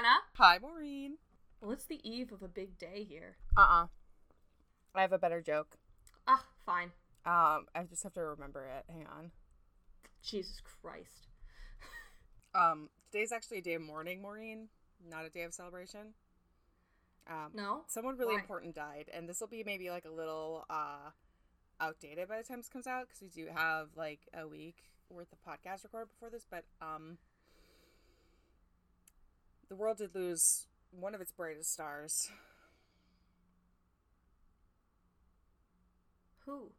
Hi, 0.00 0.58
Maureen. 0.62 1.16
Well, 1.60 1.72
it's 1.72 1.86
the 1.86 2.00
eve 2.08 2.30
of 2.32 2.40
a 2.42 2.48
big 2.48 2.78
day 2.78 3.04
here. 3.08 3.36
Uh 3.56 3.60
uh 3.60 3.86
I 4.94 5.00
have 5.02 5.12
a 5.12 5.18
better 5.18 5.40
joke. 5.42 5.76
Ah, 6.26 6.44
fine. 6.64 6.92
Um, 7.26 7.66
I 7.74 7.82
just 7.88 8.04
have 8.04 8.12
to 8.14 8.20
remember 8.22 8.64
it. 8.64 8.84
Hang 8.88 9.06
on. 9.06 9.32
Jesus 10.22 10.60
Christ. 10.80 11.26
Um, 12.54 12.88
today's 13.10 13.32
actually 13.32 13.58
a 13.58 13.62
day 13.62 13.74
of 13.74 13.82
mourning, 13.82 14.22
Maureen, 14.22 14.68
not 15.08 15.24
a 15.24 15.30
day 15.30 15.42
of 15.42 15.52
celebration. 15.52 16.14
Um, 17.28 17.50
No? 17.54 17.82
someone 17.88 18.16
really 18.16 18.34
Why? 18.34 18.40
important 18.40 18.74
died, 18.74 19.10
and 19.12 19.28
this 19.28 19.40
will 19.40 19.48
be 19.48 19.62
maybe 19.64 19.90
like 19.90 20.04
a 20.04 20.10
little 20.10 20.64
uh 20.70 21.10
outdated 21.80 22.28
by 22.28 22.38
the 22.38 22.44
time 22.44 22.58
this 22.58 22.68
comes 22.68 22.86
out 22.86 23.08
because 23.08 23.20
we 23.20 23.28
do 23.28 23.48
have 23.54 23.88
like 23.96 24.20
a 24.32 24.46
week 24.46 24.76
worth 25.10 25.32
of 25.32 25.38
podcast 25.42 25.82
recorded 25.84 26.08
before 26.08 26.30
this. 26.30 26.46
But 26.48 26.64
um, 26.80 27.18
the 29.68 29.76
world 29.76 29.98
did 29.98 30.14
lose 30.14 30.66
one 30.90 31.14
of 31.14 31.20
its 31.20 31.32
brightest 31.32 31.72
stars. 31.72 32.30
Who? 36.46 36.70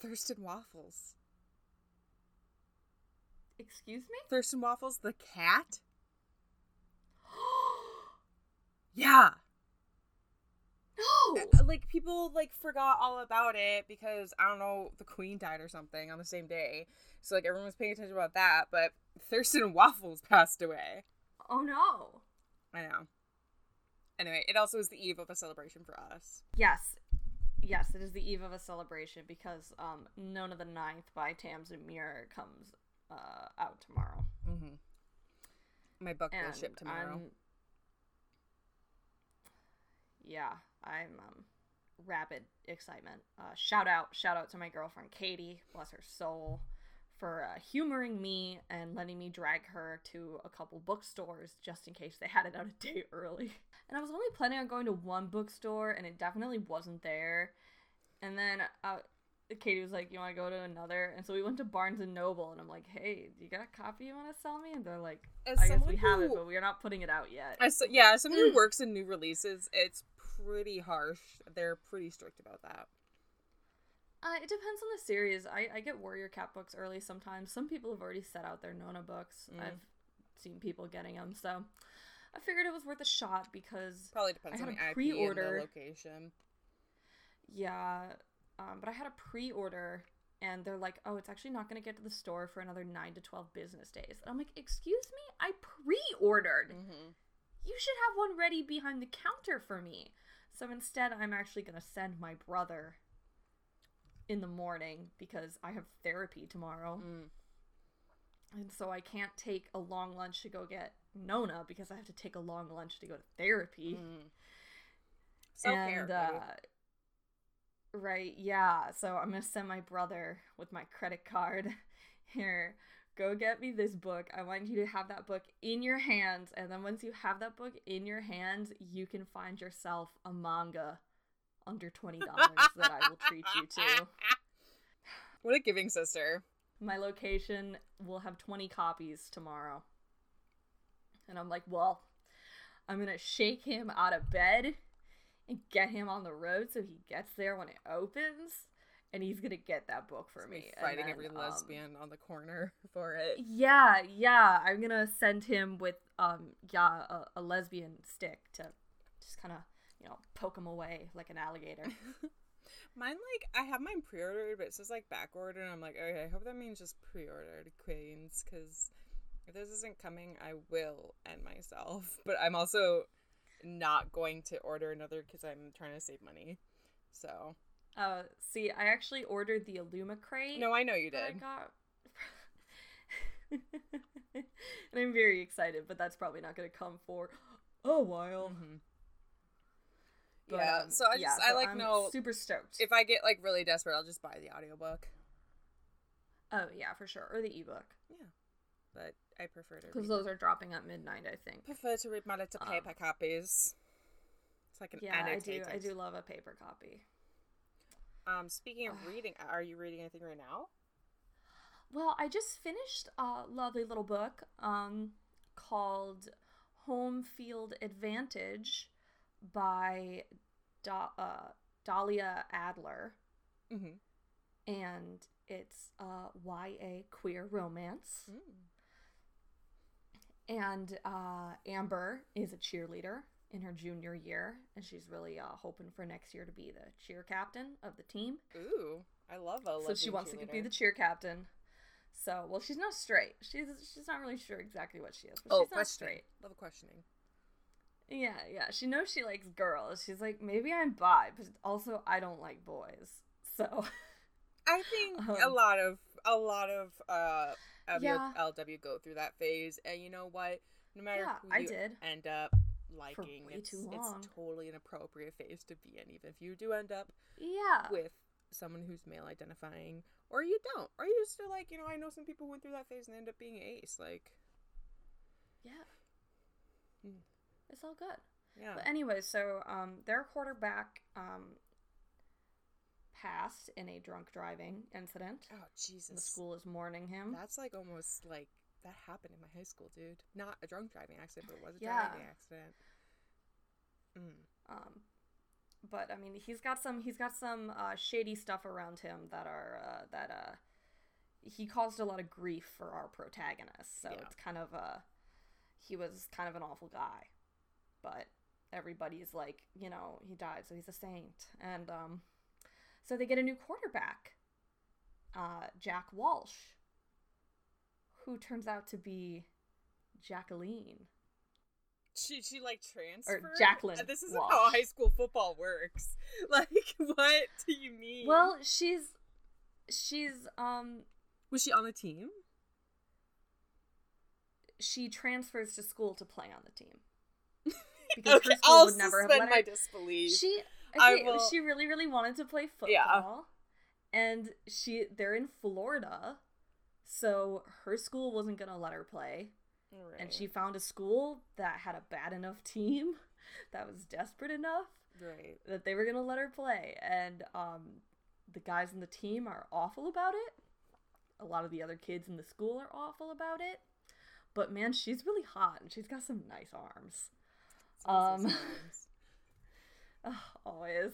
Thurston 0.00 0.36
Waffles. 0.42 1.14
Excuse 3.58 4.02
me? 4.02 4.18
Thurston 4.30 4.60
Waffles, 4.60 4.98
the 5.02 5.14
cat. 5.34 5.78
Yeah. 8.96 9.30
no! 10.96 11.40
Uh, 11.40 11.64
like 11.64 11.88
people 11.88 12.30
like 12.32 12.52
forgot 12.62 12.98
all 13.00 13.18
about 13.18 13.56
it 13.56 13.86
because 13.88 14.32
I 14.38 14.48
don't 14.48 14.60
know 14.60 14.92
the 14.98 15.04
queen 15.04 15.36
died 15.36 15.60
or 15.60 15.68
something 15.68 16.12
on 16.12 16.18
the 16.18 16.24
same 16.24 16.46
day. 16.46 16.86
So 17.20 17.34
like 17.34 17.44
everyone 17.44 17.66
was 17.66 17.74
paying 17.74 17.90
attention 17.90 18.12
about 18.12 18.34
that, 18.34 18.66
but 18.70 18.92
Thurston 19.28 19.72
Waffles 19.72 20.20
passed 20.20 20.62
away. 20.62 21.02
Oh 21.48 21.60
no. 21.60 22.20
I 22.72 22.82
know. 22.82 23.06
Anyway, 24.18 24.44
it 24.48 24.56
also 24.56 24.78
is 24.78 24.88
the 24.88 24.96
eve 24.96 25.18
of 25.18 25.30
a 25.30 25.34
celebration 25.34 25.82
for 25.84 25.98
us. 25.98 26.42
Yes. 26.56 26.96
Yes, 27.60 27.94
it 27.94 28.02
is 28.02 28.12
the 28.12 28.30
eve 28.30 28.42
of 28.42 28.52
a 28.52 28.58
celebration 28.58 29.22
because 29.26 29.72
um 29.78 30.06
Nona 30.16 30.56
the 30.56 30.64
Ninth 30.64 31.10
by 31.14 31.32
Tamsin 31.32 31.86
Muir 31.86 32.28
comes 32.34 32.74
uh 33.10 33.48
out 33.58 33.80
tomorrow. 33.80 34.24
Mm-hmm. 34.48 34.74
My 36.04 36.12
book 36.12 36.32
will 36.32 36.52
ship 36.52 36.76
tomorrow. 36.76 37.14
I'm 37.14 37.30
Yeah, 40.26 40.52
I'm 40.82 41.18
um 41.18 41.44
rapid 42.06 42.42
excitement. 42.68 43.22
Uh 43.38 43.54
shout 43.54 43.88
out 43.88 44.08
shout 44.12 44.36
out 44.36 44.50
to 44.50 44.58
my 44.58 44.68
girlfriend 44.68 45.10
Katie, 45.10 45.60
bless 45.72 45.90
her 45.92 46.00
soul, 46.02 46.60
for 47.18 47.44
uh, 47.44 47.58
humoring 47.60 48.20
me 48.20 48.60
and 48.70 48.94
letting 48.94 49.18
me 49.18 49.28
drag 49.28 49.66
her 49.66 50.00
to 50.12 50.40
a 50.44 50.48
couple 50.48 50.80
bookstores 50.84 51.56
just 51.62 51.86
in 51.88 51.94
case 51.94 52.16
they 52.20 52.28
had 52.28 52.46
it 52.46 52.56
out 52.56 52.66
a 52.66 52.86
day 52.86 53.04
early. 53.12 53.52
And 53.88 53.96
I 53.98 54.00
was 54.00 54.10
only 54.10 54.26
planning 54.34 54.58
on 54.58 54.66
going 54.66 54.86
to 54.86 54.92
one 54.92 55.26
bookstore 55.26 55.90
and 55.92 56.06
it 56.06 56.18
definitely 56.18 56.58
wasn't 56.58 57.02
there. 57.02 57.52
And 58.22 58.36
then 58.38 58.62
uh 58.82 58.98
Katie 59.60 59.82
was 59.82 59.92
like, 59.92 60.10
"You 60.10 60.18
want 60.20 60.34
to 60.34 60.40
go 60.40 60.48
to 60.48 60.62
another?" 60.62 61.12
And 61.16 61.24
so 61.24 61.34
we 61.34 61.42
went 61.42 61.58
to 61.58 61.64
Barnes 61.64 62.00
and 62.00 62.14
Noble, 62.14 62.50
and 62.50 62.58
I'm 62.58 62.66
like, 62.66 62.86
"Hey, 62.86 63.28
do 63.36 63.44
you 63.44 63.50
got 63.50 63.60
a 63.60 63.76
copy 63.76 64.06
you 64.06 64.14
want 64.14 64.34
to 64.34 64.40
sell 64.40 64.58
me?" 64.58 64.72
And 64.72 64.82
they're 64.82 64.98
like, 64.98 65.28
As 65.46 65.60
I 65.60 65.68
guess 65.68 65.82
we 65.86 65.96
have 65.96 66.22
it, 66.22 66.30
but 66.34 66.46
we 66.46 66.56
are 66.56 66.62
not 66.62 66.80
putting 66.80 67.02
it 67.02 67.10
out 67.10 67.30
yet. 67.30 67.58
As, 67.60 67.82
yeah, 67.90 68.12
as 68.14 68.22
someone 68.22 68.40
who 68.40 68.50
Mm. 68.52 68.54
works 68.54 68.80
in 68.80 68.94
new 68.94 69.04
releases, 69.04 69.68
it's 69.70 70.02
pretty 70.16 70.78
harsh. 70.78 71.20
They're 71.54 71.76
pretty 71.76 72.08
strict 72.08 72.40
about 72.40 72.62
that. 72.62 72.88
Uh, 74.24 74.36
it 74.36 74.48
depends 74.48 74.80
on 74.82 74.88
the 74.96 75.02
series. 75.04 75.46
I, 75.46 75.68
I 75.76 75.80
get 75.80 75.98
Warrior 76.00 76.28
Cat 76.28 76.50
books 76.54 76.74
early 76.76 76.98
sometimes. 76.98 77.52
Some 77.52 77.68
people 77.68 77.90
have 77.90 78.00
already 78.00 78.22
set 78.22 78.44
out 78.46 78.62
their 78.62 78.72
Nona 78.72 79.02
books. 79.02 79.48
Mm. 79.54 79.60
I've 79.60 79.80
seen 80.38 80.58
people 80.60 80.86
getting 80.86 81.16
them, 81.16 81.34
so 81.34 81.62
I 82.34 82.40
figured 82.40 82.64
it 82.66 82.72
was 82.72 82.86
worth 82.86 83.00
a 83.00 83.04
shot 83.04 83.48
because 83.52 84.08
Probably 84.12 84.32
depends 84.32 84.60
I 84.60 84.64
on 84.64 84.68
had 84.70 84.78
the 84.78 84.82
a 84.82 84.86
and 84.86 84.94
pre-order. 84.94 85.52
the 85.54 85.60
location. 85.60 86.32
yeah. 87.52 88.02
Um, 88.58 88.78
but 88.80 88.88
I 88.88 88.92
had 88.92 89.06
a 89.06 89.12
pre-order, 89.30 90.04
and 90.40 90.64
they're 90.64 90.76
like, 90.78 91.00
"Oh, 91.04 91.16
it's 91.16 91.28
actually 91.28 91.50
not 91.50 91.68
going 91.68 91.80
to 91.80 91.84
get 91.84 91.96
to 91.96 92.02
the 92.02 92.10
store 92.10 92.48
for 92.54 92.60
another 92.60 92.84
nine 92.84 93.12
to 93.14 93.20
twelve 93.20 93.52
business 93.52 93.90
days." 93.90 94.20
And 94.22 94.30
I'm 94.30 94.38
like, 94.38 94.52
"Excuse 94.56 95.04
me, 95.12 95.22
I 95.40 95.52
pre-ordered. 95.60 96.70
Mm-hmm. 96.72 97.08
You 97.66 97.74
should 97.78 97.94
have 98.08 98.16
one 98.16 98.38
ready 98.38 98.62
behind 98.62 99.02
the 99.02 99.08
counter 99.10 99.62
for 99.66 99.82
me." 99.82 100.12
So 100.52 100.70
instead, 100.70 101.12
I'm 101.12 101.32
actually 101.32 101.62
going 101.62 101.74
to 101.80 101.86
send 101.94 102.20
my 102.20 102.34
brother 102.46 102.94
in 104.28 104.40
the 104.40 104.46
morning 104.46 105.08
because 105.18 105.58
I 105.62 105.72
have 105.72 105.84
therapy 106.02 106.46
tomorrow. 106.48 107.00
Mm. 107.04 107.28
And 108.54 108.70
so 108.70 108.90
I 108.90 109.00
can't 109.00 109.30
take 109.36 109.66
a 109.74 109.78
long 109.78 110.16
lunch 110.16 110.42
to 110.42 110.48
go 110.48 110.64
get 110.64 110.92
Nona 111.14 111.64
because 111.66 111.90
I 111.90 111.96
have 111.96 112.06
to 112.06 112.12
take 112.12 112.36
a 112.36 112.40
long 112.40 112.68
lunch 112.70 113.00
to 113.00 113.06
go 113.06 113.14
to 113.16 113.22
therapy. 113.36 113.98
Mm. 114.00 114.28
Self-care, 115.56 116.02
and 116.02 116.10
uh 116.10 116.40
right, 117.92 118.34
yeah. 118.36 118.90
So 118.96 119.16
I'm 119.16 119.30
going 119.30 119.42
to 119.42 119.48
send 119.48 119.68
my 119.68 119.80
brother 119.80 120.38
with 120.58 120.72
my 120.72 120.82
credit 120.98 121.24
card 121.24 121.68
here. 122.32 122.74
Go 123.16 123.36
get 123.36 123.60
me 123.60 123.70
this 123.70 123.92
book. 123.92 124.26
I 124.36 124.42
want 124.42 124.66
you 124.66 124.84
to 124.84 124.86
have 124.86 125.06
that 125.08 125.28
book 125.28 125.42
in 125.62 125.82
your 125.82 125.98
hands 125.98 126.50
and 126.56 126.70
then 126.70 126.82
once 126.82 127.04
you 127.04 127.12
have 127.22 127.38
that 127.40 127.56
book 127.56 127.74
in 127.86 128.06
your 128.06 128.20
hands, 128.20 128.72
you 128.92 129.06
can 129.06 129.24
find 129.32 129.60
yourself 129.60 130.08
a 130.24 130.32
manga 130.32 130.98
under 131.66 131.90
$20 131.90 132.20
that 132.76 132.90
I 132.90 133.08
will 133.08 133.18
treat 133.28 133.44
you 133.56 133.66
to. 133.66 134.06
What 135.42 135.54
a 135.54 135.58
giving 135.58 135.90
sister. 135.90 136.42
my 136.80 136.96
location 136.96 137.76
will 137.98 138.20
have 138.20 138.38
20 138.38 138.66
copies 138.68 139.28
tomorrow. 139.30 139.82
And 141.28 141.38
I'm 141.38 141.50
like, 141.50 141.62
well, 141.68 142.00
I'm 142.88 142.96
going 142.96 143.12
to 143.12 143.18
shake 143.18 143.62
him 143.62 143.90
out 143.94 144.14
of 144.14 144.30
bed 144.30 144.74
and 145.46 145.58
get 145.70 145.90
him 145.90 146.08
on 146.08 146.24
the 146.24 146.32
road 146.32 146.68
so 146.72 146.80
he 146.80 147.00
gets 147.10 147.34
there 147.36 147.56
when 147.56 147.68
it 147.68 147.76
opens. 147.90 148.68
And 149.12 149.22
he's 149.22 149.38
going 149.38 149.50
to 149.50 149.58
get 149.58 149.86
that 149.88 150.08
book 150.08 150.28
for 150.32 150.48
me. 150.48 150.72
fighting 150.80 151.04
then, 151.04 151.10
every 151.12 151.28
um, 151.28 151.34
lesbian 151.34 151.90
on 152.00 152.08
the 152.08 152.16
corner 152.16 152.72
for 152.94 153.14
it. 153.14 153.44
yeah, 153.46 153.96
yeah. 154.16 154.60
I'm 154.64 154.78
going 154.78 154.88
to 154.90 155.06
send 155.20 155.44
him 155.44 155.76
with, 155.78 155.96
um, 156.18 156.54
yeah, 156.72 157.02
a, 157.10 157.24
a 157.36 157.42
lesbian 157.42 157.92
stick 158.02 158.38
to 158.54 158.64
just 159.20 159.40
kind 159.42 159.52
of, 159.52 159.58
you 160.04 160.10
know, 160.10 160.18
poke 160.34 160.54
them 160.54 160.66
away 160.66 161.08
like 161.14 161.30
an 161.30 161.38
alligator. 161.38 161.84
Mine, 162.96 163.16
like, 163.16 163.48
I 163.60 163.66
have 163.66 163.80
mine 163.80 164.02
pre-ordered, 164.02 164.56
but 164.58 164.68
it 164.68 164.74
says 164.74 164.88
like 164.88 165.08
back 165.08 165.30
order, 165.34 165.60
and 165.60 165.70
I'm 165.70 165.80
like, 165.80 165.96
okay, 165.96 166.24
I 166.24 166.28
hope 166.32 166.44
that 166.44 166.56
means 166.56 166.78
just 166.78 166.94
pre-ordered 167.12 167.72
Queens, 167.84 168.44
because 168.44 168.90
if 169.48 169.54
this 169.54 169.70
isn't 169.70 170.00
coming, 170.00 170.36
I 170.40 170.52
will 170.70 171.14
end 171.26 171.42
myself. 171.44 172.18
But 172.26 172.36
I'm 172.40 172.54
also 172.54 173.04
not 173.64 174.12
going 174.12 174.42
to 174.42 174.58
order 174.58 174.92
another 174.92 175.24
because 175.26 175.42
I'm 175.44 175.72
trying 175.76 175.94
to 175.94 176.00
save 176.00 176.22
money. 176.24 176.58
So 177.12 177.56
uh, 177.96 178.22
see, 178.40 178.70
I 178.70 178.84
actually 178.84 179.24
ordered 179.24 179.66
the 179.66 179.76
Illumicrate. 179.80 180.58
no, 180.58 180.72
I 180.72 180.82
know 180.84 180.94
you 180.94 181.10
did. 181.10 181.40
got. 181.40 181.70
and 184.32 184.44
I'm 184.96 185.12
very 185.12 185.40
excited, 185.42 185.84
but 185.88 185.98
that's 185.98 186.16
probably 186.16 186.40
not 186.40 186.54
going 186.54 186.70
to 186.70 186.76
come 186.76 186.98
for 187.06 187.28
a 187.84 188.00
while. 188.00 188.50
Mhm. 188.50 188.78
But, 190.48 190.56
yeah. 190.56 190.80
um, 190.84 190.90
so 190.90 191.06
I 191.10 191.16
just 191.18 191.40
I 191.40 191.50
so 191.50 191.54
like 191.56 191.68
I'm 191.68 191.78
know 191.78 192.08
super 192.12 192.32
stoked. 192.32 192.76
if 192.78 192.92
I 192.92 193.04
get 193.04 193.22
like 193.24 193.40
really 193.42 193.64
desperate, 193.64 193.94
I'll 193.96 194.04
just 194.04 194.20
buy 194.20 194.38
the 194.40 194.54
audiobook. 194.54 195.08
oh 196.52 196.66
yeah, 196.76 196.92
for 196.98 197.06
sure, 197.06 197.28
or 197.32 197.40
the 197.40 197.48
ebook 197.60 197.86
Yeah, 198.10 198.26
but 198.94 199.14
I 199.42 199.46
prefer 199.46 199.80
to 199.80 199.86
because 199.86 200.08
those 200.08 200.26
are 200.26 200.36
dropping 200.36 200.74
at 200.74 200.86
midnight. 200.86 201.24
I 201.26 201.36
think. 201.48 201.64
prefer 201.64 201.96
to 201.96 202.10
read 202.10 202.26
my 202.26 202.36
little 202.36 202.60
Um, 202.60 202.68
paper 202.68 202.92
copies. 202.98 203.74
It's 204.70 204.80
like 204.80 204.92
an 204.92 205.00
Yeah, 205.02 205.24
I 205.24 205.38
do. 205.38 205.62
I 205.72 205.78
do 205.78 205.94
love 205.94 206.14
a 206.14 206.22
paper 206.22 206.54
copy. 206.58 207.04
Um, 208.26 208.48
speaking 208.48 208.88
of 208.88 208.94
reading, 209.06 209.34
are 209.50 209.62
you 209.62 209.76
reading 209.76 210.00
anything 210.00 210.22
right 210.22 210.36
now? 210.36 210.68
Well, 211.92 212.16
I 212.18 212.28
just 212.28 212.62
finished 212.62 213.08
a 213.18 213.42
lovely 213.48 213.84
little 213.84 214.02
book 214.02 214.42
um, 214.58 215.10
called 215.54 216.28
Home 216.86 217.22
Field 217.22 217.74
Advantage 217.80 218.88
by 219.52 220.24
da- 220.82 221.10
uh, 221.18 221.48
Dahlia 221.84 222.44
Adler. 222.52 223.14
Mm-hmm. 223.72 224.72
and 224.72 225.18
it's 225.48 225.90
a 225.98 226.28
YA 226.46 227.02
queer 227.10 227.46
romance. 227.50 228.28
And 230.48 230.96
uh, 231.04 231.54
Amber 231.66 232.20
is 232.34 232.52
a 232.52 232.56
cheerleader 232.56 233.20
in 233.50 233.62
her 233.62 233.72
junior 233.72 234.14
year, 234.14 234.56
and 234.76 234.84
she's 234.84 235.06
really 235.08 235.40
uh, 235.40 235.44
hoping 235.60 235.86
for 235.96 236.04
next 236.04 236.34
year 236.34 236.44
to 236.44 236.52
be 236.52 236.70
the 236.74 236.84
cheer 237.06 237.24
captain 237.26 237.76
of 237.82 237.96
the 237.96 238.02
team. 238.02 238.36
Ooh, 238.56 239.00
I 239.32 239.38
love 239.38 239.62
a. 239.66 239.80
so 239.86 239.94
she 239.94 240.10
wants 240.10 240.32
to 240.32 240.46
be 240.46 240.60
the 240.60 240.68
cheer 240.70 240.92
captain. 240.92 241.46
So, 242.24 242.44
well, 242.48 242.60
she's 242.60 242.76
not 242.76 242.92
straight. 242.92 243.34
She's 243.42 243.66
she's 243.94 244.06
not 244.06 244.20
really 244.20 244.38
sure 244.38 244.58
exactly 244.60 245.00
what 245.00 245.14
she 245.14 245.28
is, 245.28 245.38
but 245.46 245.54
Oh, 245.54 245.64
she's 245.64 245.74
not 245.76 245.86
straight. 245.88 246.24
Love 246.42 246.52
a 246.52 246.54
questioning. 246.54 246.96
Yeah, 248.10 248.36
yeah. 248.52 248.66
She 248.70 248.86
knows 248.86 249.10
she 249.10 249.24
likes 249.24 249.48
girls. 249.48 250.02
She's 250.04 250.20
like, 250.20 250.42
maybe 250.42 250.72
I'm 250.72 250.92
bi, 250.92 251.30
but 251.36 251.46
also 251.64 252.02
I 252.06 252.20
don't 252.20 252.40
like 252.40 252.64
boys. 252.64 253.10
So, 253.56 253.84
I 254.68 254.82
think 254.90 255.22
a 255.42 255.48
Um, 255.48 255.54
lot 255.54 255.78
of 255.78 255.98
a 256.24 256.36
lot 256.36 256.70
of 256.70 256.90
uh 257.08 257.54
Yeah. 257.94 258.32
LW 258.36 258.78
go 258.78 258.98
through 258.98 259.14
that 259.14 259.34
phase, 259.38 259.78
and 259.84 260.00
you 260.00 260.10
know 260.10 260.28
what? 260.30 260.60
No 260.94 261.02
matter 261.02 261.24
Yeah, 261.24 261.36
who 261.42 261.48
I 261.50 261.62
you 261.62 261.68
did. 261.68 261.96
end 262.02 262.26
up 262.26 262.52
liking, 262.96 263.44
it's, 263.50 263.86
it's 263.90 264.14
totally 264.34 264.68
an 264.68 264.76
appropriate 264.76 265.34
phase 265.36 265.64
to 265.68 265.76
be 265.76 265.98
in. 265.98 266.10
Even 266.10 266.30
if 266.30 266.40
you 266.40 266.54
do 266.54 266.72
end 266.72 266.92
up 266.92 267.08
Yeah. 267.38 267.88
with 267.90 268.10
someone 268.50 268.82
who's 268.86 269.06
male 269.06 269.26
identifying, 269.26 270.02
or 270.30 270.42
you 270.42 270.58
don't, 270.74 270.90
or 270.98 271.06
you 271.06 271.16
just 271.26 271.40
are 271.40 271.48
like, 271.50 271.66
you 271.70 271.78
know, 271.78 271.86
I 271.88 271.96
know 271.96 272.10
some 272.10 272.24
people 272.24 272.48
went 272.48 272.62
through 272.62 272.72
that 272.72 272.88
phase 272.88 273.08
and 273.08 273.16
end 273.16 273.28
up 273.28 273.38
being 273.38 273.56
ace. 273.62 273.96
Like, 274.00 274.32
Yeah. 275.64 275.84
Hmm. 277.02 277.20
It's 277.70 277.82
all 277.84 277.94
good. 277.98 278.16
yeah, 278.60 278.74
But 278.76 278.86
anyway, 278.86 279.20
so 279.20 279.62
um, 279.66 279.94
their 280.06 280.24
quarterback 280.32 281.00
um, 281.16 281.56
passed 283.20 283.70
in 283.76 283.88
a 283.88 284.00
drunk 284.00 284.32
driving 284.32 284.82
incident. 284.94 285.46
oh 285.52 285.64
Jesus! 285.76 286.08
The 286.14 286.20
school 286.20 286.54
is 286.54 286.64
mourning 286.64 287.06
him. 287.08 287.32
that's 287.38 287.58
like 287.58 287.74
almost 287.74 288.24
like 288.26 288.48
that 288.84 288.94
happened 289.06 289.32
in 289.34 289.40
my 289.40 289.46
high 289.56 289.64
school, 289.64 289.90
dude. 289.94 290.22
Not 290.34 290.56
a 290.62 290.66
drunk 290.66 290.92
driving 290.92 291.16
accident, 291.22 291.50
but 291.50 291.58
it 291.58 291.64
was 291.64 291.76
a 291.76 291.78
Yeah. 291.84 292.08
driving 292.08 292.26
accident. 292.28 292.74
Mm. 294.18 294.70
Um, 294.70 295.00
but 295.90 296.10
I 296.12 296.16
mean, 296.16 296.34
he's 296.34 296.60
got 296.60 296.80
some 296.82 297.02
he's 297.02 297.16
got 297.16 297.34
some 297.34 297.70
uh, 297.76 297.96
shady 297.96 298.34
stuff 298.34 298.64
around 298.64 299.00
him 299.00 299.28
that 299.30 299.46
are 299.46 299.80
uh, 299.82 300.02
that 300.12 300.30
uh, 300.30 300.52
he 301.42 301.66
caused 301.66 301.98
a 302.00 302.04
lot 302.04 302.20
of 302.20 302.28
grief 302.30 302.70
for 302.76 302.90
our 302.90 303.08
protagonist. 303.08 304.02
So 304.02 304.10
Yeah. 304.12 304.18
it's 304.22 304.34
kind 304.36 304.58
of 304.58 304.68
uh, 304.74 304.98
he 305.88 305.96
was 305.96 306.28
kind 306.30 306.48
of 306.48 306.56
an 306.56 306.62
awful 306.62 306.88
guy, 306.88 307.24
but 308.04 308.26
everybody's 308.72 309.34
like, 309.34 309.64
you 309.74 309.90
know, 309.90 310.20
he 310.28 310.36
died, 310.36 310.62
so 310.68 310.74
he's 310.76 310.86
a 310.88 310.92
saint, 310.92 311.46
and 311.60 311.90
um, 311.90 312.20
so 313.04 313.16
they 313.16 313.26
get 313.26 313.38
a 313.38 313.42
new 313.42 313.56
quarterback, 313.56 314.34
uh, 315.36 315.66
Jack 315.80 316.06
Walsh, 316.12 316.52
who 318.24 318.38
turns 318.38 318.66
out 318.68 318.86
to 318.88 318.96
be 318.98 319.44
Jacqueline. 320.22 321.06
She 322.16 322.42
she 322.42 322.60
like 322.60 322.80
transferred. 322.92 323.42
Jacqueline 323.58 323.98
Uh, 323.98 324.04
This 324.06 324.22
isn't 324.22 324.38
Walsh. 324.38 324.52
how 324.52 324.70
high 324.70 324.82
school 324.82 325.10
football 325.16 325.56
works. 325.58 326.16
Like, 326.50 326.68
what 326.98 327.44
do 327.66 327.72
you 327.74 327.92
mean? 327.92 328.26
Well, 328.26 328.56
she's 328.62 329.12
she's 329.90 330.46
um 330.58 331.00
was 331.50 331.62
she 331.62 331.72
on 331.72 331.84
the 331.84 331.92
team? 331.92 332.28
she 334.80 335.08
transfers 335.08 335.74
to 335.74 335.82
school 335.82 336.14
to 336.14 336.24
play 336.24 336.46
on 336.46 336.62
the 336.64 336.70
team 336.72 336.98
because 338.16 338.34
okay, 338.36 338.50
her 338.50 338.56
school 338.58 338.74
I'll 338.74 338.84
would 338.86 338.96
never 338.96 339.22
have 339.22 339.30
let 339.30 339.48
her. 339.48 339.62
disbelief. 339.62 340.32
She 340.32 340.60
I 340.98 341.14
okay, 341.14 341.24
will- 341.24 341.48
she 341.50 341.60
really 341.60 341.86
really 341.86 342.06
wanted 342.06 342.36
to 342.36 342.44
play 342.44 342.66
football, 342.66 342.88
Yeah. 342.90 343.40
and 344.12 344.50
she 344.68 345.06
they're 345.16 345.34
in 345.34 345.48
Florida, 345.60 346.36
so 347.04 347.62
her 347.84 347.96
school 347.96 348.32
wasn't 348.32 348.58
gonna 348.58 348.78
let 348.78 348.92
her 348.92 349.04
play, 349.04 349.50
and 350.18 350.32
she 350.32 350.46
found 350.46 350.76
a 350.76 350.80
school 350.80 351.42
that 351.56 351.78
had 351.84 351.94
a 351.94 352.02
bad 352.10 352.32
enough 352.32 352.62
team 352.64 353.14
that 353.72 353.86
was 353.86 354.04
desperate 354.04 354.50
enough 354.50 354.86
right. 355.20 355.58
that 355.66 355.84
they 355.84 355.94
were 355.94 356.04
gonna 356.04 356.22
let 356.22 356.38
her 356.38 356.48
play, 356.54 356.96
and 357.02 357.42
um, 357.54 357.82
the 358.52 358.60
guys 358.60 358.92
in 358.92 359.00
the 359.00 359.06
team 359.06 359.46
are 359.48 359.66
awful 359.72 360.08
about 360.08 360.34
it. 360.34 360.54
A 361.40 361.44
lot 361.44 361.64
of 361.64 361.70
the 361.72 361.82
other 361.82 361.96
kids 361.96 362.28
in 362.28 362.36
the 362.36 362.44
school 362.44 362.78
are 362.78 362.88
awful 362.92 363.30
about 363.32 363.60
it. 363.60 363.80
But 364.54 364.72
man, 364.72 364.92
she's 364.92 365.26
really 365.26 365.42
hot 365.42 365.80
and 365.80 365.90
she's 365.92 366.06
got 366.06 366.22
some 366.22 366.44
nice 366.48 366.68
arms. 366.72 367.30
Um, 368.06 368.42
so 368.42 368.48
nice. 368.48 369.08
Ugh, 370.24 370.34
always. 370.64 371.12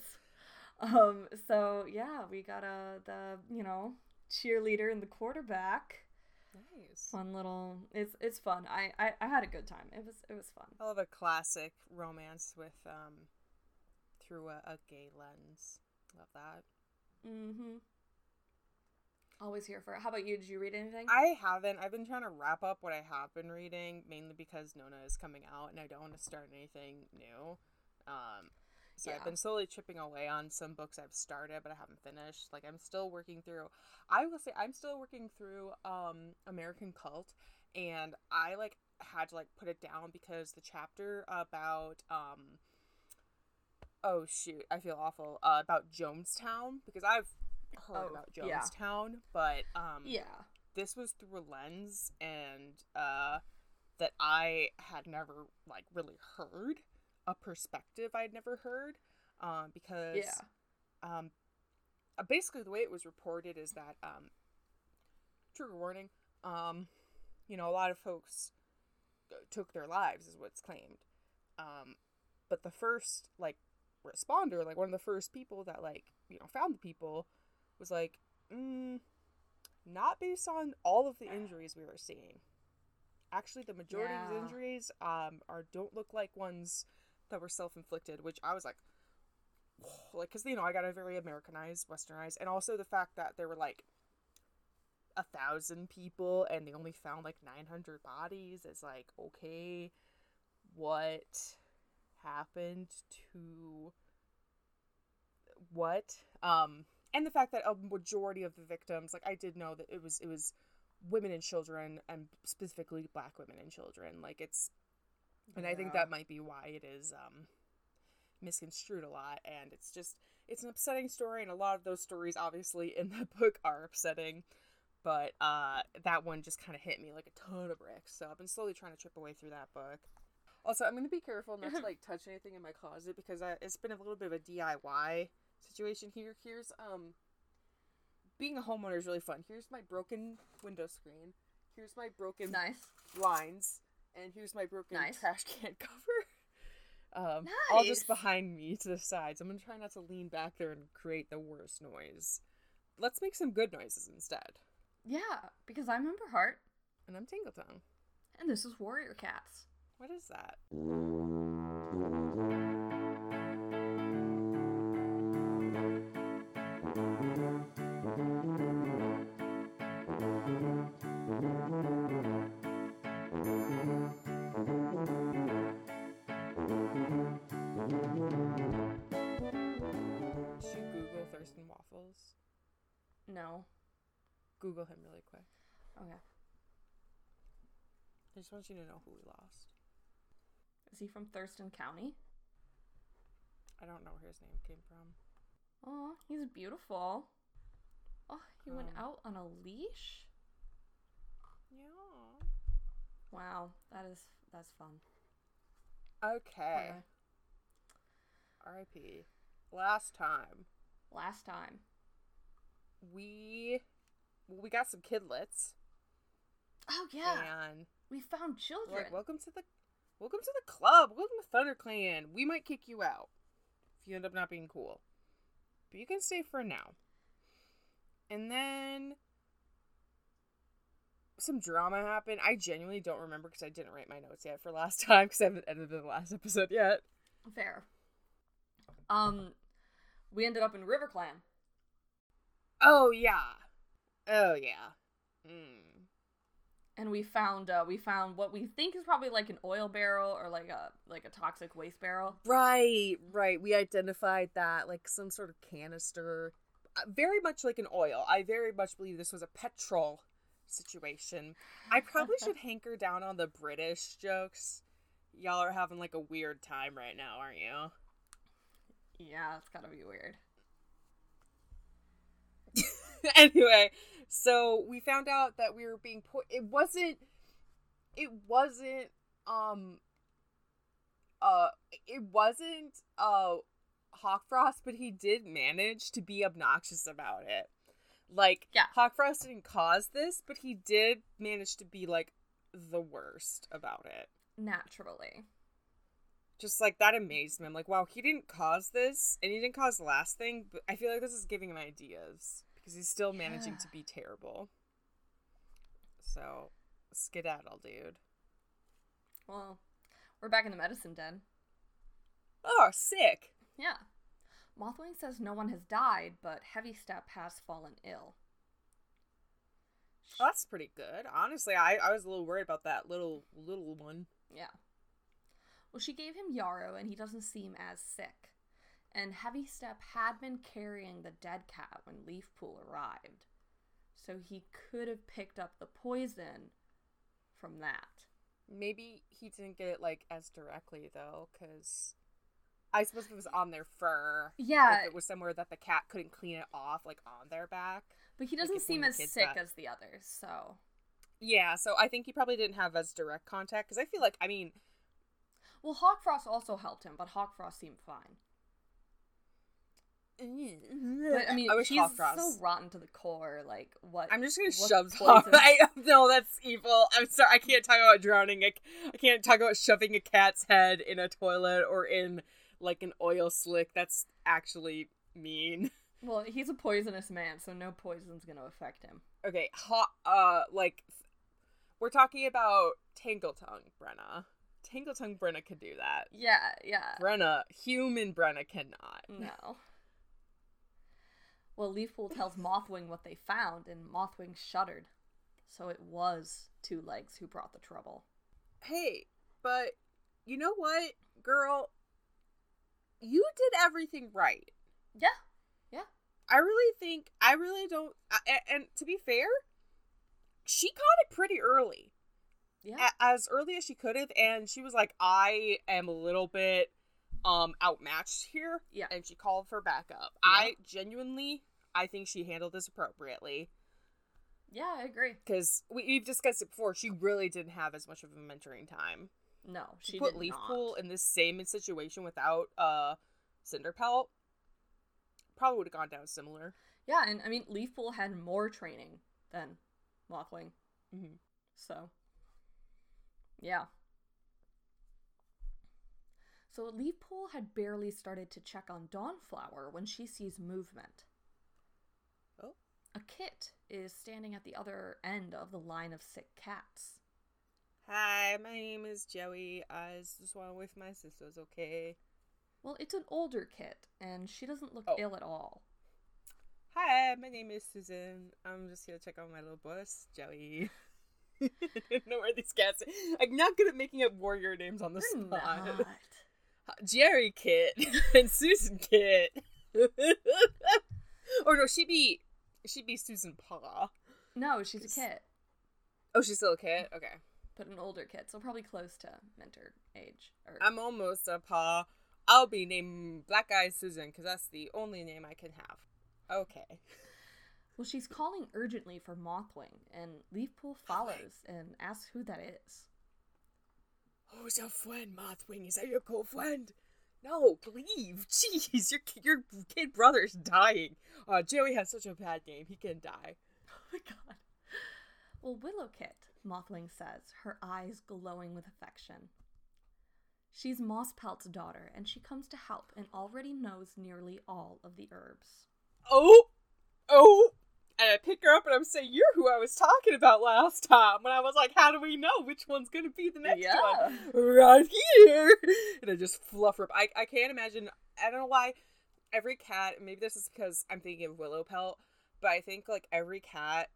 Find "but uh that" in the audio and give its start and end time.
125.02-126.24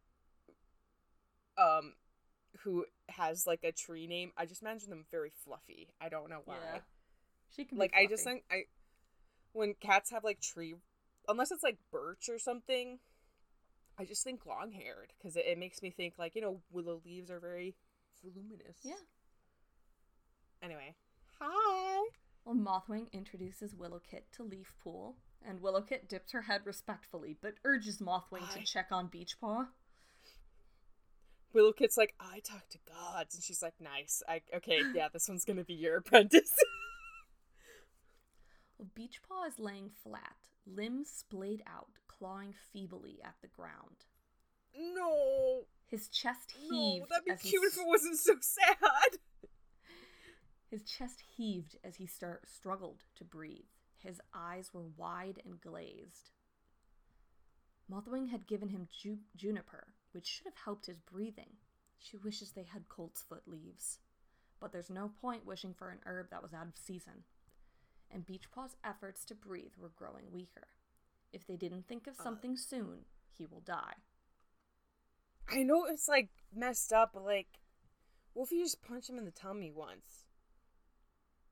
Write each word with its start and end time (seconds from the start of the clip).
um 1.57 1.93
who 2.63 2.85
has 3.09 3.45
like 3.45 3.63
a 3.63 3.71
tree 3.71 4.07
name, 4.07 4.31
I 4.37 4.45
just 4.45 4.61
imagine 4.61 4.89
them 4.89 5.05
very 5.11 5.31
fluffy. 5.43 5.89
I 5.99 6.09
don't 6.09 6.29
know 6.29 6.41
why. 6.45 6.55
Yeah. 6.73 6.79
She 7.55 7.65
can 7.65 7.77
be 7.77 7.81
Like 7.81 7.93
I 7.97 8.05
just 8.07 8.23
think 8.23 8.43
I 8.51 8.63
when 9.53 9.73
cats 9.79 10.11
have 10.11 10.23
like 10.23 10.39
tree 10.41 10.75
unless 11.27 11.51
it's 11.51 11.63
like 11.63 11.77
birch 11.91 12.29
or 12.29 12.37
something, 12.39 12.99
I 13.97 14.05
just 14.05 14.23
think 14.23 14.45
long 14.45 14.71
haired 14.71 15.13
because 15.17 15.35
it, 15.35 15.45
it 15.45 15.57
makes 15.57 15.81
me 15.81 15.89
think 15.89 16.15
like, 16.17 16.35
you 16.35 16.41
know, 16.41 16.61
willow 16.71 17.01
leaves 17.05 17.31
are 17.31 17.39
very 17.39 17.75
voluminous. 18.23 18.77
Yeah. 18.83 18.93
Anyway. 20.61 20.95
Hi. 21.39 22.03
Well, 22.43 22.55
Mothwing 22.55 23.11
introduces 23.11 23.73
Willowkit 23.73 24.21
to 24.33 24.43
Leafpool, 24.43 25.15
and 25.47 25.59
Willowkit 25.61 26.07
dips 26.07 26.31
her 26.31 26.43
head 26.43 26.61
respectfully, 26.65 27.37
but 27.41 27.55
urges 27.63 27.97
Mothwing 27.99 28.51
to 28.53 28.63
check 28.63 28.87
on 28.91 29.09
Beechpaw. 29.09 29.65
Willow 31.53 31.71
Kit's 31.71 31.97
like, 31.97 32.13
I 32.19 32.39
talk 32.39 32.67
to 32.69 32.77
gods 32.87 33.33
and 33.33 33.43
she's 33.43 33.61
like, 33.61 33.75
Nice. 33.79 34.21
I 34.27 34.41
okay, 34.57 34.81
yeah, 34.93 35.07
this 35.11 35.27
one's 35.27 35.45
gonna 35.45 35.63
be 35.63 35.73
your 35.73 35.97
apprentice. 35.97 36.53
Well, 38.77 38.89
Beechpaw 38.93 39.47
is 39.47 39.57
laying 39.57 39.89
flat, 40.03 40.35
limbs 40.67 41.09
splayed 41.09 41.63
out, 41.65 41.87
clawing 42.17 42.53
feebly 42.73 43.19
at 43.23 43.35
the 43.41 43.47
ground. 43.47 44.05
no. 44.75 45.65
His 45.87 46.07
chest 46.09 46.51
heaved. 46.51 47.01
No, 47.01 47.05
that'd 47.09 47.25
be 47.25 47.31
as 47.31 47.41
he 47.41 47.49
cute 47.51 47.63
if 47.63 47.77
it 47.77 47.85
wasn't 47.87 48.17
so 48.17 48.33
sad. 48.41 49.19
His 50.71 50.81
chest 50.83 51.21
heaved 51.37 51.77
as 51.83 51.97
he 51.97 52.07
star- 52.07 52.41
struggled 52.43 53.03
to 53.17 53.23
breathe. 53.23 53.67
His 53.99 54.19
eyes 54.33 54.71
were 54.73 54.87
wide 54.97 55.41
and 55.45 55.61
glazed. 55.61 56.31
Mothwing 57.91 58.29
had 58.31 58.47
given 58.47 58.69
him 58.69 58.87
ju- 58.91 59.19
juniper, 59.35 59.87
which 60.11 60.25
should 60.25 60.45
have 60.45 60.57
helped 60.65 60.87
his 60.87 60.99
breathing. 60.99 61.57
She 61.99 62.17
wishes 62.17 62.51
they 62.51 62.63
had 62.63 62.89
coltsfoot 62.89 63.45
leaves. 63.45 63.99
But 64.59 64.71
there's 64.71 64.89
no 64.89 65.11
point 65.21 65.45
wishing 65.45 65.73
for 65.75 65.89
an 65.91 65.99
herb 66.05 66.31
that 66.31 66.41
was 66.41 66.53
out 66.53 66.67
of 66.67 66.77
season. 66.77 67.25
And 68.11 68.25
Beechpaw's 68.25 68.75
efforts 68.83 69.23
to 69.25 69.35
breathe 69.35 69.73
were 69.77 69.91
growing 69.95 70.31
weaker. 70.31 70.67
If 71.35 71.45
they 71.45 71.57
didn't 71.57 71.87
think 71.87 72.07
of 72.07 72.15
something 72.15 72.55
soon, 72.55 73.05
he 73.37 73.45
will 73.45 73.59
die. 73.59 73.95
I 75.49 75.63
know 75.63 75.85
it's 75.85 76.07
like 76.07 76.29
messed 76.55 76.93
up, 76.93 77.11
but 77.13 77.23
like, 77.25 77.59
what 78.33 78.45
if 78.45 78.51
you 78.51 78.63
just 78.63 78.81
punch 78.81 79.09
him 79.09 79.17
in 79.17 79.25
the 79.25 79.31
tummy 79.31 79.71
once? 79.71 80.23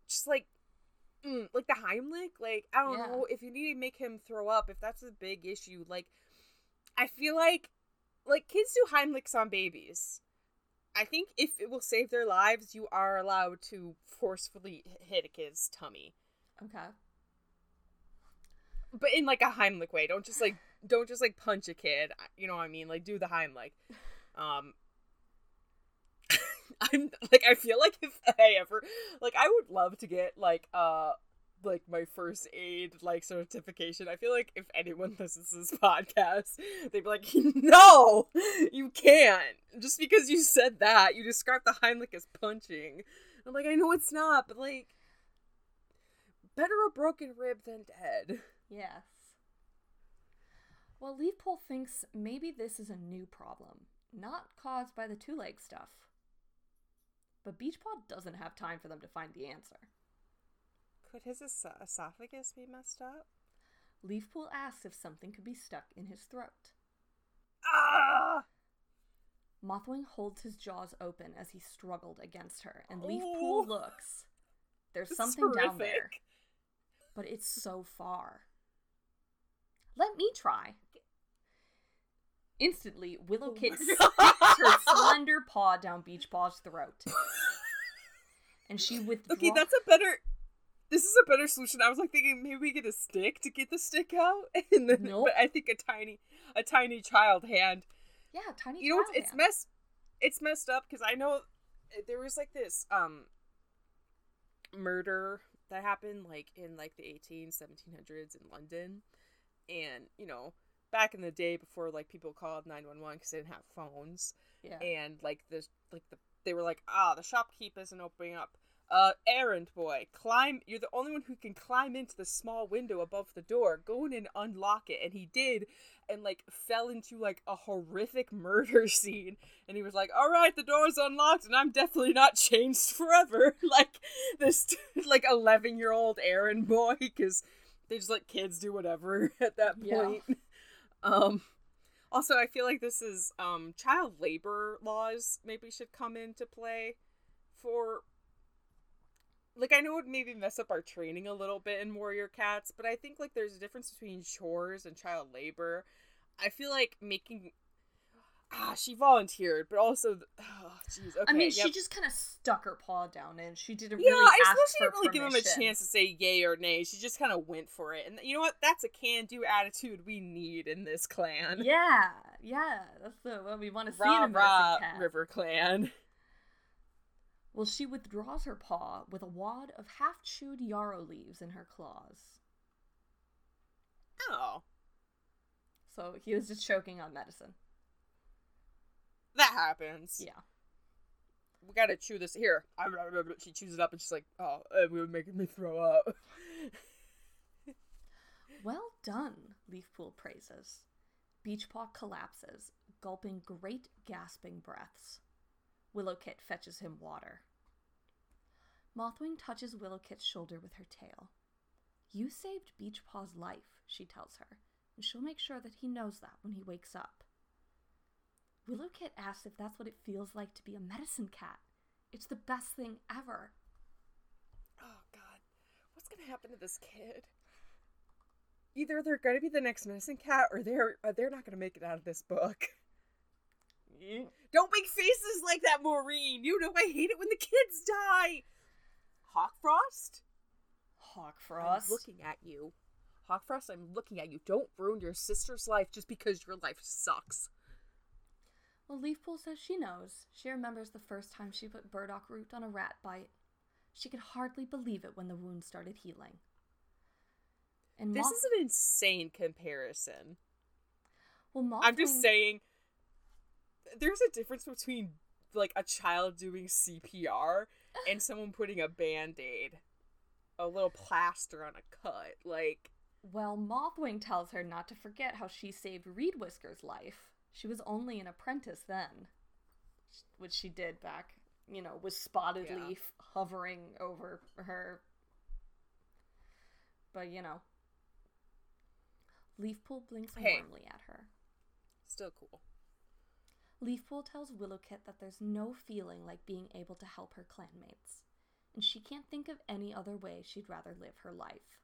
Just 0.07 0.25
like, 0.27 0.47
mm, 1.25 1.49
like 1.53 1.67
the 1.67 1.73
Heimlich. 1.75 2.39
Like 2.39 2.65
I 2.73 2.83
don't 2.83 2.97
Yeah. 2.97 3.07
know 3.07 3.25
if 3.29 3.41
you 3.41 3.51
need 3.51 3.73
to 3.73 3.79
make 3.79 3.97
him 3.97 4.19
throw 4.25 4.47
up. 4.47 4.69
If 4.69 4.79
that's 4.79 5.03
a 5.03 5.11
big 5.11 5.45
issue, 5.45 5.85
like, 5.87 6.07
I 6.97 7.07
feel 7.07 7.35
like, 7.35 7.69
like 8.25 8.47
kids 8.47 8.73
do 8.73 8.85
Heimlichs 8.95 9.35
on 9.35 9.49
babies. 9.49 10.21
I 10.95 11.05
think 11.05 11.29
if 11.37 11.59
it 11.59 11.69
will 11.69 11.81
save 11.81 12.09
their 12.09 12.25
lives, 12.25 12.75
you 12.75 12.87
are 12.91 13.17
allowed 13.17 13.61
to 13.69 13.95
forcefully 14.07 14.83
hit 15.01 15.25
a 15.25 15.27
kid's 15.27 15.69
tummy, 15.69 16.13
Okay. 16.63 16.87
But 18.99 19.09
in 19.13 19.25
like 19.25 19.41
a 19.41 19.51
Heimlich 19.51 19.91
way. 19.93 20.07
Don't 20.07 20.25
just 20.25 20.41
like 20.41 20.55
don't 20.85 21.07
just 21.07 21.21
like 21.21 21.37
punch 21.37 21.67
a 21.67 21.73
kid. 21.73 22.11
You 22.37 22.47
know 22.47 22.55
what 22.55 22.63
I 22.63 22.67
mean? 22.67 22.87
Like 22.87 23.03
do 23.03 23.17
the 23.19 23.27
Heimlich. 23.27 23.71
Um, 24.35 24.73
I'm 26.81 27.11
like 27.31 27.43
I 27.49 27.55
feel 27.55 27.79
like 27.79 27.97
if 28.01 28.19
I 28.27 28.55
ever 28.59 28.83
like 29.21 29.33
I 29.37 29.47
would 29.47 29.69
love 29.69 29.97
to 29.99 30.07
get 30.07 30.33
like 30.37 30.67
uh 30.73 31.11
like 31.65 31.83
my 31.89 32.05
first 32.15 32.47
aid 32.53 32.93
like 33.01 33.23
certification. 33.23 34.07
I 34.07 34.15
feel 34.15 34.31
like 34.31 34.51
if 34.55 34.65
anyone 34.73 35.15
listens 35.19 35.49
to 35.49 35.57
this 35.57 35.71
podcast, 35.71 36.59
they'd 36.91 37.03
be 37.03 37.09
like, 37.09 37.25
"No, 37.33 38.27
you 38.71 38.89
can't." 38.89 39.41
Just 39.79 39.99
because 39.99 40.29
you 40.29 40.41
said 40.41 40.79
that, 40.79 41.15
you 41.15 41.23
described 41.23 41.65
the 41.65 41.75
Heimlich 41.81 42.13
as 42.13 42.27
punching. 42.39 43.03
I'm 43.45 43.53
like, 43.53 43.65
I 43.65 43.75
know 43.75 43.91
it's 43.91 44.11
not, 44.11 44.47
but 44.47 44.57
like, 44.57 44.87
better 46.55 46.73
a 46.87 46.91
broken 46.91 47.33
rib 47.37 47.57
than 47.65 47.85
dead. 48.01 48.39
Yes. 48.75 49.03
Well, 50.99 51.17
Leafpool 51.17 51.59
thinks 51.67 52.05
maybe 52.13 52.51
this 52.51 52.79
is 52.79 52.89
a 52.89 52.95
new 52.95 53.25
problem, 53.25 53.81
not 54.13 54.45
caused 54.61 54.95
by 54.95 55.05
the 55.07 55.15
two 55.15 55.35
leg 55.35 55.59
stuff. 55.59 55.89
But 57.43 57.59
Beechpaw 57.59 58.07
doesn't 58.07 58.35
have 58.35 58.55
time 58.55 58.79
for 58.79 58.87
them 58.87 59.01
to 59.01 59.07
find 59.07 59.33
the 59.33 59.47
answer. 59.47 59.75
Could 61.11 61.23
his 61.23 61.41
es- 61.41 61.65
esophagus 61.83 62.53
be 62.55 62.65
messed 62.65 63.01
up? 63.01 63.27
Leafpool 64.03 64.47
asks 64.53 64.85
if 64.85 64.93
something 64.95 65.31
could 65.33 65.43
be 65.43 65.53
stuck 65.53 65.85
in 65.95 66.07
his 66.07 66.21
throat. 66.21 66.71
Ah! 67.65 68.45
Mothwing 69.63 70.05
holds 70.05 70.41
his 70.41 70.55
jaws 70.55 70.93
open 70.99 71.33
as 71.39 71.49
he 71.51 71.59
struggled 71.59 72.19
against 72.21 72.63
her, 72.63 72.85
and 72.89 73.03
Oh. 73.03 73.07
Leafpool 73.07 73.67
looks. 73.67 74.25
There's 74.93 75.15
something 75.15 75.51
down 75.53 75.77
there, 75.77 76.09
but 77.13 77.27
it's 77.27 77.47
so 77.47 77.83
far. 77.83 78.41
Let 79.95 80.17
me 80.17 80.31
try. 80.35 80.73
Instantly, 82.59 83.17
Willow 83.27 83.47
Oh 83.49 83.51
Kit 83.51 83.73
sticks 83.75 84.05
her 84.09 84.77
slender 84.85 85.39
paw 85.47 85.77
down 85.77 86.01
Beechpaw's 86.01 86.59
throat. 86.59 86.93
And 88.69 88.79
she 88.79 88.97
withdraws. 88.97 89.37
Okay, 89.37 89.51
that's 89.53 89.73
a 89.73 89.87
better. 89.89 90.19
This 90.89 91.03
is 91.03 91.13
a 91.21 91.29
better 91.29 91.47
solution. 91.47 91.81
I 91.85 91.89
was 91.89 91.99
like 91.99 92.11
thinking 92.11 92.41
maybe 92.41 92.55
we 92.55 92.71
get 92.71 92.85
a 92.85 92.93
stick 92.93 93.41
to 93.41 93.51
get 93.51 93.69
the 93.69 93.77
stick 93.77 94.13
out, 94.13 94.43
and 94.71 94.89
then 94.89 94.99
Nope. 95.03 95.25
but 95.27 95.33
I 95.37 95.47
think 95.47 95.67
a 95.67 95.75
tiny, 95.75 96.19
a 96.55 96.63
tiny 96.63 97.01
child 97.01 97.43
hand. 97.43 97.83
yeah, 98.33 98.39
tiny. 98.63 98.81
You 98.83 98.95
know, 98.95 99.01
it's, 99.01 99.27
it's 99.27 99.35
messed. 99.35 99.67
It's 100.21 100.41
messed 100.41 100.69
up 100.69 100.85
because 100.89 101.05
I 101.05 101.13
know 101.15 101.41
uh, 101.95 102.01
there 102.07 102.19
was 102.19 102.37
like 102.37 102.53
this 102.53 102.87
um 102.89 103.25
murder 104.75 105.41
that 105.69 105.83
happened 105.83 106.25
like 106.27 106.47
in 106.55 106.75
like 106.77 106.93
the 106.97 107.03
18 107.03 107.49
1700s 107.49 108.35
in 108.35 108.49
London, 108.51 109.01
and 109.69 110.03
you 110.17 110.25
know 110.25 110.53
back 110.91 111.13
in 111.13 111.21
the 111.21 111.31
day 111.31 111.57
before 111.57 111.89
like 111.91 112.09
people 112.09 112.33
called 112.33 112.65
911 112.65 113.17
because 113.17 113.31
they 113.31 113.37
didn't 113.39 113.53
have 113.53 113.63
phones 113.75 114.33
Yeah. 114.63 114.77
and 114.79 115.15
like 115.21 115.39
the 115.49 115.65
like 115.91 116.03
the 116.09 116.17
they 116.45 116.53
were 116.53 116.61
like 116.61 116.81
ah 116.87 117.13
the 117.15 117.21
shopkeep 117.21 117.77
isn't 117.81 118.01
opening 118.01 118.35
up 118.35 118.51
uh 118.91 119.11
errand 119.25 119.69
boy 119.73 120.05
climb 120.13 120.59
you're 120.67 120.77
the 120.79 120.89
only 120.93 121.13
one 121.13 121.23
who 121.25 121.35
can 121.35 121.53
climb 121.53 121.95
into 121.95 122.15
the 122.17 122.25
small 122.25 122.67
window 122.67 122.99
above 122.99 123.27
the 123.33 123.41
door 123.41 123.79
go 123.83 124.05
in 124.05 124.13
and 124.13 124.27
unlock 124.35 124.83
it 124.89 124.99
and 125.03 125.13
he 125.13 125.29
did 125.33 125.65
and 126.09 126.21
like 126.21 126.43
fell 126.49 126.89
into 126.89 127.17
like 127.17 127.41
a 127.47 127.55
horrific 127.55 128.31
murder 128.33 128.87
scene 128.89 129.37
and 129.69 129.77
he 129.77 129.81
was 129.83 129.93
like 129.93 130.11
all 130.15 130.29
right 130.29 130.55
the 130.57 130.63
door's 130.63 130.97
unlocked 130.97 131.45
and 131.45 131.55
i'm 131.55 131.71
definitely 131.71 132.13
not 132.13 132.35
changed 132.49 132.91
forever 132.91 133.55
like 133.71 133.99
this 134.37 134.75
like 135.07 135.23
11 135.31 135.77
year 135.79 135.93
old 135.93 136.19
errand 136.21 136.67
boy 136.67 136.93
because 136.99 137.41
they 137.93 137.99
just 137.99 138.09
let 138.09 138.27
kids 138.27 138.59
do 138.59 138.73
whatever 138.73 139.31
at 139.41 139.57
that 139.57 139.79
Yeah. 139.81 140.13
point 140.19 140.23
um 141.03 141.41
also, 142.11 142.35
I 142.37 142.47
feel 142.47 142.65
like 142.65 142.81
this 142.81 143.01
is 143.01 143.31
um 143.39 143.73
child 143.77 144.15
labor 144.19 144.77
laws 144.81 145.39
maybe 145.45 145.71
should 145.71 145.91
come 145.91 146.15
into 146.15 146.45
play 146.45 146.95
for 147.61 148.01
like 149.55 149.73
I 149.73 149.81
know 149.81 149.93
it 149.93 150.05
would 150.05 150.07
maybe 150.07 150.33
mess 150.33 150.59
up 150.59 150.71
our 150.71 150.81
training 150.81 151.27
a 151.27 151.33
little 151.33 151.59
bit 151.59 151.81
in 151.81 151.93
warrior 151.93 152.27
cats, 152.27 152.71
but 152.75 152.85
I 152.85 152.95
think 152.95 153.19
like 153.19 153.33
there's 153.33 153.55
a 153.55 153.59
difference 153.59 153.91
between 153.91 154.23
chores 154.23 154.85
and 154.85 154.95
child 154.95 155.27
labor. 155.33 155.85
I 156.39 156.49
feel 156.49 156.69
like 156.71 156.97
making 157.01 157.51
ah, 158.53 158.73
she 158.75 158.95
volunteered, 158.95 159.67
but 159.69 159.79
also, 159.79 160.15
th- 160.15 160.25
oh, 160.39 160.71
jeez. 160.89 161.17
Okay, 161.17 161.23
I 161.27 161.33
mean, 161.33 161.51
yep. 161.55 161.65
she 161.65 161.71
just 161.71 161.89
kind 161.91 162.05
of 162.05 162.11
stuck 162.11 162.65
her 162.65 162.77
paw 162.85 163.07
down 163.07 163.39
and 163.39 163.57
she 163.57 163.75
didn't 163.75 163.99
Yeah, 163.99 164.11
really 164.11 164.25
I 164.25 164.43
suppose 164.45 164.73
she 164.77 164.83
didn't 164.83 164.93
really 164.93 165.09
give 165.09 165.23
him 165.23 165.35
a 165.35 165.41
chance 165.41 165.79
to 165.79 165.85
say 165.85 166.15
yay 166.19 166.43
or 166.43 166.55
nay. 166.55 166.83
She 166.83 166.97
just 166.97 167.17
kind 167.19 167.31
of 167.31 167.47
went 167.47 167.69
for 167.69 167.93
it, 167.93 168.05
and 168.07 168.19
you 168.23 168.35
know 168.35 168.41
what? 168.41 168.55
That's 168.61 168.83
a 168.83 168.89
can-do 168.89 169.43
attitude 169.45 170.05
we 170.05 170.19
need 170.19 170.67
in 170.67 170.83
this 170.83 171.07
clan. 171.07 171.61
Yeah, 171.63 172.09
yeah, 172.41 172.79
that's 173.01 173.19
the 173.23 173.41
what 173.43 173.59
we 173.59 173.69
want 173.69 173.87
to 173.89 173.93
see 173.93 174.15
in 174.15 174.23
a 174.23 174.27
rah, 174.27 174.77
cat. 174.79 174.97
River 174.99 175.25
Clan. 175.25 175.91
Well, 177.53 177.65
she 177.67 177.85
withdraws 177.85 178.45
her 178.45 178.55
paw 178.55 179.03
with 179.11 179.21
a 179.21 179.27
wad 179.27 179.71
of 179.77 179.85
half-chewed 179.99 180.59
yarrow 180.59 181.01
leaves 181.01 181.39
in 181.41 181.49
her 181.51 181.67
claws. 181.75 182.39
Oh, 184.29 184.63
So 185.95 186.15
he 186.19 186.33
was 186.33 186.47
just 186.47 186.65
choking 186.65 186.99
on 187.01 187.13
medicine. 187.13 187.53
That 189.35 189.51
happens. 189.53 190.21
Yeah. 190.23 190.39
we 191.67 191.73
gotta 191.73 191.95
chew 191.97 192.17
this 192.19 192.33
here. 192.33 192.63
She 193.39 193.51
chews 193.51 193.73
it 193.73 193.79
up 193.79 193.91
and 193.91 194.01
she's 194.01 194.11
like, 194.11 194.25
"Oh, 194.39 194.61
it 194.75 194.91
was 194.91 195.09
making 195.09 195.37
me 195.37 195.45
throw 195.45 195.79
up." 195.79 196.15
Well 198.63 198.91
done, 199.03 199.55
Leafpool 199.69 200.15
praises. 200.15 200.83
Beechpaw 201.45 201.93
collapses, 201.93 202.71
gulping 203.01 203.41
great 203.45 203.89
gasping 204.05 204.59
breaths. 204.59 205.19
Willowkit 205.93 206.39
fetches 206.39 206.79
him 206.79 206.95
water. 207.01 207.41
Mothwing 208.97 209.37
touches 209.37 209.75
Willowkit's 209.75 210.23
shoulder 210.23 210.59
with 210.61 210.75
her 210.75 210.85
tail. 210.89 211.29
You 212.13 212.29
saved 212.29 212.71
Beechpaw's 212.79 213.35
life, 213.35 213.81
she 213.85 214.05
tells 214.05 214.37
her, 214.37 214.59
and 214.95 215.03
she'll 215.03 215.21
make 215.21 215.39
sure 215.39 215.59
that 215.59 215.73
he 215.81 215.89
knows 215.89 216.19
that 216.21 216.37
when 216.41 216.53
he 216.53 216.63
wakes 216.63 216.95
up. 216.95 217.22
Willowkit 218.69 219.11
asks 219.17 219.45
if 219.45 219.57
that's 219.57 219.77
what 219.77 219.87
it 219.87 219.95
feels 220.05 220.29
like 220.33 220.53
to 220.53 220.63
be 220.63 220.75
a 220.75 220.79
medicine 220.79 221.29
cat. 221.37 221.59
It's 222.11 222.25
the 222.25 222.35
best 222.35 222.67
thing 222.75 222.97
ever. 223.09 223.51
oh 224.81 225.01
God, 225.11 225.39
what's 225.93 226.07
gonna 226.07 226.29
happen 226.29 226.51
to 226.51 226.57
this 226.59 226.79
kid? 226.79 227.23
Either 228.75 229.01
they're 229.03 229.19
gonna 229.23 229.41
be 229.41 229.49
the 229.49 229.61
next 229.61 229.85
medicine 229.85 230.17
cat, 230.17 230.45
or 230.51 230.63
they're 230.63 230.95
or 231.03 231.11
they're 231.13 231.29
not 231.29 231.45
gonna 231.45 231.57
make 231.57 231.75
it 231.75 231.83
out 231.83 231.97
of 231.97 232.05
this 232.05 232.21
book. 232.21 232.69
Don't 234.53 234.71
make 234.73 234.87
faces 234.87 235.41
like 235.45 235.61
that, 235.63 235.81
Maureen. 235.81 236.43
You 236.43 236.59
know 236.59 236.71
I 236.75 236.91
hate 236.93 237.09
it 237.09 237.19
when 237.19 237.29
the 237.29 237.37
kids 237.37 237.83
die. 237.85 238.43
Hawkfrost, 239.35 240.21
Hawkfrost. 241.15 241.83
I'm 241.83 241.89
looking 241.89 242.23
at 242.23 242.37
you. 242.43 242.73
Hawkfrost, 243.29 243.69
I'm 243.69 243.93
looking 243.93 244.19
at 244.19 244.31
you. 244.31 244.39
Don't 244.45 244.67
ruin 244.77 244.99
your 244.99 245.13
sister's 245.13 245.67
life 245.67 245.87
just 245.91 246.07
because 246.07 246.45
your 246.45 246.57
life 246.61 246.77
sucks. 246.81 247.49
Well, 248.87 248.99
Leafpool 248.99 249.37
says 249.39 249.57
she 249.59 249.77
knows. 249.77 250.27
She 250.33 250.49
remembers 250.49 250.89
the 250.91 250.99
first 250.99 251.31
time 251.31 251.51
she 251.51 251.67
put 251.67 251.89
burdock 251.91 252.23
root 252.29 252.47
on 252.53 252.63
a 252.63 252.69
rat 252.69 252.95
bite. 253.03 253.29
She 253.93 254.09
could 254.09 254.19
hardly 254.19 254.65
believe 254.65 255.03
it 255.05 255.15
when 255.15 255.27
the 255.27 255.35
wound 255.35 255.63
started 255.63 255.95
healing. 256.03 256.37
And 257.99 258.15
This 258.15 258.23
Moth- 258.25 258.33
is 258.33 258.43
an 258.55 258.61
insane 258.63 259.29
comparison. 259.29 260.37
well, 261.53 261.63
Mothwing, 261.63 261.79
I'm 261.83 261.95
just 261.95 262.21
saying 262.21 262.61
there's 263.99 264.21
a 264.21 264.31
difference 264.31 264.65
between 264.65 265.11
like 265.53 265.71
a 265.75 265.83
child 265.83 266.35
doing 266.37 266.65
CPR 266.67 267.65
and 268.09 268.21
someone 268.21 268.51
putting 268.51 268.81
a 268.81 268.87
band-aid, 268.87 269.77
a 270.57 270.67
little 270.67 270.89
plaster 270.89 271.63
on 271.63 271.73
a 271.75 271.95
cut. 272.03 272.33
Like 272.43 272.89
Well, 273.31 273.55
Mothwing 273.57 274.19
tells 274.19 274.49
her 274.51 274.63
not 274.63 274.87
to 274.89 274.95
forget 274.95 275.35
how 275.35 275.47
she 275.47 275.71
saved 275.71 276.07
Reed 276.07 276.33
Whisker's 276.37 276.83
life. 276.83 277.29
She 277.53 277.67
was 277.67 277.81
only 277.85 278.19
an 278.19 278.27
apprentice 278.27 278.81
then, 278.87 279.27
which 280.37 280.53
she 280.53 280.69
did 280.69 280.99
back, 281.01 281.35
you 281.67 281.81
know, 281.81 281.97
with 282.01 282.13
Spotted 282.13 282.65
Yeah. 282.69 282.87
Leaf 282.87 283.11
hovering 283.19 283.95
over 283.99 284.41
her. 284.57 285.01
But 287.13 287.29
you 287.29 287.41
know, 287.43 287.61
Leafpool 289.59 290.07
blinks 290.09 290.33
Hey. 290.35 290.59
warmly 290.61 290.85
at 290.87 291.01
her. 291.01 291.29
still 292.07 292.31
cool. 292.31 292.61
Leafpool 293.81 294.23
tells 294.23 294.51
Willowkit 294.51 295.03
that 295.05 295.19
there's 295.19 295.41
no 295.41 295.73
feeling 295.73 296.25
like 296.25 296.45
being 296.45 296.69
able 296.75 296.95
to 296.95 297.05
help 297.05 297.33
her 297.33 297.43
clanmates, 297.43 298.21
and 298.75 298.83
she 298.83 298.99
can't 298.99 299.27
think 299.29 299.47
of 299.47 299.59
any 299.67 299.93
other 299.93 300.15
way 300.15 300.41
she'd 300.43 300.69
rather 300.69 300.93
live 300.93 301.17
her 301.23 301.31
life. 301.31 301.79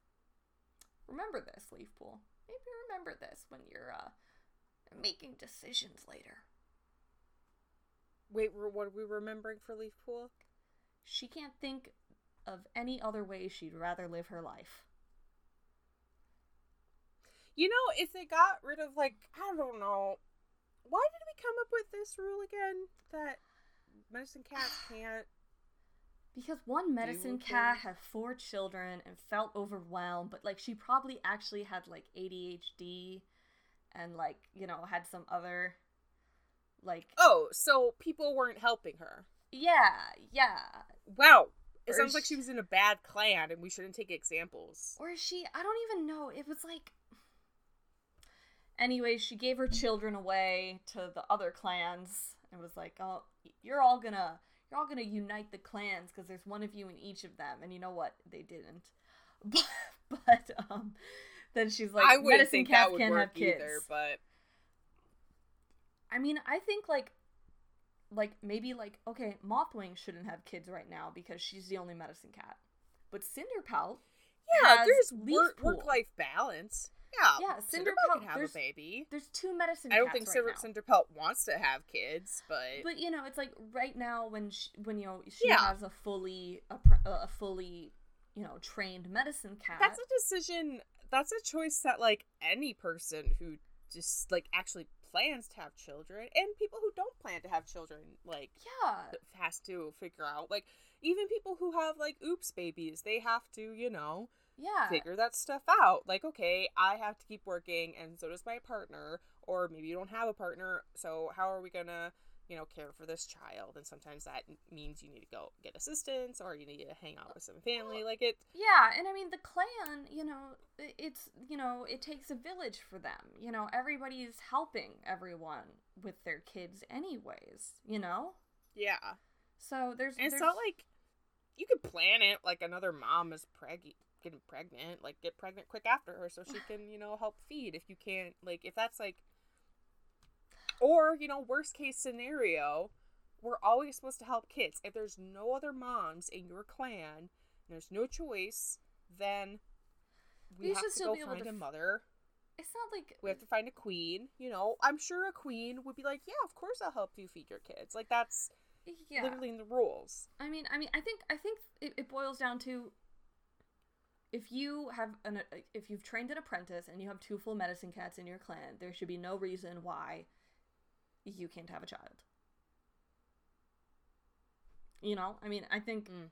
Remember 1.08 1.40
this, 1.40 1.64
Leafpool. 1.72 2.20
Maybe 2.48 2.60
remember 2.88 3.16
this 3.20 3.44
when 3.48 3.60
you're 3.66 3.92
uh, 3.92 4.10
making 5.00 5.34
decisions 5.38 6.00
later. 6.08 6.38
Wait, 8.32 8.50
what 8.54 8.86
are 8.86 8.92
we 8.94 9.04
remembering 9.04 9.58
for 9.64 9.74
Leafpool? 9.74 10.28
She 11.04 11.26
can't 11.26 11.52
think 11.60 11.90
of 12.46 12.60
any 12.74 13.00
other 13.00 13.24
way 13.24 13.48
she'd 13.48 13.74
rather 13.74 14.06
live 14.08 14.28
her 14.28 14.42
life. 14.42 14.84
You 17.56 17.68
know, 17.68 17.94
if 17.98 18.12
they 18.12 18.24
got 18.24 18.58
rid 18.62 18.78
of 18.78 18.96
like 18.96 19.14
I 19.34 19.54
don't 19.56 19.80
know, 19.80 20.16
why 20.88 21.02
did 21.12 21.22
we 21.26 21.42
come 21.42 21.54
up 21.60 21.68
with 21.72 21.90
this 21.92 22.14
rule 22.18 22.40
again 22.42 22.86
that 23.12 23.38
medicine 24.12 24.44
cats 24.48 24.78
can't? 24.88 25.26
Because 26.34 26.58
one 26.64 26.94
medicine 26.94 27.38
cat 27.38 27.78
had 27.78 27.96
four 27.98 28.34
children 28.34 29.02
and 29.04 29.16
felt 29.28 29.50
overwhelmed, 29.56 30.30
but 30.30 30.44
like 30.44 30.60
she 30.60 30.74
probably 30.74 31.18
actually 31.24 31.64
had 31.64 31.86
like 31.88 32.04
ADHD 32.16 33.20
and 33.94 34.16
like, 34.16 34.38
you 34.54 34.66
know, 34.66 34.84
had 34.88 35.06
some 35.10 35.24
other 35.30 35.74
like 36.82 37.06
Oh, 37.18 37.48
so 37.52 37.94
people 37.98 38.34
weren't 38.34 38.58
helping 38.58 38.94
her. 38.98 39.24
Yeah, 39.52 39.96
yeah. 40.32 40.58
Wow. 41.16 41.48
It 41.86 41.92
Or 41.92 41.94
sounds 41.94 42.14
like 42.14 42.24
she 42.24 42.36
was 42.36 42.48
in 42.48 42.58
a 42.58 42.62
bad 42.62 42.98
clan 43.02 43.50
and 43.50 43.60
we 43.60 43.70
shouldn't 43.70 43.94
take 43.94 44.10
examples. 44.10 44.96
Or 45.00 45.08
is 45.10 45.20
she 45.20 45.44
I 45.54 45.62
don't 45.62 45.76
even 45.90 46.06
know. 46.06 46.30
It 46.30 46.46
was 46.46 46.58
like 46.64 46.92
Anyway, 48.78 49.18
she 49.18 49.36
gave 49.36 49.58
her 49.58 49.68
children 49.68 50.14
away 50.14 50.80
to 50.92 51.10
the 51.14 51.22
other 51.28 51.50
clans 51.50 52.34
and 52.50 52.60
was 52.60 52.76
like, 52.76 52.96
"Oh, 52.98 53.22
you're 53.62 53.80
all 53.80 54.00
to 54.00 54.38
you're 54.70 54.80
all 54.80 54.86
to 54.88 55.04
unite 55.04 55.50
the 55.52 55.58
clans 55.58 56.10
because 56.10 56.26
there's 56.28 56.46
one 56.46 56.62
of 56.62 56.74
you 56.74 56.88
in 56.88 56.98
each 56.98 57.24
of 57.24 57.36
them." 57.36 57.58
And 57.62 57.72
you 57.72 57.78
know 57.78 57.90
what? 57.90 58.14
They 58.30 58.42
didn't. 58.42 58.84
But, 59.44 59.68
but 60.26 60.50
um 60.70 60.94
then 61.54 61.70
she's 61.70 61.92
like, 61.92 62.04
I 62.06 62.16
wouldn't 62.16 62.38
medicine 62.52 62.66
that 62.70 62.90
would 62.92 62.98
can't 63.00 63.10
work 63.12 63.20
have 63.20 63.34
kids. 63.34 63.56
either, 63.60 63.80
but 63.88 64.18
I 66.12 66.18
mean, 66.18 66.38
I 66.46 66.58
think 66.58 66.88
like 66.88 67.12
like 68.12 68.32
maybe 68.42 68.74
like 68.74 68.98
okay, 69.06 69.36
Mothwing 69.46 69.96
shouldn't 69.96 70.26
have 70.28 70.44
kids 70.44 70.68
right 70.68 70.88
now 70.88 71.10
because 71.14 71.40
she's 71.40 71.68
the 71.68 71.78
only 71.78 71.94
medicine 71.94 72.30
cat. 72.34 72.56
But 73.10 73.22
Cinderpelt 73.22 73.98
yeah, 74.64 74.84
there's 74.84 75.12
work 75.12 75.58
work 75.62 75.84
life 75.86 76.08
balance. 76.16 76.90
Yeah, 77.12 77.38
Yeah, 77.40 77.54
Cinderpelt 77.56 78.20
can 78.20 78.28
have 78.28 78.40
a 78.40 78.48
baby. 78.54 79.06
There's 79.10 79.26
two 79.32 79.56
medicine 79.56 79.90
I 79.92 79.96
don't 79.96 80.12
think 80.12 80.28
right 80.28 80.56
Cinder- 80.60 80.82
Cinderpelt 80.82 81.06
wants 81.12 81.44
to 81.46 81.58
have 81.58 81.84
kids, 81.88 82.40
but, 82.48 82.58
But 82.84 82.98
you 83.00 83.10
know, 83.10 83.24
it's 83.26 83.36
like 83.36 83.50
right 83.72 83.96
now 83.96 84.28
when 84.28 84.50
she, 84.50 84.68
when 84.84 84.96
you 84.96 85.06
know 85.06 85.22
she 85.28 85.48
Yeah. 85.48 85.58
has 85.58 85.82
a 85.82 85.90
fully 85.90 86.62
a, 86.70 86.78
a 87.04 87.28
fully 87.38 87.92
you 88.36 88.44
know 88.44 88.58
trained 88.62 89.08
medicine 89.10 89.56
cat. 89.64 89.78
that's 89.80 89.98
a 89.98 90.08
decision. 90.18 90.80
That's 91.10 91.32
a 91.32 91.42
choice 91.42 91.80
that 91.80 92.00
like 92.00 92.26
any 92.42 92.74
person 92.74 93.34
who 93.38 93.56
just 93.92 94.30
like 94.30 94.46
actually 94.54 94.86
plans 95.10 95.48
to 95.48 95.60
have 95.60 95.74
children 95.74 96.28
and 96.36 96.46
people 96.56 96.78
who 96.80 96.92
don't 96.94 97.18
plan 97.18 97.40
to 97.40 97.48
have 97.48 97.66
children 97.66 97.98
like 98.24 98.50
yeah, 98.64 99.18
has 99.32 99.58
to 99.60 99.92
figure 99.98 100.24
out. 100.24 100.50
Like 100.50 100.64
even 101.02 101.26
people 101.28 101.56
who 101.58 101.72
have 101.72 101.96
like 101.98 102.16
oops 102.24 102.50
babies, 102.50 103.02
they 103.04 103.18
have 103.20 103.42
to 103.54 103.72
you 103.72 103.90
know 103.90 104.28
yeah. 104.60 104.88
figure 104.88 105.16
that 105.16 105.34
stuff 105.34 105.62
out. 105.68 106.04
Like, 106.06 106.24
okay, 106.24 106.68
I 106.76 106.96
have 106.96 107.18
to 107.18 107.26
keep 107.26 107.42
working, 107.44 107.94
and 108.00 108.18
so 108.18 108.28
does 108.28 108.44
my 108.46 108.58
partner. 108.58 109.20
Or 109.42 109.68
maybe 109.72 109.88
you 109.88 109.96
don't 109.96 110.10
have 110.10 110.28
a 110.28 110.32
partner, 110.32 110.82
so 110.94 111.30
how 111.34 111.50
are 111.50 111.60
we 111.60 111.70
gonna, 111.70 112.12
you 112.50 112.56
know, 112.56 112.64
care 112.74 112.90
for 112.98 113.06
this 113.06 113.24
child? 113.26 113.76
And 113.76 113.86
sometimes 113.86 114.24
that 114.24 114.42
means 114.72 115.02
you 115.02 115.10
need 115.10 115.20
to 115.20 115.26
go 115.30 115.52
get 115.62 115.76
assistance, 115.76 116.40
or 116.40 116.54
you 116.54 116.66
need 116.66 116.78
to 116.84 116.94
hang 117.00 117.16
out 117.16 117.32
with 117.34 117.42
some 117.44 117.60
family. 117.64 118.02
Like 118.04 118.20
it, 118.20 118.36
Yeah, 118.52 118.90
and 118.98 119.06
I 119.08 119.12
mean 119.14 119.30
the 119.30 119.38
clan, 119.38 120.06
you 120.10 120.24
know, 120.24 120.56
it's 120.98 121.30
you 121.48 121.56
know, 121.56 121.86
it 121.88 122.02
takes 122.02 122.30
a 122.30 122.34
village 122.34 122.78
for 122.90 122.98
them. 122.98 123.32
You 123.40 123.52
know, 123.52 123.68
everybody's 123.72 124.34
helping 124.50 124.90
everyone 125.06 125.64
with 126.02 126.22
their 126.24 126.40
kids 126.40 126.82
anyways, 126.90 127.74
you 127.88 127.98
know? 127.98 128.32
yeah. 128.74 129.14
So 129.58 129.94
there's 129.96 130.16
And 130.16 130.26
it's 130.26 130.32
there's- 130.32 130.40
not 130.40 130.56
like 130.56 130.84
you 131.56 131.66
could 131.66 131.82
plan 131.82 132.22
it 132.22 132.38
like 132.44 132.62
another 132.62 132.92
mom 132.92 133.32
is 133.32 133.46
preg 133.60 133.94
getting 134.22 134.40
pregnant, 134.48 135.02
like 135.02 135.16
get 135.22 135.36
pregnant 135.38 135.68
quick 135.68 135.84
after 135.86 136.12
her 136.12 136.28
so 136.30 136.42
she 136.46 136.58
can, 136.68 136.90
you 136.90 136.98
know, 136.98 137.16
help 137.18 137.36
feed 137.48 137.74
if 137.74 137.82
you 137.88 137.96
can't 138.02 138.34
like 138.44 138.60
if 138.64 138.74
that's 138.74 138.98
like 138.98 139.16
or, 140.80 141.16
you 141.18 141.28
know, 141.28 141.40
worst 141.46 141.74
case 141.74 141.96
scenario, 141.96 142.90
we're 143.42 143.58
always 143.62 143.96
supposed 143.96 144.18
to 144.20 144.24
help 144.24 144.48
kids. 144.48 144.80
If 144.84 144.94
there's 144.94 145.18
no 145.18 145.52
other 145.52 145.72
moms 145.72 146.28
in 146.28 146.46
your 146.46 146.64
clan, 146.64 147.30
there's 147.68 147.88
no 147.90 148.06
choice, 148.06 148.78
then 149.18 149.60
we 150.58 150.68
You 150.68 150.74
have 150.74 150.80
should 150.82 150.90
to 150.90 150.94
still 150.94 151.08
go 151.08 151.14
be 151.14 151.22
find 151.22 151.42
to 151.44 151.50
a 151.50 151.52
mother. 151.52 152.02
it's 152.58 152.72
not 152.74 152.96
like 152.96 153.16
We 153.22 153.30
have 153.30 153.38
to 153.38 153.46
find 153.46 153.68
a 153.68 153.72
queen. 153.72 154.28
You 154.38 154.50
know, 154.50 154.76
I'm 154.82 154.98
sure 154.98 155.28
a 155.28 155.32
queen 155.32 155.84
would 155.84 155.96
be 155.96 156.02
like, 156.02 156.22
yeah, 156.26 156.34
of 156.44 156.54
course 156.54 156.80
I'll 156.84 156.92
help 156.92 157.12
you 157.16 157.28
feed 157.28 157.48
your 157.48 157.60
kids. 157.60 157.94
Like 157.94 158.08
that's 158.08 158.50
yeah. 159.08 159.22
literally 159.22 159.48
in 159.50 159.56
the 159.58 159.64
rules. 159.64 160.28
I 160.38 160.48
mean, 160.48 160.64
I 160.72 160.78
mean, 160.78 160.88
I 160.94 161.00
think 161.00 161.20
I 161.30 161.36
think 161.36 161.58
it, 161.80 161.94
it 161.96 162.08
boils 162.08 162.38
down 162.38 162.58
to 162.60 162.90
if 164.32 164.52
you 164.52 164.90
have 164.94 165.10
an 165.24 165.38
uh, 165.38 165.56
if 165.74 165.90
you've 165.90 166.02
trained 166.02 166.30
an 166.30 166.38
apprentice 166.38 166.88
and 166.88 167.00
you 167.00 167.08
have 167.08 167.20
two 167.20 167.38
full 167.38 167.54
medicine 167.54 167.92
cats 167.92 168.18
in 168.18 168.26
your 168.26 168.38
clan, 168.38 168.76
there 168.78 168.92
should 168.92 169.08
be 169.08 169.16
no 169.16 169.36
reason 169.36 169.78
why 169.82 170.26
you 171.24 171.48
can't 171.48 171.70
have 171.70 171.82
a 171.82 171.86
child. 171.86 172.16
You 175.02 175.16
know, 175.16 175.36
I 175.42 175.48
mean, 175.48 175.66
I 175.70 175.80
think 175.80 176.10
Mm. 176.10 176.30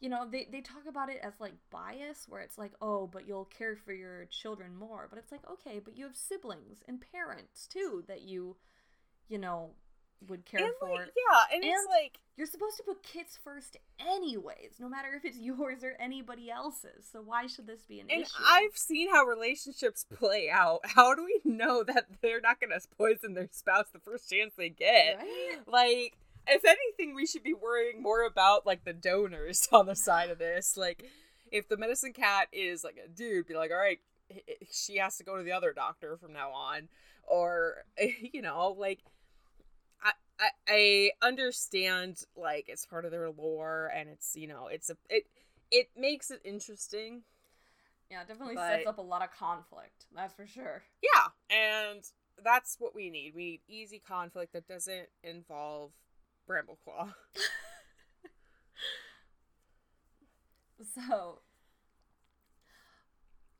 you 0.00 0.08
know 0.08 0.28
they 0.28 0.46
they 0.46 0.60
talk 0.62 0.86
about 0.86 1.10
it 1.10 1.20
as 1.22 1.40
like 1.40 1.54
bias, 1.70 2.28
where 2.28 2.40
it's 2.42 2.58
like, 2.58 2.74
oh, 2.82 3.06
but 3.08 3.26
you'll 3.26 3.46
care 3.46 3.76
for 3.76 3.92
your 3.92 4.26
children 4.26 4.76
more, 4.76 5.08
but 5.08 5.18
it's 5.18 5.32
like, 5.32 5.48
okay, 5.50 5.80
but 5.80 5.96
you 5.96 6.04
have 6.06 6.16
siblings 6.16 6.82
and 6.88 7.00
parents 7.12 7.66
too 7.68 8.04
that 8.08 8.22
you, 8.22 8.56
you 9.28 9.38
know, 9.38 9.74
would 10.28 10.44
care 10.44 10.64
and 10.64 10.72
for. 10.80 10.88
like, 10.90 11.00
yeah, 11.16 11.54
and, 11.54 11.64
it's 11.64 11.78
And- 11.78 11.88
like 11.90 12.18
You're 12.36 12.46
supposed 12.46 12.76
to 12.78 12.82
put 12.82 13.02
kids 13.02 13.38
first, 13.42 13.76
anyways, 14.00 14.76
no 14.80 14.88
matter 14.88 15.08
if 15.14 15.24
it's 15.24 15.38
yours 15.40 15.82
or 15.84 15.94
anybody 16.00 16.50
else's. 16.50 17.06
So 17.10 17.20
why 17.22 17.46
should 17.46 17.66
this 17.66 17.82
be 17.88 18.00
an 18.00 18.06
And 18.10 18.22
issue? 18.22 18.32
I've 18.46 18.76
seen 18.76 19.10
how 19.10 19.24
relationships 19.24 20.04
play 20.14 20.48
out. 20.50 20.80
How 20.84 21.14
do 21.14 21.24
we 21.24 21.40
know 21.44 21.82
that 21.84 22.06
they're 22.22 22.40
not 22.40 22.60
going 22.60 22.70
to 22.70 22.80
poison 22.96 23.34
their 23.34 23.48
spouse 23.52 23.86
the 23.92 23.98
first 23.98 24.30
chance 24.30 24.54
they 24.56 24.68
get? 24.70 25.18
Right? 25.18 25.58
Like, 25.66 26.16
if 26.46 26.64
anything, 26.64 27.14
we 27.14 27.26
should 27.26 27.42
be 27.44 27.54
worrying 27.54 28.02
more 28.02 28.24
about 28.26 28.66
like 28.66 28.84
the 28.84 28.92
donors 28.92 29.68
on 29.72 29.86
the 29.86 29.94
side 29.96 30.30
of 30.30 30.38
this. 30.38 30.76
Like, 30.76 31.04
if 31.50 31.68
the 31.68 31.76
medicine 31.76 32.12
cat 32.12 32.48
is 32.52 32.82
like 32.82 32.96
a 33.04 33.08
dude, 33.08 33.46
be 33.46 33.54
like, 33.54 33.70
all 33.70 33.76
right, 33.76 34.00
she 34.72 34.96
has 34.96 35.18
to 35.18 35.24
go 35.24 35.36
to 35.36 35.42
the 35.42 35.52
other 35.52 35.72
doctor 35.74 36.16
from 36.16 36.32
now 36.32 36.50
on, 36.52 36.88
or 37.24 37.84
you 38.32 38.40
know, 38.42 38.74
like. 38.78 39.00
I, 40.42 40.50
I, 40.68 41.10
understand 41.26 42.24
like 42.36 42.66
it's 42.68 42.84
part 42.84 43.04
of 43.04 43.12
their 43.12 43.30
lore 43.30 43.90
and 43.94 44.08
it's 44.08 44.34
you 44.34 44.48
know 44.48 44.66
it's 44.66 44.90
a 44.90 44.96
it 45.08 45.24
it 45.70 45.88
makes 45.96 46.30
it 46.30 46.40
interesting 46.44 47.22
Yeah, 48.10 48.22
it 48.22 48.28
definitely 48.28 48.56
But- 48.56 48.68
sets 48.68 48.86
up 48.86 48.98
a 48.98 49.02
lot 49.02 49.22
of 49.22 49.30
conflict. 49.30 50.06
That's 50.14 50.34
for 50.34 50.46
sure. 50.46 50.82
Yeah, 51.02 51.28
and 51.56 52.02
that's 52.44 52.76
what 52.78 52.94
we 52.94 53.08
need. 53.08 53.34
We 53.34 53.44
need 53.44 53.60
easy 53.68 53.98
conflict 54.06 54.52
that 54.52 54.66
doesn't 54.66 55.08
involve 55.22 55.92
Brambleclaw. 56.48 57.14
So, 60.94 61.42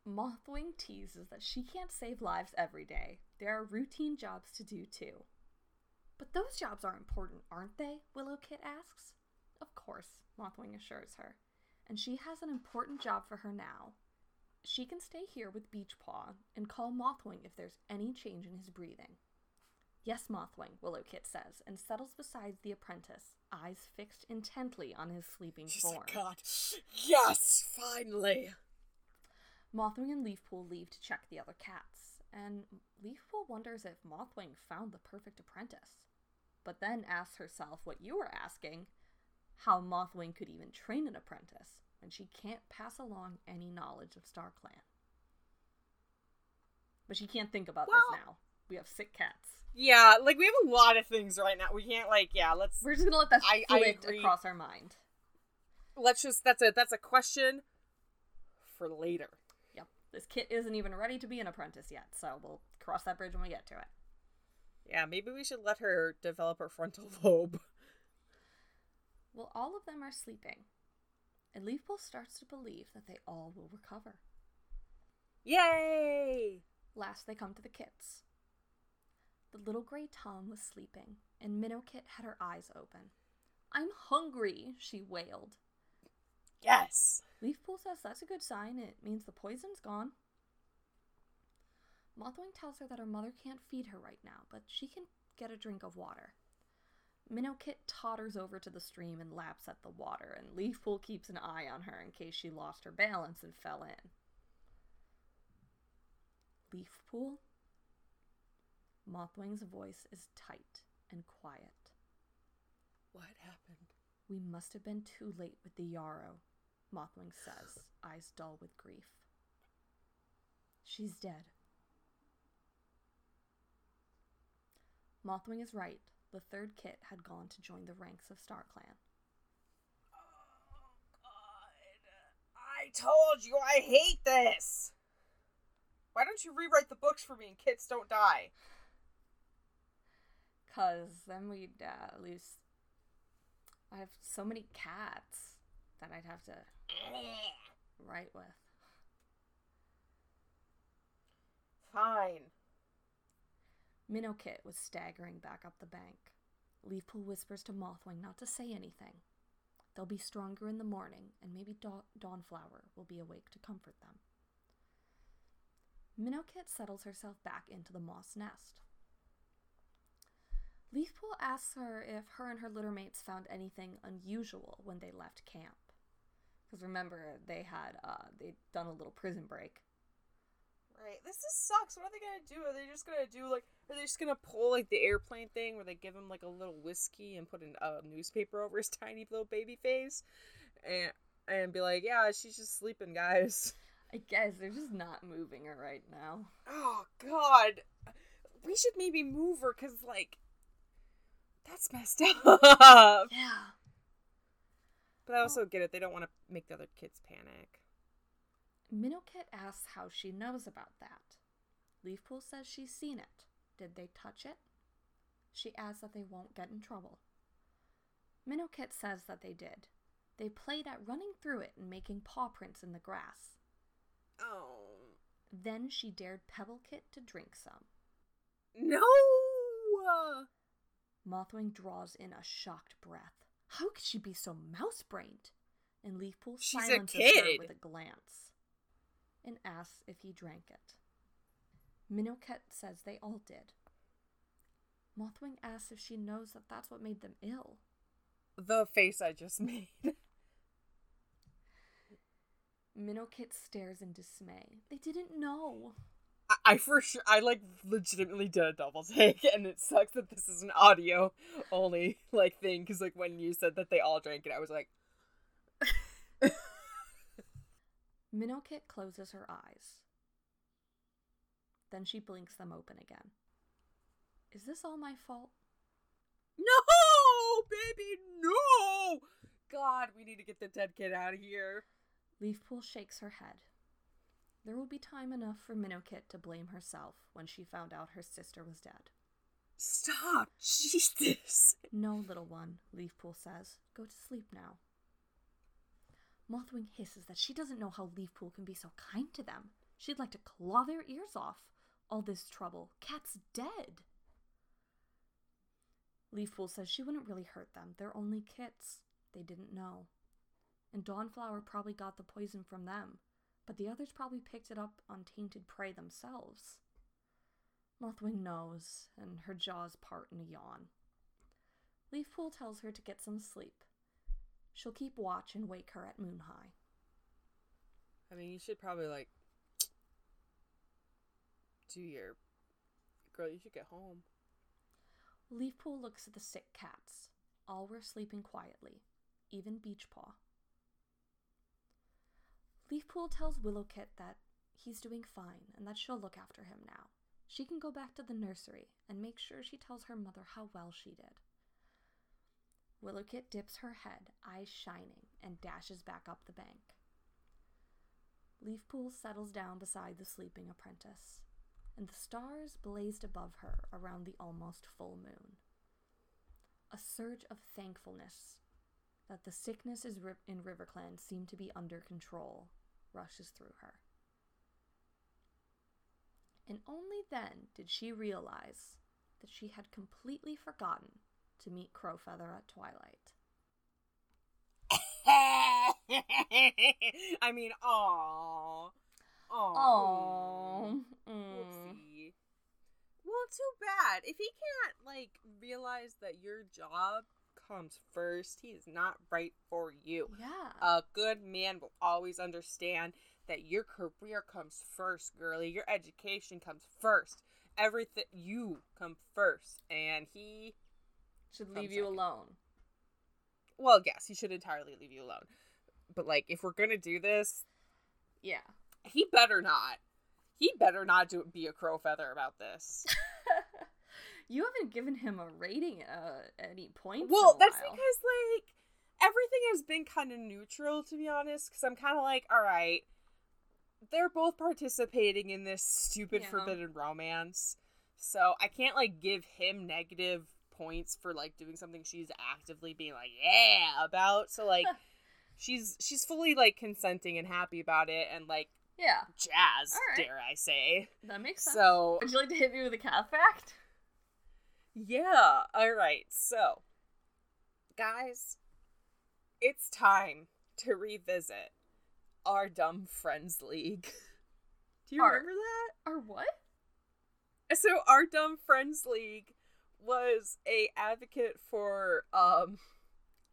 Mothwing 0.06 0.76
teases 0.76 1.28
that 1.30 1.42
she 1.42 1.62
can't 1.62 1.92
save 1.92 2.20
lives 2.20 2.52
every 2.58 2.84
day. 2.84 3.20
There 3.38 3.56
are 3.56 3.64
routine 3.64 4.16
jobs 4.16 4.50
to 4.52 4.64
do 4.64 4.84
too. 4.86 5.24
But 6.18 6.32
those 6.32 6.56
jobs 6.58 6.84
are 6.84 6.96
important, 6.96 7.42
aren't 7.50 7.78
they? 7.78 7.98
Willow 8.14 8.36
Kit 8.40 8.60
asks. 8.64 9.12
Of 9.60 9.74
course, 9.74 10.18
Mothwing 10.38 10.74
assures 10.76 11.14
her. 11.18 11.36
And 11.88 11.98
she 11.98 12.16
has 12.16 12.42
an 12.42 12.48
important 12.48 13.00
job 13.00 13.24
for 13.28 13.38
her 13.38 13.52
now. 13.52 13.92
She 14.64 14.84
can 14.84 15.00
stay 15.00 15.24
here 15.32 15.50
with 15.50 15.70
Beechpaw 15.72 16.34
and 16.56 16.68
call 16.68 16.92
Mothwing 16.92 17.44
if 17.44 17.56
there's 17.56 17.78
any 17.90 18.12
change 18.12 18.46
in 18.46 18.56
his 18.56 18.70
breathing. 18.70 19.16
Yes, 20.04 20.24
Mothwing, 20.30 20.80
Willow 20.80 21.02
Kit 21.08 21.26
says, 21.26 21.62
and 21.66 21.78
settles 21.78 22.12
beside 22.16 22.56
the 22.62 22.72
apprentice, 22.72 23.34
eyes 23.52 23.88
fixed 23.96 24.24
intently 24.28 24.94
on 24.96 25.10
his 25.10 25.24
sleeping 25.26 25.68
form. 25.68 26.04
God, 26.12 26.36
yes, 26.92 27.64
finally. 27.76 28.50
Mothwing 29.74 30.10
and 30.10 30.24
Leafpool 30.26 30.68
leave 30.68 30.90
to 30.90 31.00
check 31.00 31.20
the 31.30 31.38
other 31.38 31.54
cats, 31.64 32.11
and 32.32 32.62
Leafpool 33.04 33.48
wonders 33.48 33.84
if 33.84 33.96
Mothwing 34.08 34.50
found 34.68 34.92
the 34.92 34.98
perfect 34.98 35.38
apprentice. 35.40 36.00
But 36.64 36.80
then 36.80 37.04
asks 37.08 37.36
herself 37.36 37.80
what 37.84 38.00
you 38.00 38.16
were 38.16 38.30
asking 38.32 38.86
how 39.56 39.80
Mothwing 39.80 40.34
could 40.34 40.48
even 40.48 40.70
train 40.70 41.06
an 41.06 41.16
apprentice 41.16 41.78
when 42.00 42.10
she 42.10 42.28
can't 42.42 42.60
pass 42.68 42.98
along 42.98 43.38
any 43.46 43.70
knowledge 43.70 44.16
of 44.16 44.24
StarClan. 44.24 44.80
But 47.08 47.16
she 47.16 47.26
can't 47.26 47.50
think 47.52 47.68
about 47.68 47.88
Well- 47.88 48.00
this 48.10 48.20
now. 48.24 48.36
We 48.68 48.76
have 48.76 48.88
sick 48.88 49.12
cats. 49.12 49.58
Yeah, 49.74 50.16
like 50.22 50.38
we 50.38 50.44
have 50.46 50.54
a 50.64 50.68
lot 50.68 50.96
of 50.96 51.06
things 51.06 51.38
right 51.38 51.56
now. 51.58 51.68
We 51.72 51.84
can't 51.84 52.08
like 52.08 52.30
yeah. 52.34 52.52
Let's 52.52 52.82
We're 52.82 52.94
just 52.94 53.06
gonna 53.06 53.16
let 53.18 53.30
that 53.30 53.42
I- 53.44 53.64
flit 53.68 54.04
across 54.18 54.44
our 54.44 54.54
mind. 54.54 54.96
let's 55.96 56.22
just 56.22 56.44
that's 56.44 56.62
a 56.62 56.70
that's 56.74 56.92
a 56.92 56.98
question 56.98 57.62
for 58.78 58.88
later. 58.88 59.30
This 60.12 60.26
kit 60.26 60.48
isn't 60.50 60.74
even 60.74 60.94
ready 60.94 61.18
to 61.18 61.26
be 61.26 61.40
an 61.40 61.46
apprentice 61.46 61.90
yet, 61.90 62.08
so 62.12 62.38
we'll 62.42 62.60
cross 62.80 63.04
that 63.04 63.16
bridge 63.16 63.32
when 63.32 63.42
we 63.42 63.48
get 63.48 63.66
to 63.68 63.74
it. 63.74 63.88
Yeah, 64.88 65.06
maybe 65.06 65.30
we 65.30 65.44
should 65.44 65.64
let 65.64 65.78
her 65.78 66.16
develop 66.22 66.58
her 66.58 66.68
frontal 66.68 67.10
lobe. 67.22 67.58
Well, 69.34 69.50
all 69.54 69.74
of 69.76 69.86
them 69.86 70.02
are 70.02 70.12
sleeping, 70.12 70.64
and 71.54 71.66
Leafpool 71.66 71.98
starts 71.98 72.38
to 72.38 72.44
believe 72.44 72.86
that 72.94 73.06
they 73.06 73.18
all 73.26 73.52
will 73.56 73.70
recover. 73.72 74.16
Yay! 75.44 76.62
Last, 76.94 77.26
they 77.26 77.34
come 77.34 77.54
to 77.54 77.62
the 77.62 77.68
kits. 77.70 78.24
The 79.52 79.58
little 79.58 79.82
gray 79.82 80.08
Tom 80.12 80.50
was 80.50 80.60
sleeping, 80.60 81.16
and 81.40 81.60
Minnow 81.60 81.82
Kit 81.90 82.04
had 82.16 82.24
her 82.24 82.36
eyes 82.40 82.70
open. 82.76 83.10
I'm 83.72 83.88
hungry, 84.08 84.74
she 84.78 85.02
wailed. 85.02 85.56
Yes. 86.62 87.22
Leafpool 87.42 87.78
says 87.82 87.98
that's 88.02 88.22
a 88.22 88.26
good 88.26 88.42
sign. 88.42 88.78
It 88.78 88.96
means 89.04 89.24
the 89.24 89.32
poison's 89.32 89.80
gone. 89.80 90.12
Mothwing 92.18 92.54
tells 92.54 92.78
her 92.78 92.86
that 92.88 92.98
her 92.98 93.06
mother 93.06 93.32
can't 93.42 93.60
feed 93.70 93.86
her 93.86 93.98
right 93.98 94.18
now, 94.24 94.46
but 94.50 94.62
she 94.66 94.86
can 94.86 95.04
get 95.38 95.50
a 95.50 95.56
drink 95.56 95.82
of 95.82 95.96
water. 95.96 96.34
Minnowkit 97.32 97.76
totters 97.86 98.36
over 98.36 98.58
to 98.58 98.70
the 98.70 98.80
stream 98.80 99.20
and 99.20 99.32
laps 99.32 99.66
at 99.66 99.82
the 99.82 99.88
water, 99.88 100.38
and 100.38 100.56
Leafpool 100.56 101.02
keeps 101.02 101.28
an 101.28 101.38
eye 101.38 101.66
on 101.72 101.82
her 101.82 102.00
in 102.04 102.10
case 102.12 102.34
she 102.34 102.50
lost 102.50 102.84
her 102.84 102.92
balance 102.92 103.42
and 103.42 103.54
fell 103.62 103.82
in. 103.82 104.10
Leafpool? 106.72 107.38
Mothwing's 109.10 109.62
voice 109.62 110.06
is 110.12 110.28
tight 110.36 110.82
and 111.10 111.24
quiet. 111.40 111.62
What 113.12 113.24
happened? 113.40 113.88
We 114.28 114.38
must 114.38 114.72
have 114.74 114.84
been 114.84 115.02
too 115.18 115.34
late 115.38 115.58
with 115.64 115.74
the 115.76 115.84
Yarrow, 115.84 116.36
Mothwing 116.94 117.32
says, 117.44 117.84
eyes 118.04 118.32
dull 118.36 118.58
with 118.60 118.76
grief. 118.76 119.06
She's 120.84 121.14
dead. 121.14 121.44
Mothwing 125.26 125.62
is 125.62 125.72
right. 125.72 126.00
The 126.32 126.40
third 126.40 126.72
kit 126.80 126.98
had 127.10 127.22
gone 127.22 127.48
to 127.48 127.62
join 127.62 127.86
the 127.86 127.94
ranks 127.94 128.30
of 128.30 128.36
StarClan. 128.36 128.96
Oh 130.14 130.96
God! 131.22 131.72
I 132.56 132.90
told 132.94 133.44
you 133.44 133.56
I 133.56 133.80
hate 133.80 134.24
this. 134.24 134.92
Why 136.12 136.24
don't 136.24 136.44
you 136.44 136.52
rewrite 136.54 136.88
the 136.88 136.94
books 136.94 137.22
for 137.22 137.36
me 137.36 137.48
and 137.48 137.58
kids 137.58 137.86
don't 137.86 138.08
die? 138.08 138.50
Cause 140.74 141.22
then 141.26 141.48
we'd 141.48 141.82
uh, 141.82 142.20
lose. 142.22 142.58
I 143.92 143.98
have 143.98 144.10
so 144.22 144.44
many 144.44 144.66
cats 144.74 145.51
that 146.02 146.10
I'd 146.14 146.28
have 146.28 146.42
to 146.44 146.52
write 148.04 148.34
with. 148.34 148.44
Fine. 151.92 152.50
Minnow 154.08 154.34
Kit 154.34 154.60
was 154.64 154.76
staggering 154.76 155.38
back 155.38 155.62
up 155.64 155.74
the 155.78 155.86
bank. 155.86 156.32
Leafpool 156.84 157.24
whispers 157.24 157.62
to 157.62 157.72
Mothwing 157.72 158.20
not 158.20 158.36
to 158.38 158.46
say 158.46 158.72
anything. 158.72 159.22
They'll 159.94 160.06
be 160.06 160.18
stronger 160.18 160.68
in 160.68 160.78
the 160.78 160.84
morning, 160.84 161.30
and 161.42 161.54
maybe 161.54 161.76
da- 161.80 162.02
Dawnflower 162.18 162.84
will 162.96 163.04
be 163.04 163.18
awake 163.18 163.50
to 163.52 163.58
comfort 163.58 163.94
them. 164.00 164.18
Minnow 166.18 166.42
Kit 166.52 166.64
settles 166.68 167.04
herself 167.04 167.36
back 167.44 167.64
into 167.70 167.92
the 167.92 168.00
moss 168.00 168.34
nest. 168.34 168.80
Leafpool 170.94 171.36
asks 171.40 171.74
her 171.74 172.02
if 172.02 172.24
her 172.36 172.50
and 172.50 172.60
her 172.60 172.68
littermates 172.68 173.22
found 173.22 173.46
anything 173.48 173.98
unusual 174.04 174.78
when 174.84 174.98
they 174.98 175.10
left 175.10 175.46
camp. 175.46 175.81
Because 176.72 176.82
remember, 176.82 177.20
they 177.46 177.66
had 177.70 177.98
uh, 178.02 178.24
they'd 178.40 178.54
done 178.72 178.86
a 178.86 178.92
little 178.92 179.12
prison 179.14 179.44
break. 179.46 179.82
Right. 181.04 181.18
This 181.26 181.36
just 181.42 181.68
sucks. 181.68 181.96
What 181.96 182.06
are 182.06 182.10
they 182.10 182.18
gonna 182.18 182.48
do? 182.48 182.66
Are 182.66 182.72
they 182.72 182.90
just 182.90 183.04
gonna 183.04 183.26
do 183.30 183.50
like? 183.52 183.64
Are 183.90 183.96
they 183.96 184.02
just 184.02 184.18
gonna 184.18 184.36
pull 184.36 184.70
like 184.70 184.88
the 184.88 185.02
airplane 185.02 185.48
thing 185.48 185.74
where 185.74 185.84
they 185.84 185.94
give 185.94 186.14
him 186.14 186.30
like 186.30 186.44
a 186.44 186.48
little 186.48 186.76
whiskey 186.82 187.36
and 187.36 187.50
put 187.50 187.60
a 187.62 188.00
newspaper 188.08 188.62
over 188.62 188.78
his 188.78 188.88
tiny 189.02 189.26
little 189.30 189.44
baby 189.44 189.78
face, 189.82 190.22
and 190.88 191.12
and 191.46 191.72
be 191.74 191.82
like, 191.82 192.04
yeah, 192.04 192.30
she's 192.30 192.56
just 192.56 192.78
sleeping, 192.78 193.12
guys. 193.12 193.74
I 194.14 194.20
guess 194.28 194.52
they're 194.58 194.70
just 194.70 194.92
not 194.92 195.22
moving 195.22 195.64
her 195.66 195.76
right 195.78 196.02
now. 196.10 196.46
Oh 196.70 197.04
God, 197.22 197.82
we 198.64 198.76
should 198.76 198.92
maybe 198.96 199.22
move 199.22 199.60
her 199.60 199.74
because 199.78 200.02
like 200.06 200.38
that's 201.68 201.92
messed 201.92 202.22
up. 202.44 203.28
Yeah. 203.30 203.72
But 205.26 205.36
I 205.36 205.38
oh. 205.38 205.42
also 205.42 205.62
oh. 205.62 205.66
get 205.66 205.82
it; 205.82 205.92
they 205.92 205.98
don't 205.98 206.12
want 206.12 206.24
to 206.24 206.30
make 206.52 206.68
the 206.68 206.74
other 206.74 206.88
kids 206.98 207.20
panic. 207.26 207.80
Minnowkit 208.94 209.48
asks 209.52 209.86
how 209.94 210.08
she 210.10 210.32
knows 210.32 210.66
about 210.66 210.92
that. 211.00 211.36
Leafpool 212.04 212.42
says 212.42 212.66
she's 212.66 212.92
seen 212.92 213.18
it. 213.18 213.44
Did 213.78 213.96
they 213.96 214.10
touch 214.14 214.44
it? 214.44 214.58
She 215.52 215.74
asks 215.76 216.00
that 216.00 216.12
they 216.12 216.24
won't 216.28 216.54
get 216.54 216.70
in 216.70 216.80
trouble. 216.80 217.18
Minnowkit 218.48 218.92
says 218.92 219.22
that 219.28 219.40
they 219.40 219.52
did. 219.52 219.86
They 220.38 220.48
played 220.48 220.86
at 220.86 221.06
running 221.06 221.32
through 221.40 221.60
it 221.60 221.72
and 221.78 221.88
making 221.88 222.22
paw 222.22 222.48
prints 222.48 222.82
in 222.82 222.92
the 222.92 222.98
grass. 222.98 223.58
Oh. 224.40 225.14
Then 225.52 225.88
she 225.88 226.10
dared 226.10 226.40
Pebblekit 226.48 227.02
to 227.12 227.20
drink 227.20 227.54
some. 227.54 227.84
No! 228.76 229.02
Mothwing 231.28 231.72
draws 231.72 232.14
in 232.16 232.32
a 232.32 232.42
shocked 232.42 232.94
breath. 233.00 233.41
How 233.78 233.88
could 233.88 234.04
she 234.04 234.18
be 234.18 234.34
so 234.34 234.54
mouse 234.70 235.02
brained? 235.08 235.50
And 236.04 236.18
Leafpool 236.18 236.56
She's 236.58 236.84
silences 236.84 237.36
her 237.36 237.44
with 237.58 237.70
a 237.70 237.74
glance 237.74 238.50
and 239.44 239.56
asks 239.64 240.02
if 240.06 240.16
he 240.22 240.32
drank 240.32 240.64
it. 240.68 240.94
Minnowkit 242.12 242.60
says 242.70 242.98
they 243.04 243.18
all 243.22 243.40
did. 243.46 243.72
Mothwing 245.18 245.56
asks 245.62 245.90
if 245.90 246.00
she 246.00 246.16
knows 246.16 246.52
that 246.52 246.68
that's 246.68 246.90
what 246.90 247.02
made 247.02 247.22
them 247.22 247.34
ill. 247.40 247.76
The 248.56 248.86
face 248.92 249.22
I 249.22 249.32
just 249.32 249.60
made. 249.62 249.88
Minnowkit 252.98 253.52
stares 253.52 254.02
in 254.02 254.12
dismay. 254.12 254.82
They 254.90 254.96
didn't 254.96 255.38
know. 255.38 255.94
I, 256.64 256.76
for 256.76 257.00
sure, 257.00 257.22
I 257.26 257.40
like 257.40 257.60
legitimately 257.84 258.48
did 258.48 258.64
a 258.64 258.72
double 258.72 259.02
take, 259.02 259.44
and 259.54 259.66
it 259.66 259.80
sucks 259.80 260.12
that 260.12 260.30
this 260.30 260.48
is 260.48 260.62
an 260.62 260.70
audio 260.76 261.32
only 261.70 262.18
like 262.30 262.58
thing. 262.60 262.82
Because 262.82 263.00
like 263.00 263.14
when 263.16 263.38
you 263.38 263.52
said 263.52 263.76
that 263.76 263.90
they 263.90 264.00
all 264.00 264.20
drank 264.20 264.46
it, 264.46 264.52
I 264.54 264.60
was 264.60 264.70
like, 264.70 264.88
Minnowkit 268.34 268.82
closes 268.88 269.32
her 269.32 269.46
eyes. 269.50 269.98
Then 271.90 272.04
she 272.04 272.20
blinks 272.20 272.54
them 272.54 272.72
open 272.72 272.96
again. 272.98 273.32
Is 274.52 274.64
this 274.64 274.84
all 274.84 274.96
my 274.96 275.14
fault? 275.26 275.50
"No, 276.58 277.62
baby, 277.70 278.20
no! 278.40 279.20
God, 279.70 280.10
we 280.16 280.24
need 280.24 280.36
to 280.36 280.44
get 280.44 280.60
the 280.60 280.68
dead 280.68 280.94
kid 280.96 281.12
out 281.12 281.34
of 281.34 281.40
here." 281.40 281.84
Leafpool 282.40 282.82
shakes 282.82 283.20
her 283.20 283.30
head. 283.30 283.56
There 284.64 284.76
will 284.76 284.86
be 284.86 284.98
time 284.98 285.32
enough 285.32 285.56
for 285.66 285.74
Minnowkit 285.74 286.28
to 286.28 286.38
blame 286.38 286.68
herself 286.68 287.14
when 287.32 287.46
she 287.46 287.64
found 287.64 287.92
out 287.92 288.10
her 288.14 288.22
sister 288.22 288.62
was 288.62 288.80
dead. 288.80 289.10
Stop, 289.76 290.50
Jesus. 290.60 291.74
No, 291.92 292.24
little 292.26 292.44
one, 292.44 292.78
Leafpool 292.96 293.34
says. 293.34 293.78
Go 293.96 294.04
to 294.04 294.10
sleep 294.28 294.46
now. 294.54 294.76
Mothwing 296.50 296.86
hisses 296.96 297.26
that 297.26 297.38
she 297.38 297.52
doesn't 297.52 297.78
know 297.78 297.90
how 297.90 298.10
Leafpool 298.16 298.54
can 298.54 298.64
be 298.64 298.74
so 298.74 298.90
kind 298.96 299.32
to 299.34 299.42
them. 299.42 299.70
She'd 299.98 300.18
like 300.18 300.30
to 300.32 300.38
claw 300.38 300.84
their 300.84 301.02
ears 301.08 301.34
off. 301.34 301.56
All 302.10 302.22
this 302.22 302.48
trouble. 302.48 302.90
Cat's 303.00 303.38
dead. 303.54 304.02
Leafpool 306.34 306.68
says 306.70 306.88
she 306.88 307.02
wouldn't 307.02 307.28
really 307.28 307.46
hurt 307.54 307.68
them. 307.74 307.94
They're 307.98 308.16
only 308.16 308.42
kits. 308.42 308.98
They 309.32 309.42
didn't 309.42 309.74
know. 309.74 310.06
And 310.92 311.04
Dawnflower 311.04 311.62
probably 311.62 311.94
got 311.94 312.16
the 312.16 312.22
poison 312.22 312.64
from 312.68 312.84
them, 312.84 313.18
but 313.66 313.76
the 313.76 313.88
others 313.88 314.12
probably 314.14 314.40
picked 314.40 314.70
it 314.70 314.78
up 314.78 315.00
on 315.08 315.24
tainted 315.36 315.66
prey 315.66 315.92
themselves. 315.92 316.78
Mothwing 318.02 318.42
knows, 318.42 319.08
and 319.20 319.40
her 319.46 319.54
jaws 319.54 319.96
part 319.96 320.26
in 320.32 320.40
a 320.40 320.50
yawn. 320.50 320.86
Leafpool 322.12 322.56
tells 322.56 322.80
her 322.80 322.90
to 322.90 323.02
get 323.02 323.22
some 323.22 323.38
sleep. 323.38 323.84
She'll 324.74 324.92
keep 324.92 325.16
watch 325.16 325.54
and 325.54 325.68
wake 325.68 325.90
her 325.94 326.04
at 326.06 326.18
moon 326.18 326.40
high. 326.46 326.72
I 328.30 328.34
mean, 328.34 328.50
you 328.50 328.58
should 328.58 328.80
probably 328.80 329.06
like 329.06 329.28
do 331.92 332.00
your 332.00 332.36
girl. 333.36 333.48
You 333.48 333.58
should 333.62 333.74
get 333.74 333.86
home. 333.90 334.22
Leafpool 335.52 336.00
looks 336.00 336.26
at 336.26 336.32
the 336.32 336.40
sick 336.40 336.64
cats. 336.72 337.28
All 337.68 337.86
were 337.86 338.00
sleeping 338.00 338.42
quietly, 338.42 339.02
even 339.50 339.74
Beechpaw. 339.74 340.32
Leafpool 342.92 343.28
tells 343.28 343.58
Willowkit 343.58 344.08
that 344.18 344.36
he's 344.76 345.00
doing 345.00 345.24
fine 345.24 345.72
and 345.78 345.86
that 345.86 345.96
she'll 345.96 346.20
look 346.20 346.36
after 346.36 346.64
him 346.64 346.76
now. 346.84 347.06
She 347.46 347.64
can 347.64 347.78
go 347.78 347.90
back 347.90 348.14
to 348.16 348.22
the 348.22 348.34
nursery 348.34 348.88
and 349.08 349.22
make 349.22 349.38
sure 349.38 349.62
she 349.62 349.78
tells 349.78 350.04
her 350.04 350.16
mother 350.16 350.42
how 350.54 350.68
well 350.74 350.92
she 350.92 351.10
did. 351.10 351.40
Willowkit 353.02 353.44
dips 353.50 353.78
her 353.78 353.94
head, 354.04 354.28
eyes 354.46 354.68
shining, 354.68 355.24
and 355.42 355.58
dashes 355.62 356.02
back 356.02 356.26
up 356.28 356.40
the 356.44 356.52
bank. 356.52 356.92
Leafpool 358.62 359.10
settles 359.10 359.52
down 359.52 359.78
beside 359.78 360.18
the 360.18 360.26
sleeping 360.26 360.66
apprentice, 360.70 361.40
and 361.96 362.08
the 362.08 362.14
stars 362.14 362.76
blazed 362.82 363.24
above 363.24 363.54
her 363.62 363.84
around 363.94 364.26
the 364.26 364.36
almost 364.38 364.86
full 364.98 365.16
moon. 365.16 365.56
A 366.92 366.98
surge 366.98 367.44
of 367.50 367.56
thankfulness 367.74 368.56
that 369.30 369.44
the 369.46 369.50
sickness 369.50 370.04
in 370.04 370.60
RiverClan 370.62 371.18
seemed 371.18 371.48
to 371.48 371.56
be 371.56 371.70
under 371.74 372.00
control 372.00 372.68
rushes 373.14 373.52
through 373.56 373.74
her. 373.80 373.94
And 376.68 376.80
only 376.88 377.22
then 377.30 377.68
did 377.76 377.90
she 377.90 378.12
realize 378.12 378.96
that 379.40 379.50
she 379.50 379.68
had 379.68 379.90
completely 379.90 380.56
forgotten 380.56 381.10
to 381.64 381.70
meet 381.70 381.92
Crowfeather 381.92 382.54
at 382.56 382.68
twilight. 382.68 383.32
I 387.42 387.52
mean, 387.52 387.72
aw. 387.82 388.90
Aw. 389.50 389.54
Oh, 389.54 391.00
Whoopsie. 391.28 392.32
Well, 393.24 393.46
too 393.50 393.72
bad. 393.80 394.22
If 394.24 394.36
he 394.38 394.48
can't, 394.48 394.96
like, 395.06 395.40
realize 395.60 396.16
that 396.20 396.42
your 396.42 396.64
job 396.74 397.24
comes 397.72 397.98
first, 398.12 398.58
he 398.62 398.68
is 398.68 398.84
not 398.86 399.14
right 399.30 399.52
for 399.70 399.92
you. 400.04 400.28
yeah. 400.40 400.46
A 400.86 401.02
good 401.14 401.42
man 401.42 401.78
will 401.80 401.92
always 402.00 402.38
understand 402.38 403.12
that 403.48 403.62
your 403.66 403.84
career 403.84 404.42
comes 404.52 404.82
first, 404.96 405.32
girlie. 405.38 405.68
Your 405.70 405.84
education 405.88 406.60
comes 406.60 406.82
first. 407.00 407.42
Everything, 407.78 408.24
you 408.32 408.78
come 408.98 409.16
first. 409.34 409.82
And 409.90 410.26
he, 410.32 410.74
Should 411.56 411.70
leave 411.70 411.90
you 411.92 412.02
second. 412.04 412.18
alone. 412.18 412.46
well, 413.78 414.00
yes, 414.04 414.26
he 414.28 414.34
should 414.34 414.52
entirely 414.52 414.96
leave 415.00 415.12
you 415.12 415.22
alone. 415.24 415.46
But, 416.14 416.26
like, 416.26 416.44
if 416.48 416.62
we're 416.62 416.72
gonna 416.72 416.98
do 416.98 417.18
this, 417.20 417.64
Yeah. 418.42 418.58
he 419.04 419.26
better 419.32 419.62
not. 419.62 419.98
He 420.58 420.72
better 420.78 421.04
not 421.04 421.28
do 421.28 421.44
be 421.52 421.66
a 421.66 421.72
Crowfeather 421.72 422.30
about 422.30 422.58
this. 422.58 423.04
you 424.48 424.64
haven't 424.64 424.92
given 424.92 425.14
him 425.16 425.38
a 425.40 425.46
rating 425.58 426.02
uh, 426.02 426.42
at 426.58 426.70
any 426.70 426.90
point. 426.94 427.28
well, 427.28 427.56
that's 427.58 427.76
because 427.76 427.92
like 427.94 428.64
everything 429.22 429.60
has 429.72 429.82
been 429.82 430.04
kind 430.04 430.32
of 430.32 430.38
neutral 430.38 431.02
to 431.04 431.16
be 431.16 431.28
honest. 431.28 431.70
Because 431.70 431.82
I'm 431.84 431.96
kind 431.96 432.16
of 432.16 432.22
like, 432.22 432.44
all 432.50 432.62
right, 432.62 433.02
they're 434.10 434.28
both 434.28 434.58
participating 434.58 435.50
in 435.50 435.64
this 435.64 435.82
stupid 435.82 436.42
Yeah. 436.42 436.50
forbidden 436.50 436.92
romance, 436.92 437.76
so 438.16 438.54
I 438.60 438.68
can't 438.68 438.96
like 438.96 439.20
give 439.20 439.44
him 439.58 439.86
negative 439.86 440.42
points 440.76 441.16
for 441.20 441.34
like 441.34 441.56
doing 441.58 441.76
something 441.76 442.02
she's 442.04 442.30
actively 442.52 442.94
being 442.94 443.12
like 443.14 443.30
yeah 443.42 444.04
about. 444.04 444.50
So 444.50 444.66
like. 444.66 444.86
She's 445.58 445.96
she's 446.00 446.24
fully 446.24 446.56
like 446.56 446.76
consenting 446.76 447.38
and 447.38 447.46
happy 447.46 447.78
about 447.78 448.08
it 448.08 448.26
and 448.34 448.48
like 448.48 448.68
yeah, 448.98 449.20
jazz, 449.36 449.96
right. 450.08 450.16
dare 450.26 450.40
I 450.40 450.54
say. 450.54 451.08
that 451.22 451.40
makes 451.40 451.62
sense. 451.62 451.76
So 451.76 452.18
would 452.20 452.32
you 452.32 452.38
like 452.38 452.48
to 452.48 452.56
hit 452.56 452.72
me 452.72 452.82
with 452.82 452.92
a 452.94 452.98
cat 452.98 453.30
fact? 453.30 453.74
Yeah. 454.94 455.62
All 455.74 455.92
right. 455.92 456.26
So, 456.28 456.82
guys, 457.96 458.56
it's 459.60 459.88
time 459.88 460.46
to 460.78 460.94
revisit 460.94 461.72
our 462.44 462.68
Dumb 462.68 463.06
Friends 463.10 463.60
League. 463.62 464.08
Do 465.08 465.16
you 465.16 465.22
Our- 465.22 465.32
remember 465.32 465.52
that? 465.52 466.10
Or 466.10 466.18
what? 466.20 466.46
So, 467.74 468.00
our 468.06 468.26
Dumb 468.26 468.58
Friends 468.66 469.06
League 469.10 469.54
was 470.04 470.58
a 470.66 470.88
advocate 470.96 471.58
for 471.70 472.24
um 472.34 472.76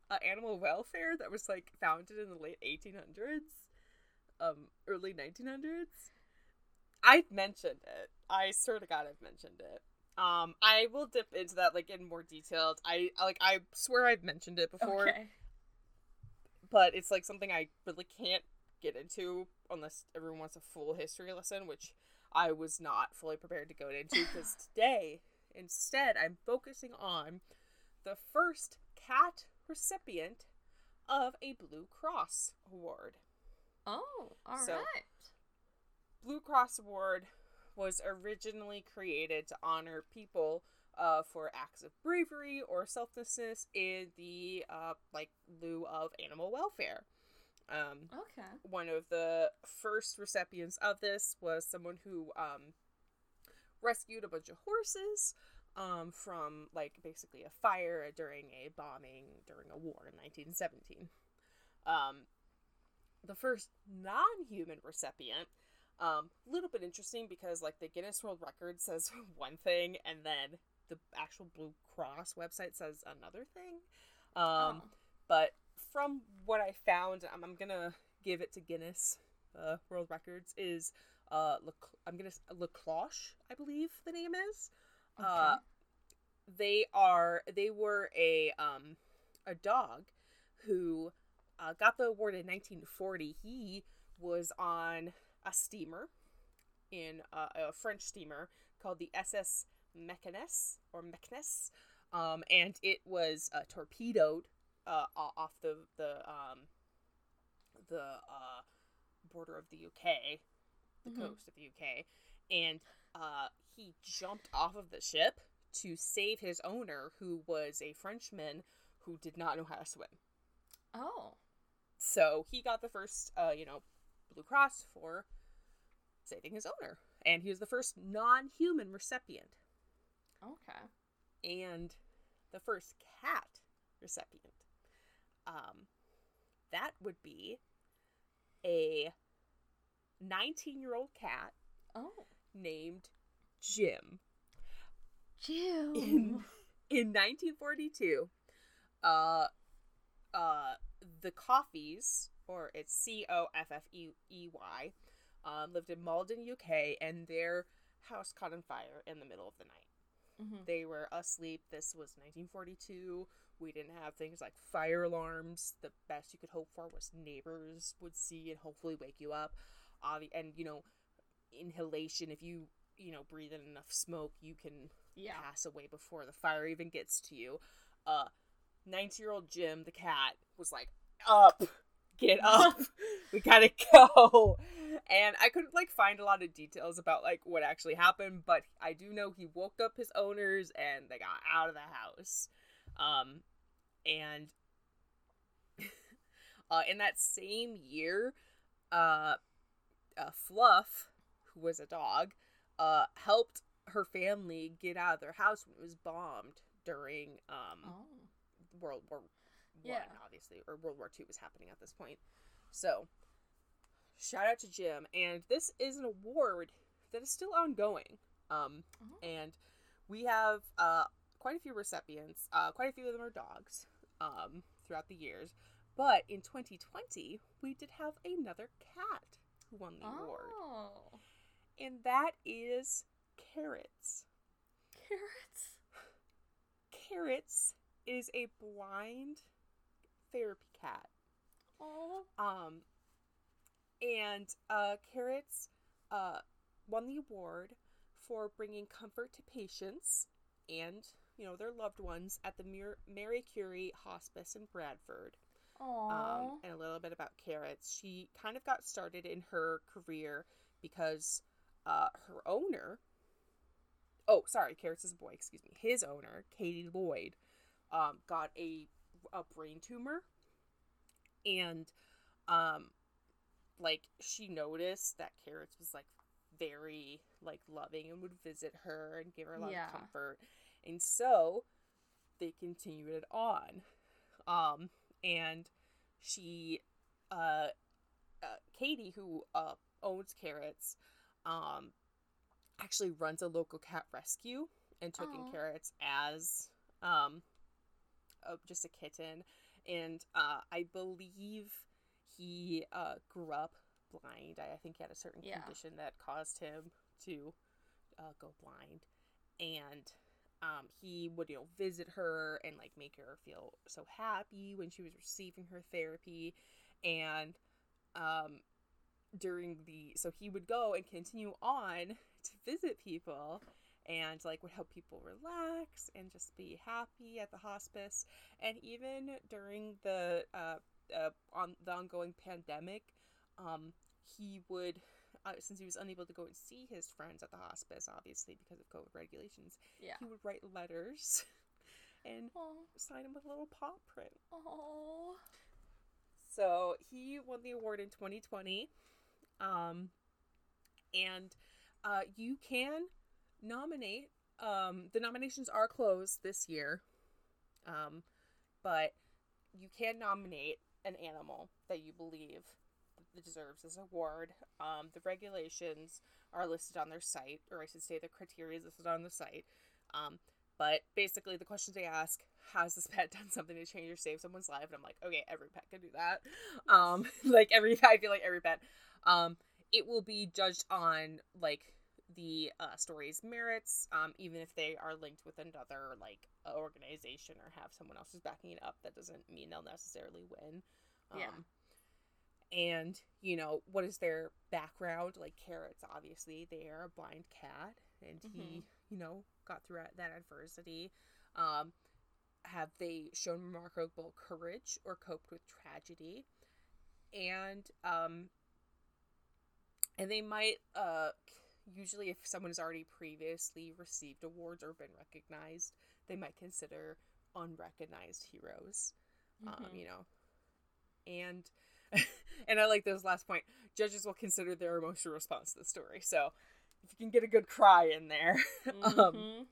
uh, 0.10 0.18
animal 0.28 0.60
welfare 0.60 1.16
that 1.18 1.30
was 1.32 1.48
like 1.48 1.72
founded 1.80 2.18
in 2.18 2.28
the 2.28 2.36
late 2.42 2.58
1800s, 2.66 3.42
um 4.42 4.68
early 4.88 5.14
1900s. 5.14 6.10
I've 7.04 7.32
mentioned 7.32 7.82
it. 7.84 8.10
I 8.30 8.52
sort 8.52 8.82
of 8.84 8.90
got 8.90 9.06
I've 9.06 9.22
mentioned 9.22 9.60
it. 9.62 9.82
Um, 10.18 10.56
I 10.62 10.88
will 10.92 11.06
dip 11.06 11.28
into 11.34 11.56
that 11.56 11.74
like 11.74 11.90
in 11.90 12.08
more 12.10 12.24
detail. 12.24 12.76
I 12.86 13.10
like 13.22 13.38
I 13.42 13.60
swear 13.74 14.06
I've 14.06 14.24
mentioned 14.24 14.60
it 14.60 14.70
before, 14.72 15.08
Okay. 15.10 15.28
but 16.72 16.94
it's 16.94 17.10
like 17.12 17.24
something 17.26 17.52
I 17.52 17.68
really 17.86 18.06
can't 18.18 18.44
get 18.82 18.96
into 18.96 19.48
unless 19.70 20.06
everyone 20.16 20.40
wants 20.40 20.56
a 20.58 20.62
full 20.62 20.94
history 20.96 21.32
lesson, 21.34 21.68
which 21.68 21.94
I 22.34 22.52
was 22.52 22.80
not 22.82 23.16
fully 23.16 23.38
prepared 23.38 23.70
to 23.70 23.74
go 23.74 23.90
into 23.90 24.26
because 24.34 24.56
today, 24.56 25.22
instead, 25.56 26.16
I'm 26.22 26.38
focusing 26.46 26.92
on 27.00 27.40
the 28.04 28.16
first 28.34 28.78
cat 28.96 29.46
recipient 29.68 30.46
of 31.08 31.34
a 31.42 31.54
Blue 31.54 31.88
Cross 31.90 32.54
award. 32.72 33.14
Oh, 33.88 34.34
all 34.46 34.56
right. 34.56 34.66
So- 34.66 34.80
Blue 36.24 36.42
Cross 36.42 36.78
Award 36.80 37.24
was 37.80 38.02
originally 38.06 38.84
created 38.94 39.48
to 39.48 39.56
honor 39.64 40.04
people 40.14 40.64
uh, 41.00 41.24
for 41.24 41.50
acts 41.56 41.82
of 41.84 41.92
bravery 42.04 42.62
or 42.68 42.86
selflessness 42.86 43.68
in 43.74 44.08
the 44.18 44.66
uh, 44.70 44.94
like 45.14 45.30
lieu 45.62 45.86
of 45.92 46.12
animal 46.24 46.52
welfare. 46.52 47.04
Um, 47.70 48.10
Okay. 48.14 48.58
one 48.70 48.90
of 48.90 49.06
the 49.10 49.52
first 49.82 50.20
recipients 50.20 50.78
of 50.82 51.00
this 51.02 51.38
was 51.42 51.66
someone 51.66 52.00
who 52.04 52.32
um, 52.38 52.74
rescued 53.82 54.24
a 54.24 54.28
bunch 54.28 54.50
of 54.50 54.58
horses 54.66 55.36
um, 55.78 56.12
from 56.12 56.68
like 56.76 56.94
basically 57.04 57.44
a 57.44 57.50
fire 57.62 58.12
during 58.16 58.48
a 58.48 58.70
bombing 58.76 59.26
during 59.48 59.70
a 59.72 59.78
war 59.78 60.08
in 60.10 60.18
1917. 60.18 61.08
Um, 61.86 62.26
the 63.26 63.36
first 63.36 63.70
non-human 63.90 64.80
recipient, 64.84 65.48
a 66.00 66.22
little 66.50 66.70
bit 66.70 66.84
interesting 66.84 67.28
because 67.30 67.62
like 67.62 67.76
the 67.80 67.88
Guinness 67.88 68.24
World 68.24 68.40
Record 68.46 68.82
says 68.82 69.10
one 69.38 69.58
thing 69.64 69.98
and 70.06 70.20
then 70.24 70.58
the 70.90 70.98
actual 71.18 71.48
Blue 71.56 71.72
Cross 71.94 72.36
website 72.38 72.76
says 72.76 73.04
another 73.06 73.46
thing. 73.54 73.80
Um, 74.36 74.82
Oh. 74.82 74.82
but 75.28 75.50
from 75.92 76.22
what 76.46 76.62
I 76.62 76.74
found, 76.86 77.24
I'm, 77.34 77.44
I'm 77.44 77.56
gonna 77.56 77.94
give 78.24 78.42
it 78.42 78.54
to 78.54 78.62
Guinness 78.62 79.18
uh, 79.58 79.78
World 79.90 80.08
Records 80.10 80.54
is 80.58 80.92
uh 81.32 81.58
Lec- 81.66 81.98
I'm 82.08 82.18
gonna 82.18 82.32
Lecloche, 82.54 83.34
I 83.52 83.56
believe 83.56 83.90
the 84.06 84.12
name 84.12 84.32
is. 84.50 84.70
Uh, 85.24 85.58
they 86.58 86.86
are 86.94 87.42
they 87.56 87.70
were 87.70 88.10
a 88.18 88.52
um 88.58 88.96
a 89.46 89.54
dog 89.56 90.04
who 90.66 91.12
uh, 91.60 91.74
got 91.80 91.98
the 91.98 92.06
award 92.06 92.34
in 92.36 92.46
1940. 92.48 93.36
He 93.44 93.84
was 94.20 94.52
on 94.58 95.12
a 95.46 95.54
steamer 95.54 96.10
in 96.92 97.22
uh, 97.34 97.48
a 97.56 97.74
French 97.74 98.02
steamer 98.02 98.50
called 98.82 99.00
the 99.00 99.10
SS 99.14 99.66
Meknes 99.98 100.78
or 100.94 101.04
Meknes, 101.04 101.72
um, 102.14 102.44
and 102.50 102.76
it 102.82 103.00
was 103.06 103.50
uh, 103.54 103.62
torpedoed 103.70 104.48
uh, 104.88 105.06
off 105.16 105.52
the 105.62 105.78
the 105.98 106.18
um, 106.28 106.68
the 107.90 108.02
uh, 108.02 108.62
border 109.32 109.58
of 109.58 109.70
the 109.70 109.78
UK, 109.88 110.40
the 111.06 111.12
Mhm. 111.12 111.20
coast 111.22 111.48
of 111.48 111.56
the 111.56 111.68
UK, 111.68 112.06
and 112.52 112.80
uh, 113.16 113.48
he 113.76 113.94
jumped 114.04 114.50
off 114.54 114.76
of 114.76 114.92
the 114.92 115.02
ship 115.02 115.40
to 115.74 115.96
save 115.96 116.40
his 116.40 116.62
owner, 116.64 117.12
who 117.20 117.44
was 117.48 117.82
a 117.82 117.94
Frenchman 117.94 118.64
who 119.00 119.18
did 119.18 119.38
not 119.38 119.58
know 119.58 119.64
how 119.64 119.76
to 119.76 119.86
swim. 119.86 120.10
Oh. 120.94 121.38
So 121.98 122.46
he 122.50 122.62
got 122.62 122.82
the 122.82 122.90
first, 122.90 123.32
uh, 123.38 123.52
you 123.56 123.66
know, 123.66 123.82
Blue 124.34 124.44
Cross 124.44 124.88
for 124.94 125.26
saving 126.24 126.54
his 126.54 126.66
owner, 126.66 127.00
and 127.26 127.42
he 127.44 127.50
was 127.50 127.60
the 127.60 127.66
first 127.66 127.96
non-human 127.98 128.92
recipient, 128.92 129.58
Okay. 130.44 130.80
and 131.44 131.96
the 132.52 132.60
first 132.60 132.96
cat 133.22 133.48
recipient. 134.02 134.54
Um, 135.48 135.88
that 136.72 136.92
would 137.02 137.22
be 137.24 137.58
a 138.66 139.12
19-year-old 140.24 141.10
cat 141.20 141.54
Oh. 141.96 142.26
named 142.54 143.10
Jim. 143.62 144.20
Jim. 145.40 145.96
in 145.96 146.44
in 146.90 147.08
1942 147.14 148.30
uh 149.04 149.48
uh 150.34 150.74
the 151.22 151.32
coffees 151.32 152.30
or 152.50 152.72
it's 152.74 152.94
c-o-f-f-e-e-y 152.94 154.92
um, 155.46 155.74
lived 155.74 155.90
in 155.90 156.04
malden 156.04 156.40
uk 156.52 156.70
and 157.02 157.28
their 157.28 157.66
house 158.10 158.34
caught 158.38 158.54
on 158.54 158.62
fire 158.62 159.04
in 159.08 159.20
the 159.20 159.26
middle 159.26 159.48
of 159.48 159.54
the 159.58 159.66
night 159.66 159.86
Mhm. 160.42 160.66
they 160.66 160.86
were 160.86 161.08
asleep 161.12 161.62
this 161.70 161.94
was 161.94 162.14
1942 162.18 163.28
we 163.60 163.74
didn't 163.74 163.96
have 164.02 164.14
things 164.16 164.40
like 164.40 164.54
fire 164.72 165.04
alarms 165.04 165.74
the 165.82 165.92
best 166.08 166.32
you 166.34 166.40
could 166.40 166.52
hope 166.52 166.70
for 166.74 166.88
was 166.88 167.12
neighbors 167.14 167.94
would 168.00 168.16
see 168.16 168.50
and 168.50 168.60
hopefully 168.62 168.96
wake 169.00 169.20
you 169.20 169.34
up 169.34 169.52
Obvi- 170.02 170.30
and 170.34 170.54
you 170.56 170.64
know 170.64 170.84
inhalation 171.52 172.32
if 172.32 172.42
you 172.42 172.68
you 172.98 173.12
know 173.12 173.24
breathe 173.30 173.52
in 173.54 173.62
enough 173.70 173.90
smoke 173.92 174.32
you 174.42 174.56
can 174.56 174.90
Yeah. 175.16 175.34
pass 175.42 175.66
away 175.66 175.88
before 175.88 176.26
the 176.26 176.32
fire 176.32 176.66
even 176.68 176.90
gets 176.90 177.20
to 177.22 177.36
you. 177.36 177.60
Uh, 178.08 178.30
90 178.86 179.22
year 179.22 179.32
old 179.32 179.50
Jim, 179.50 179.84
the 179.84 179.92
cat, 179.92 180.38
was 180.58 180.72
like, 180.72 180.88
up, 181.28 181.62
get 182.20 182.40
up, 182.44 182.78
we 183.34 183.40
gotta 183.40 183.72
go. 183.94 184.58
And 185.10 185.36
I 185.42 185.50
couldn't 185.50 185.74
like 185.74 185.90
find 185.90 186.20
a 186.20 186.26
lot 186.26 186.44
of 186.44 186.54
details 186.54 187.00
about 187.00 187.24
like 187.24 187.42
what 187.44 187.64
actually 187.64 187.96
happened, 187.96 188.44
but 188.46 188.64
I 188.82 188.94
do 188.94 189.12
know 189.12 189.32
he 189.32 189.48
woke 189.54 189.80
up 189.84 189.94
his 189.98 190.12
owners 190.16 190.72
and 190.76 191.06
they 191.10 191.18
got 191.18 191.30
out 191.54 191.70
of 191.70 191.76
the 191.76 191.80
house. 191.80 192.50
Um, 192.98 193.40
and 194.06 194.48
uh, 196.72 196.82
in 196.90 196.98
that 197.00 197.20
same 197.20 197.76
year, 197.88 198.34
uh, 198.92 199.36
uh, 200.18 200.30
Fluff, 200.34 201.10
who 201.54 201.62
was 201.62 201.80
a 201.80 201.86
dog, 201.86 202.34
uh, 202.78 203.06
helped 203.16 203.62
her 203.88 204.06
family 204.06 204.74
get 204.82 204.98
out 204.98 205.16
of 205.16 205.20
their 205.20 205.34
house 205.34 205.66
when 205.66 205.76
it 205.76 205.82
was 205.82 205.96
bombed 205.96 206.62
during 206.86 207.30
um, 207.50 207.80
Oh. 207.86 208.06
World 208.80 209.02
War 209.10 209.22
Yeah. 209.84 210.04
obviously, 210.26 210.64
or 210.68 210.76
World 210.78 210.98
War 210.98 211.10
Two 211.16 211.24
was 211.28 211.38
happening 211.38 211.70
at 211.72 211.80
this 211.80 211.92
point. 211.92 212.20
So, 212.72 213.08
shout 214.20 214.48
out 214.48 214.60
to 214.60 214.70
Jim, 214.70 215.08
and 215.14 215.44
this 215.50 215.72
is 215.80 215.98
an 215.98 216.06
award 216.06 216.72
that 217.12 217.22
is 217.22 217.30
still 217.32 217.54
ongoing. 217.56 218.18
Um, 218.52 218.84
Oh. 219.02 219.18
and 219.28 219.52
we 220.08 220.24
have 220.26 220.62
uh, 220.78 221.04
quite 221.38 221.56
a 221.58 221.60
few 221.60 221.74
recipients. 221.74 222.48
Uh, 222.52 222.72
quite 222.72 222.90
a 222.90 222.94
few 222.94 223.06
of 223.08 223.14
them 223.14 223.22
are 223.22 223.30
dogs 223.30 223.86
um, 224.20 224.64
throughout 224.88 225.08
the 225.08 225.16
years. 225.16 225.54
But 225.96 226.24
in 226.30 226.42
2020, 226.42 227.42
we 227.62 227.74
did 227.74 227.90
have 228.00 228.14
another 228.26 228.70
cat 228.96 229.24
who 229.70 229.78
won 229.78 229.96
the 230.00 230.06
award, 230.08 230.46
Oh. 230.48 231.20
and 231.80 232.00
that 232.04 232.32
is 232.46 233.04
Carrots. 233.54 234.26
Carrots. 235.08 235.70
Carrots 236.92 237.74
is 238.06 238.30
a 238.34 238.48
blind 238.60 239.42
therapy 240.32 240.70
cat. 240.80 241.08
Oh. 241.82 242.24
Um, 242.38 242.82
and 244.02 244.48
uh, 244.70 244.96
Carrots 245.14 245.70
uh, 246.12 246.40
won 246.90 247.08
the 247.08 247.18
award 247.18 247.72
for 248.28 248.52
bringing 248.56 248.86
comfort 248.86 249.34
to 249.34 249.42
patients 249.42 250.28
and 250.70 251.08
you 251.38 251.46
know 251.46 251.56
their 251.56 251.72
loved 251.72 252.00
ones 252.00 252.40
at 252.44 252.58
the 252.58 252.64
Mir- 252.64 252.98
Marie 253.14 253.44
Curie 253.54 253.94
Hospice 254.04 254.56
in 254.56 254.68
Bradford. 254.72 255.38
Oh. 255.82 256.10
Um, 256.10 256.60
and 256.64 256.74
a 256.74 256.78
little 256.78 257.00
bit 257.00 257.14
about 257.14 257.32
Carrots. 257.44 258.00
She 258.02 258.28
kind 258.40 258.58
of 258.58 258.66
got 258.66 258.86
started 258.86 259.26
in 259.26 259.44
her 259.52 259.82
career 259.94 260.46
because 260.82 261.42
uh, 261.86 262.10
her 262.28 262.42
owner. 262.46 263.00
Oh, 264.28 264.44
sorry, 264.46 264.76
Carrots 264.76 265.06
is 265.06 265.14
a 265.14 265.16
boy. 265.16 265.32
Excuse 265.34 265.64
me. 265.64 265.72
His 265.80 266.04
owner, 266.04 266.44
Katie 266.58 266.90
Lloyd, 266.94 267.34
um, 267.94 268.18
got 268.28 268.52
a 268.58 268.88
a 269.34 269.42
brain 269.56 269.80
tumor, 269.86 270.24
and 271.46 271.86
um, 272.48 272.86
like 273.80 274.02
she 274.20 274.48
noticed 274.48 275.18
that 275.18 275.32
Carrots 275.46 275.78
was 275.80 275.94
like 275.94 276.06
very 276.60 277.22
like 277.42 277.62
loving 277.72 278.10
and 278.12 278.22
would 278.22 278.34
visit 278.44 278.74
her 278.84 279.22
and 279.24 279.34
give 279.36 279.48
her 279.48 279.56
a 279.56 279.60
lot 279.60 279.72
Yeah. 279.72 279.86
of 279.86 279.92
comfort, 279.92 280.38
and 280.86 281.02
so 281.02 281.64
they 282.40 282.54
continued 282.60 283.10
it 283.10 283.24
on. 283.32 283.82
Um, 284.48 284.90
and 285.24 285.66
she, 286.22 286.82
uh, 287.32 287.68
uh 288.42 288.58
Katie, 288.78 289.14
who 289.16 289.44
uh 289.54 289.74
owns 290.02 290.34
Carrots, 290.42 290.96
um, 291.46 291.92
actually 292.82 293.12
runs 293.12 293.42
a 293.42 293.48
local 293.48 293.80
cat 293.80 294.06
rescue 294.14 294.68
and 295.02 295.14
took 295.14 295.34
in 295.34 295.52
Carrots 295.52 295.92
as 296.02 296.70
um, 297.02 297.42
uh, 298.48 298.56
just 298.68 298.86
a 298.86 298.90
kitten, 298.90 299.44
and 299.88 300.22
uh, 300.36 300.60
I 300.72 300.86
believe 300.94 301.72
he 302.38 302.86
uh 302.92 303.16
grew 303.30 303.52
up 303.52 303.74
blind. 304.12 304.60
I, 304.60 304.74
I 304.74 304.78
think 304.78 304.98
he 304.98 305.04
had 305.04 305.12
a 305.12 305.16
certain 305.16 305.44
Yeah. 305.44 305.58
condition 305.64 305.92
that 305.98 306.14
caused 306.24 306.60
him 306.60 306.92
to 307.26 307.54
uh, 308.20 308.34
go 308.40 308.54
blind, 308.62 309.02
and 309.60 310.12
um, 310.62 310.88
he 311.02 311.30
would 311.36 311.50
you 311.50 311.56
know 311.56 311.68
visit 311.78 312.10
her 312.16 312.60
and 312.64 312.78
like 312.78 312.92
make 312.98 313.16
her 313.18 313.38
feel 313.46 313.74
so 313.88 314.06
happy 314.18 314.76
when 314.76 314.90
she 314.90 315.02
was 315.02 315.14
receiving 315.18 315.66
her 315.72 315.84
therapy 315.92 316.54
and 317.04 317.56
um 318.16 318.60
during 319.38 319.78
the 319.86 320.14
so 320.16 320.32
he 320.40 320.50
would 320.50 320.68
go 320.68 320.94
and 320.94 321.06
continue 321.08 321.54
on 321.62 322.08
to 322.44 322.52
visit 322.66 323.00
people 323.04 323.62
and 324.10 324.44
like 324.44 324.62
would 324.64 324.72
help 324.72 324.92
people 324.94 325.22
relax 325.24 326.10
and 326.16 326.32
just 326.32 326.58
be 326.58 326.80
happy 326.86 327.40
at 327.40 327.52
the 327.52 327.58
hospice 327.58 328.26
and 328.60 328.78
even 328.82 329.30
during 329.50 329.94
the 330.04 330.44
uh, 330.54 330.76
uh 331.16 331.30
on 331.54 331.76
the 331.86 331.92
ongoing 331.92 332.34
pandemic 332.46 333.04
um, 333.60 333.94
he 334.38 334.62
would, 334.70 335.02
uh, 335.46 335.54
since 335.60 335.80
he 335.80 335.86
was 335.86 335.98
unable 335.98 336.26
to 336.26 336.34
go 336.34 336.44
and 336.46 336.56
see 336.56 336.88
his 336.90 337.08
friends 337.16 337.44
at 337.44 337.52
the 337.52 337.58
hospice, 337.58 338.08
obviously 338.16 338.56
because 338.56 338.80
of 338.80 338.90
COVID 338.90 339.14
regulations, 339.14 339.78
Yeah. 340.00 340.16
he 340.20 340.26
would 340.26 340.40
write 340.44 340.64
letters 340.74 341.44
and 342.26 342.52
Oh. 342.56 342.86
sign 342.96 343.24
them 343.24 343.34
with 343.34 343.46
a 343.46 343.50
little 343.50 343.68
paw 343.68 343.94
print. 344.08 344.34
Oh. 344.52 345.38
So 346.48 346.96
he 347.10 347.40
won 347.40 347.62
the 347.64 347.72
award 347.72 348.00
in 348.00 348.10
2020. 348.10 348.90
Um, 349.60 350.10
and 351.14 351.54
uh, 352.04 352.22
you 352.36 352.58
can 352.58 353.08
nominate. 353.62 354.30
Um, 354.60 355.06
the 355.14 355.20
nominations 355.20 355.70
are 355.70 355.88
closed 355.88 356.40
this 356.44 356.68
year, 356.68 357.02
um, 357.88 358.24
but 358.84 359.14
you 359.74 359.88
can 359.98 360.20
nominate 360.20 360.80
an 361.06 361.16
animal 361.16 361.70
that 361.88 362.04
you 362.04 362.12
believe 362.12 362.64
deserves 363.44 363.82
this 363.84 363.98
award. 363.98 364.52
Um, 364.80 365.10
the 365.14 365.22
regulations 365.24 366.22
are 366.54 366.68
listed 366.68 366.98
on 366.98 367.10
their 367.10 367.20
site, 367.20 367.62
or 367.72 367.82
I 367.82 367.86
should 367.86 368.02
say, 368.02 368.20
the 368.20 368.28
criteria 368.28 368.80
is 368.80 368.86
listed 368.86 369.08
on 369.08 369.24
the 369.24 369.30
site. 369.30 369.66
Um, 370.14 370.40
but 370.78 371.02
basically, 371.16 371.58
the 371.58 371.66
questions 371.66 371.96
they 371.96 372.06
ask: 372.06 372.40
Has 372.74 372.96
this 372.96 373.08
pet 373.08 373.32
done 373.40 373.50
something 373.50 373.76
to 373.76 373.86
change 373.86 374.12
or 374.12 374.18
save 374.18 374.40
someone's 374.40 374.70
life? 374.70 374.86
And 374.86 374.96
I'm 374.96 375.04
like, 375.04 375.18
okay, 375.26 375.44
every 375.48 375.68
pet 375.70 375.84
can 375.92 376.02
do 376.02 376.08
that. 376.14 376.42
Um, 376.92 377.26
like 377.46 377.70
every, 377.72 377.98
I 378.04 378.18
feel 378.18 378.32
like 378.32 378.44
every 378.46 378.62
pet. 378.62 378.80
Um, 379.26 379.58
it 379.92 380.08
will 380.08 380.22
be 380.22 380.50
judged 380.56 380.86
on 380.90 381.40
like 381.60 381.94
the 382.40 382.72
uh, 382.80 382.96
story's 382.96 383.42
merits, 383.44 384.08
um, 384.14 384.34
even 384.38 384.62
if 384.62 384.74
they 384.76 384.96
are 385.02 385.16
linked 385.16 385.46
with 385.46 385.58
another 385.60 386.16
like 386.22 386.50
organization 386.76 387.56
or 387.64 387.72
have 387.82 387.92
someone 387.98 388.18
else 388.18 388.30
who's 388.32 388.42
backing 388.42 388.72
it 388.72 388.80
up. 388.84 388.96
That 389.04 389.16
doesn't 389.16 389.52
mean 389.52 389.70
they'll 389.70 389.84
necessarily 389.84 390.46
win. 390.50 390.84
Um, 391.32 391.40
Yeah. 391.40 391.48
And 392.72 393.20
you 393.42 393.58
know 393.58 393.82
what 393.92 394.04
is 394.06 394.18
their 394.18 394.52
background? 394.72 395.38
Like 395.40 395.54
carrots, 395.66 396.04
obviously 396.16 396.68
they 396.70 396.90
are 396.90 397.06
a 397.06 397.10
blind 397.10 397.46
cat, 397.62 397.96
and 398.22 398.40
he, 398.54 398.84
you 399.10 399.18
know, 399.18 399.44
got 399.68 399.84
through 399.88 400.02
that 400.18 400.32
adversity. 400.38 401.12
Um, 401.56 401.94
have 402.64 402.90
they 403.00 403.30
shown 403.34 403.62
remarkable 403.64 404.34
courage 404.36 405.00
or 405.06 405.16
coped 405.16 405.52
with 405.52 405.62
tragedy? 405.68 406.46
And 407.34 407.84
um, 408.04 408.50
and 410.18 410.30
they 410.30 410.42
might 410.42 410.78
uh 410.96 411.30
usually 411.94 412.30
if 412.30 412.38
someone 412.44 412.70
has 412.70 412.80
already 412.80 413.06
previously 413.18 413.94
received 413.98 414.44
awards 414.44 414.84
or 414.84 414.94
been 414.94 415.08
recognized 415.18 415.94
they 416.28 416.36
might 416.36 416.56
consider 416.58 417.18
unrecognized 417.56 418.46
heroes 418.52 419.14
um 419.68 419.88
Mhm. 419.88 419.94
you 419.94 420.06
know 420.06 420.26
and 421.28 421.64
and 422.68 422.80
i 422.80 422.86
like 422.86 423.04
this 423.04 423.24
last 423.24 423.48
point 423.48 423.64
judges 423.98 424.26
will 424.26 424.34
consider 424.34 424.76
their 424.76 424.98
emotional 424.98 425.34
response 425.34 425.74
to 425.74 425.80
the 425.80 425.86
story 425.86 426.20
so 426.22 426.50
if 427.04 427.12
you 427.12 427.18
can 427.18 427.30
get 427.30 427.44
a 427.44 427.48
good 427.48 427.68
cry 427.68 428.12
in 428.16 428.28
there 428.28 428.58
um 429.04 429.46
Mhm. 429.46 429.68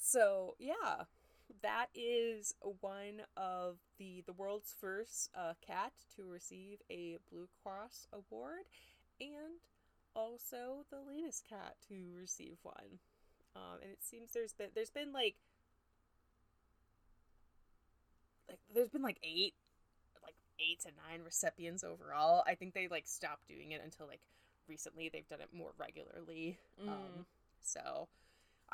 so 0.00 0.54
yeah 0.58 1.04
that 1.62 1.86
is 1.94 2.54
one 2.80 3.22
of 3.36 3.76
the 3.98 4.22
the 4.26 4.32
world's 4.32 4.74
first 4.80 5.30
uh, 5.36 5.52
cat 5.66 5.92
to 6.16 6.24
receive 6.24 6.78
a 6.90 7.18
blue 7.30 7.48
cross 7.62 8.06
award 8.12 8.64
and 9.20 9.60
also 10.14 10.84
the 10.90 10.98
latest 11.00 11.44
cat 11.48 11.76
to 11.88 11.94
receive 12.18 12.56
one 12.62 12.98
um, 13.56 13.78
and 13.82 13.90
it 13.90 13.98
seems 14.02 14.32
there's 14.32 14.52
been 14.52 14.68
there's 14.74 14.90
been 14.90 15.12
like 15.12 15.36
like 18.48 18.58
there's 18.74 18.88
been 18.90 19.02
like 19.02 19.18
eight 19.22 19.54
like 20.22 20.34
eight 20.60 20.80
to 20.80 20.88
nine 21.08 21.20
recipients 21.24 21.84
overall 21.84 22.42
i 22.46 22.54
think 22.54 22.74
they 22.74 22.88
like 22.88 23.06
stopped 23.06 23.48
doing 23.48 23.72
it 23.72 23.80
until 23.84 24.06
like 24.06 24.20
recently 24.68 25.08
they've 25.12 25.28
done 25.28 25.40
it 25.40 25.48
more 25.52 25.70
regularly 25.78 26.58
Mm. 26.82 26.88
um, 26.88 27.26
so 27.60 28.08